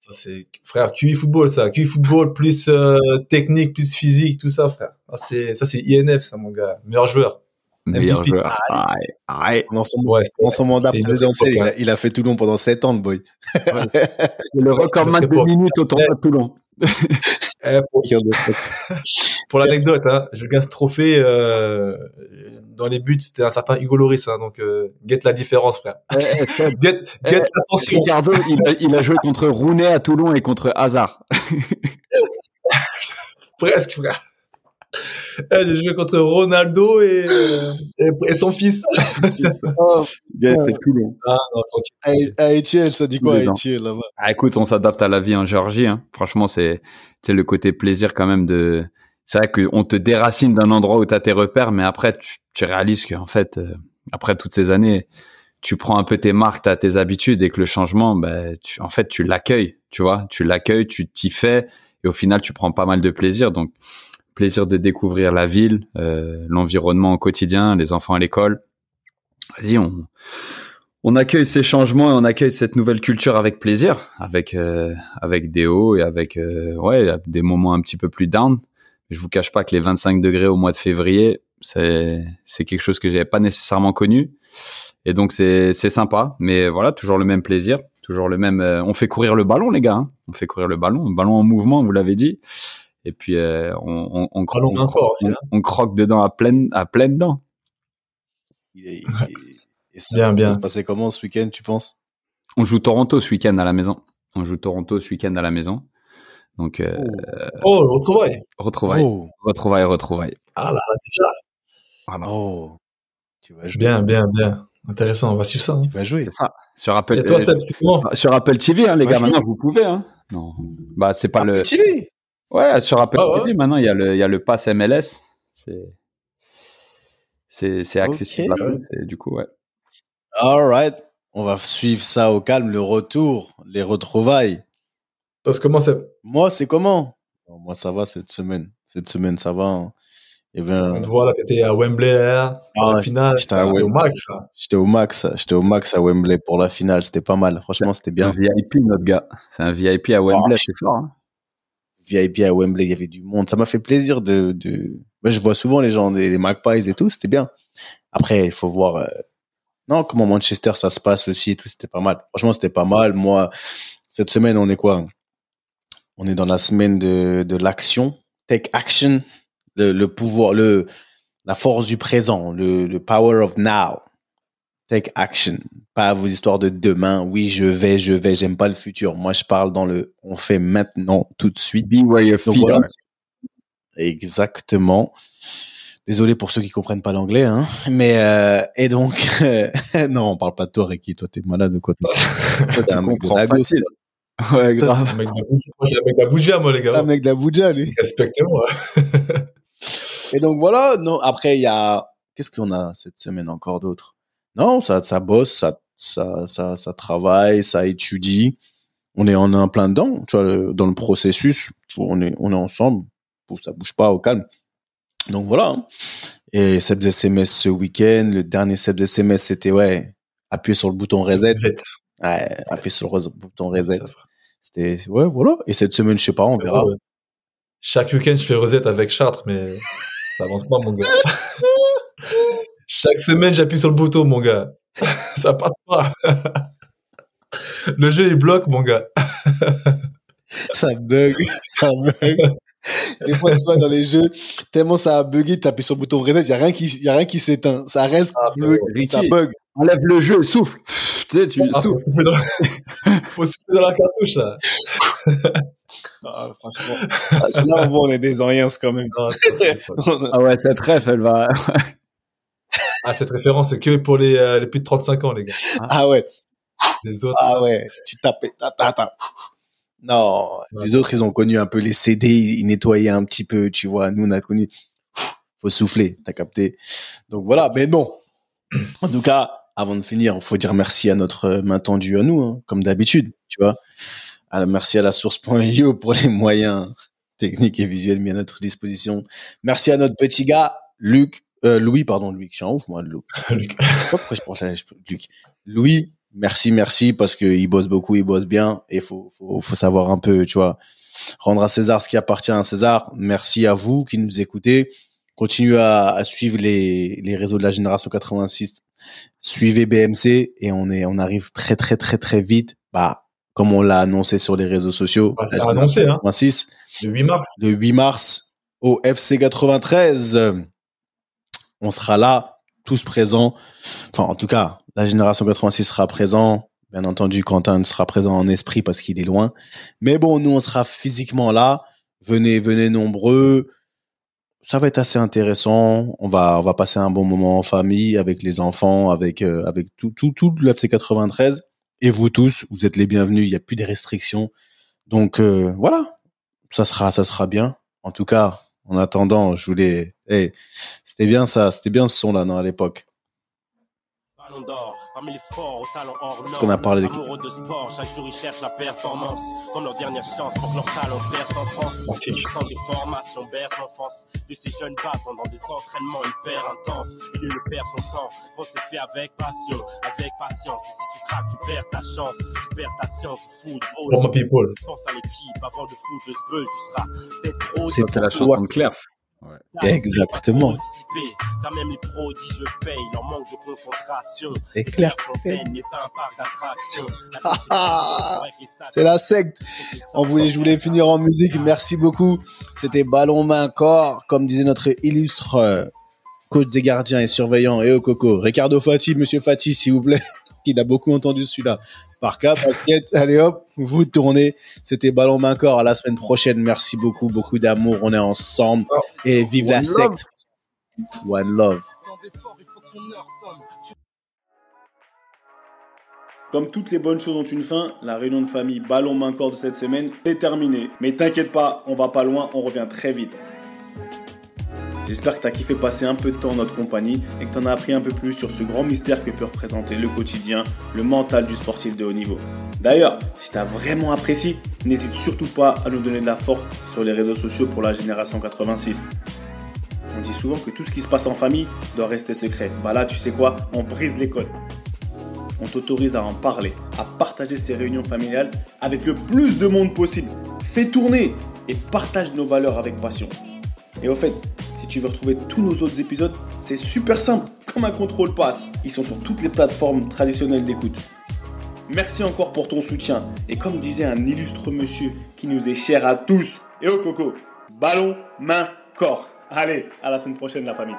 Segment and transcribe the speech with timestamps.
[0.00, 1.70] Ça, c'est, frère, QI football, ça.
[1.70, 2.96] QI football, plus euh,
[3.28, 4.92] technique, plus physique, tout ça, frère.
[5.08, 6.80] Ah, c'est, ça, c'est INF, ça, mon gars.
[6.84, 7.42] Meilleur joueur.
[7.86, 8.28] Meilleur MVP.
[8.30, 8.56] joueur.
[8.68, 9.64] Aïe, aïe.
[9.68, 10.22] Pendant son, Ouais.
[10.38, 13.20] pendant son mandat présidentiel, il a, il a fait Toulon pendant 7 ans, le boy.
[13.54, 13.62] C'est
[14.54, 16.54] le record match de minutes au tournoi de Toulon.
[17.62, 18.00] Eh, pour,
[19.50, 21.94] pour l'anecdote, hein, je gagne ce trophée, euh,
[22.74, 25.96] dans les buts, c'était un certain Hugo Loris, hein, donc, euh, get la différence, frère.
[26.10, 26.46] Eh, eh,
[26.82, 27.98] Get, get l'ascension.
[27.98, 31.22] Ricardo, il a, il a joué contre Rounet à Toulon et contre Hazard.
[33.58, 34.22] Presque, frère.
[35.52, 38.82] Eh, j'ai joué contre Ronaldo et, euh, et, et son fils.
[39.78, 40.04] Oh,
[40.38, 41.16] Il a fait Toulon.
[41.26, 42.34] Ah, non, tranquille.
[42.36, 43.42] à, à Etienne, ça dit quoi, à.
[43.44, 44.00] Etienne, là-bas?
[44.16, 45.86] Ah, écoute, on s'adapte à la vie en Géorgie.
[45.86, 46.02] Hein.
[46.12, 46.82] Franchement, c'est
[47.22, 48.84] c'est le côté plaisir quand même de.
[49.24, 52.64] C'est vrai qu'on te déracine d'un endroit où t'as tes repères, mais après tu, tu
[52.64, 53.72] réalises qu'en fait, euh,
[54.12, 55.06] après toutes ces années,
[55.62, 58.80] tu prends un peu tes marques, t'as tes habitudes et que le changement, ben, tu,
[58.80, 61.68] en fait, tu l'accueilles, tu vois, tu l'accueilles, tu t'y fais
[62.02, 63.52] et au final, tu prends pas mal de plaisir.
[63.52, 63.72] Donc,
[64.34, 68.62] plaisir de découvrir la ville, euh, l'environnement au quotidien, les enfants à l'école.
[69.58, 70.06] Vas-y, on
[71.02, 75.50] on accueille ces changements et on accueille cette nouvelle culture avec plaisir, avec euh, avec
[75.50, 78.58] des hauts et avec euh, ouais des moments un petit peu plus down.
[79.10, 82.82] Je vous cache pas que les 25 degrés au mois de février, c'est c'est quelque
[82.82, 84.30] chose que j'avais pas nécessairement connu
[85.06, 86.36] et donc c'est c'est sympa.
[86.38, 88.60] Mais voilà, toujours le même plaisir, toujours le même.
[88.60, 89.94] euh, on fait courir le ballon, les gars.
[89.94, 90.10] hein.
[90.28, 92.40] On fait courir le ballon, un ballon en mouvement, vous l'avez dit.
[93.04, 96.20] Et puis euh, on on on, cro- Ballon on, encore aussi, on- on croque dedans
[96.22, 97.42] à pleine à pleines dents.
[98.74, 99.04] Il est- il
[99.50, 99.56] est-
[99.94, 100.46] et ça, Bien, ça bien.
[100.48, 101.98] va se passer comment ce week-end, tu penses?
[102.56, 104.00] On joue Toronto ce week-end à la maison.
[104.36, 105.82] On joue Toronto ce week-end à la maison.
[106.58, 106.96] Donc, euh,
[107.64, 110.34] Oh, le retrouvailles, Oh, retrouvailles, retrouvailles.
[110.54, 111.28] Ah là, déjà.
[112.06, 112.26] Voilà.
[112.28, 112.76] oh.
[113.42, 113.78] Tu vas jouer.
[113.80, 114.68] Bien, bien, bien.
[114.88, 115.72] Intéressant, on va suivre ça.
[115.74, 115.80] hein.
[115.82, 116.24] Tu vas jouer.
[116.24, 116.52] C'est ça.
[116.76, 117.58] Sur Apple, Et toi, euh, Seb,
[118.14, 119.84] sur Apple TV, hein, les gars, maintenant vous pouvez.
[119.84, 120.04] Hein.
[120.30, 120.52] Non,
[120.96, 121.54] bah c'est pas le.
[121.54, 122.10] Apple TV.
[122.50, 123.40] Ouais, sur Apple Ah ouais.
[123.42, 125.20] TV, maintenant il y a le, il y a le pass MLS.
[125.54, 125.78] C'est,
[127.48, 128.96] c'est, c'est accessible à.
[129.00, 129.46] Et du coup, ouais.
[130.40, 130.94] All right.
[131.32, 134.64] On va suivre ça au calme, le retour, les retrouvailles.
[135.44, 137.16] Toi, c'est Moi, c'est comment?
[137.48, 138.70] Moi, ça va cette semaine.
[138.84, 139.64] Cette semaine, ça va.
[139.64, 139.92] hein.
[140.54, 143.36] Eh bien, On te voit là, t'étais à Wembley, là, pour Ah, la finale.
[143.38, 144.20] j'étais au max,
[144.52, 145.26] j'étais au max.
[145.36, 147.04] J'étais au max à Wembley pour la finale.
[147.04, 147.60] C'était pas mal.
[147.62, 148.50] Franchement, c'était C'est un bien.
[148.56, 149.28] VIP, notre gars.
[149.52, 150.96] C'est un VIP à Wembley, Ah, c'est fort.
[150.96, 151.12] Hein.
[152.08, 153.48] VIP à Wembley, il y avait du monde.
[153.48, 154.56] Ça m'a fait plaisir de,
[155.24, 157.10] je vois souvent les gens, les Magpies et tout.
[157.10, 157.48] C'était bien.
[158.12, 159.06] Après, il faut voir, euh,
[159.88, 161.68] non, comment Manchester, ça se passe aussi et tout.
[161.68, 162.18] C'était pas mal.
[162.30, 163.12] Franchement, c'était pas mal.
[163.12, 163.50] Moi,
[164.10, 165.06] cette semaine, on est quoi?
[166.16, 168.18] On est dans la semaine de, de l'action.
[168.46, 169.22] Take action.
[169.76, 170.86] Le, pouvoir, le,
[171.44, 172.52] la force du présent.
[172.52, 174.00] Le power of now.
[174.90, 175.56] Take action.
[175.94, 177.22] Pas vos histoires de demain.
[177.22, 178.34] Oui, je vais, je vais.
[178.34, 179.14] J'aime pas le futur.
[179.14, 181.88] Moi, je parle dans le, on fait maintenant, tout de suite.
[181.88, 182.78] Be where your feet voilà.
[182.78, 182.82] are.
[183.96, 185.12] Exactement.
[186.08, 187.68] Désolé pour ceux qui comprennent pas l'anglais, hein.
[187.88, 189.14] Mais euh, et donc
[190.08, 191.14] non, on parle pas de toi, Ricky.
[191.14, 192.10] Toi, t'es malade ou quoi Toi,
[192.84, 194.58] t'es un mec de toi.
[194.58, 195.08] Ouais, grave.
[195.08, 195.70] Un mec d'Abuja.
[195.78, 197.02] Moi, j'ai un mec d'Abuja, moi, les T'es un gars.
[197.04, 197.94] mec d'Abuja, lui.
[197.96, 198.66] Respectez-moi.
[200.32, 200.96] Et donc voilà.
[200.96, 201.20] Non.
[201.20, 204.16] Après, il y a qu'est-ce qu'on a cette semaine encore d'autre?
[204.56, 208.58] Non, ça, ça bosse, ça, ça, ça, ça travaille, ça étudie.
[209.16, 211.70] On est en un plein dedans, tu vois, le- dans le processus.
[211.96, 213.06] On est, on est ensemble.
[213.62, 214.44] Ça bouge pas au calme.
[215.28, 215.66] Donc voilà.
[215.68, 215.86] hein.
[216.52, 218.30] Et Sebs SMS ce week-end.
[218.32, 220.14] Le dernier Sebs SMS, c'était ouais,
[220.50, 221.54] appuyer sur le bouton reset.
[221.64, 221.82] Êtes-
[222.22, 223.98] Ouais, appuie sur le bouton reset.
[224.60, 225.56] C'était, ouais, voilà.
[225.66, 226.84] Et cette semaine, je sais pas, on verra.
[227.80, 231.08] Chaque week-end, je fais reset avec Chartres, mais ça avance pas, mon gars.
[233.02, 234.72] Chaque semaine, j'appuie sur le bouton, mon gars.
[235.38, 236.12] ça passe pas.
[237.96, 239.06] le jeu, il bloque, mon gars.
[240.74, 241.34] ça bug.
[241.78, 242.36] Ça bug.
[243.26, 244.30] Des fois, tu vois, dans les jeux,
[244.70, 246.86] tellement ça a bugué, tu appuies sur le bouton reset, il n'y a rien qui,
[247.02, 247.84] y a rien qui s'éteint.
[247.86, 249.50] Ça reste ah, bleu, ça bug.
[249.76, 250.78] Enlève le jeu, souffle.
[251.30, 252.00] Tu sais, tu ah, souffles.
[253.28, 253.88] Faut souffler dans...
[253.88, 254.58] la cartouche, là.
[256.22, 256.96] Ah, franchement.
[257.30, 259.08] Ah, là, on est des anciens quand même.
[260.32, 261.48] ah ouais, cette ref, elle va.
[263.04, 265.54] Ah, cette référence, c'est que pour les, euh, les plus de 35 ans, les gars.
[265.88, 266.26] Ah ouais.
[267.04, 267.38] Les autres.
[267.40, 268.50] Ah ouais, tu tapais.
[270.02, 270.48] Non,
[270.80, 273.86] les autres, ils ont connu un peu les CD, ils nettoyaient un petit peu, tu
[273.86, 274.10] vois.
[274.10, 274.68] Nous, on a connu.
[275.58, 276.78] Faut souffler, t'as capté.
[277.28, 278.10] Donc voilà, mais non.
[279.02, 282.22] En tout cas, avant de finir, il faut dire merci à notre main tendue à
[282.22, 283.76] nous, hein, comme d'habitude, tu vois.
[284.66, 286.92] merci à la source.io pour les moyens
[287.36, 289.22] techniques et visuels mis à notre disposition.
[289.62, 293.02] Merci à notre petit gars, Luc, euh, Louis, pardon, Louis, je suis en ouf, moi,
[293.02, 293.24] Luc.
[294.10, 294.72] Pourquoi je pense à
[295.08, 295.26] Luc?
[295.66, 300.10] Louis, merci, merci, parce qu'il bosse beaucoup, il bosse bien, et faut, faut, faut savoir
[300.10, 300.78] un peu, tu vois,
[301.38, 303.10] rendre à César ce qui appartient à César.
[303.14, 304.90] Merci à vous qui nous écoutez.
[305.34, 308.82] Continuez à, à suivre les, les réseaux de la génération 86.
[309.40, 312.76] Suivez BMC et on est, on arrive très, très, très, très vite.
[312.92, 315.34] Bah, comme on l'a annoncé sur les réseaux sociaux.
[315.38, 316.18] On l'a annoncé, hein.
[317.02, 317.50] Le 8 mars.
[317.58, 320.54] Le 8 mars au FC 93.
[321.80, 323.54] On sera là, tous présents.
[324.12, 326.70] Enfin, en tout cas, la génération 86 sera présent.
[326.92, 329.52] Bien entendu, Quentin sera présent en esprit parce qu'il est loin.
[330.00, 331.82] Mais bon, nous, on sera physiquement là.
[332.26, 333.70] Venez, venez nombreux.
[334.62, 336.16] Ça va être assez intéressant.
[336.18, 339.64] On va, on va passer un bon moment en famille avec les enfants, avec, euh,
[339.66, 341.62] avec tout, tout, tout le FC 93.
[342.02, 343.46] Et vous tous, vous êtes les bienvenus.
[343.46, 344.50] Il n'y a plus de restrictions.
[345.06, 346.18] Donc, euh, voilà.
[346.70, 347.76] Ça sera, ça sera bien.
[348.02, 348.60] En tout cas,
[348.90, 350.14] en attendant, je voulais,
[351.04, 353.06] c'était bien ça, c'était bien ce son-là, non, à l'époque.
[355.20, 358.08] Parmi les forts, au talent hors Parce qu'on a parlé des amoureux de sport, chaque
[358.16, 359.42] jour ils cherchent la performance.
[359.74, 362.06] Comme leur dernière chance pour que leur talent perce en France.
[362.26, 367.20] Du sang de formation berce l'enfance de ces jeunes battants dans des entraînements hyper intenses.
[367.34, 370.84] Et lui le perd son temps, on s'est fait avec passion, avec patience.
[370.88, 373.40] Et si tu craques, tu perds ta chance, tu perds ta science.
[373.62, 374.10] Football.
[374.10, 374.72] Pour my people.
[374.86, 377.06] Pense à l'équipe avant de foutre le spell, tu seras
[377.42, 377.90] peut-être trop.
[377.90, 378.96] C'est la chose claire.
[379.42, 379.56] Ouais.
[379.94, 380.74] Exactement.
[381.62, 384.52] Quand même les prodiges je paye leur manque de concentration.
[384.74, 385.16] C'est clair.
[388.92, 389.58] C'est la secte.
[390.12, 391.58] On voulait, je voulais finir en musique.
[391.58, 392.38] Merci beaucoup.
[392.74, 395.86] C'était ballon main corps, comme disait notre illustre euh,
[396.50, 398.40] coach des gardiens et surveillant et au coco.
[398.40, 400.20] Ricardo Fati, monsieur Fati, s'il vous plaît.
[400.66, 401.78] Il a beaucoup entendu celui-là.
[402.20, 404.54] Par cas, basket, allez hop, vous tournez.
[404.84, 405.80] C'était Ballon Main Corps.
[405.80, 406.58] À la semaine prochaine.
[406.58, 407.96] Merci beaucoup, beaucoup d'amour.
[408.02, 408.84] On est ensemble.
[409.24, 410.26] Et vive la secte.
[411.26, 411.82] One love.
[416.52, 419.52] Comme toutes les bonnes choses ont une fin, la réunion de famille Ballon Main Corps
[419.52, 420.90] de cette semaine est terminée.
[421.00, 423.30] Mais t'inquiète pas, on va pas loin, on revient très vite.
[425.10, 427.50] J'espère que tu as kiffé passer un peu de temps en notre compagnie et que
[427.50, 430.08] tu en as appris un peu plus sur ce grand mystère que peut représenter le
[430.08, 430.62] quotidien,
[430.94, 432.38] le mental du sportif de haut niveau.
[432.80, 436.62] D'ailleurs, si tu as vraiment apprécié, n'hésite surtout pas à nous donner de la force
[436.92, 439.02] sur les réseaux sociaux pour la génération 86.
[440.16, 442.70] On dit souvent que tout ce qui se passe en famille doit rester secret.
[442.84, 443.56] Bah là, tu sais quoi?
[443.72, 444.46] On brise les codes.
[445.60, 449.92] On t'autorise à en parler, à partager ces réunions familiales avec le plus de monde
[449.92, 450.28] possible.
[450.62, 451.34] Fais tourner
[451.66, 453.28] et partage nos valeurs avec passion.
[454.02, 454.32] Et au fait,
[454.76, 458.68] si tu veux retrouver tous nos autres épisodes, c'est super simple, comme un contrôle passe.
[458.84, 460.96] Ils sont sur toutes les plateformes traditionnelles d'écoute.
[461.88, 463.22] Merci encore pour ton soutien.
[463.48, 467.34] Et comme disait un illustre monsieur qui nous est cher à tous, et au coco,
[467.80, 469.28] ballon, main, corps.
[469.50, 470.96] Allez, à la semaine prochaine la famille.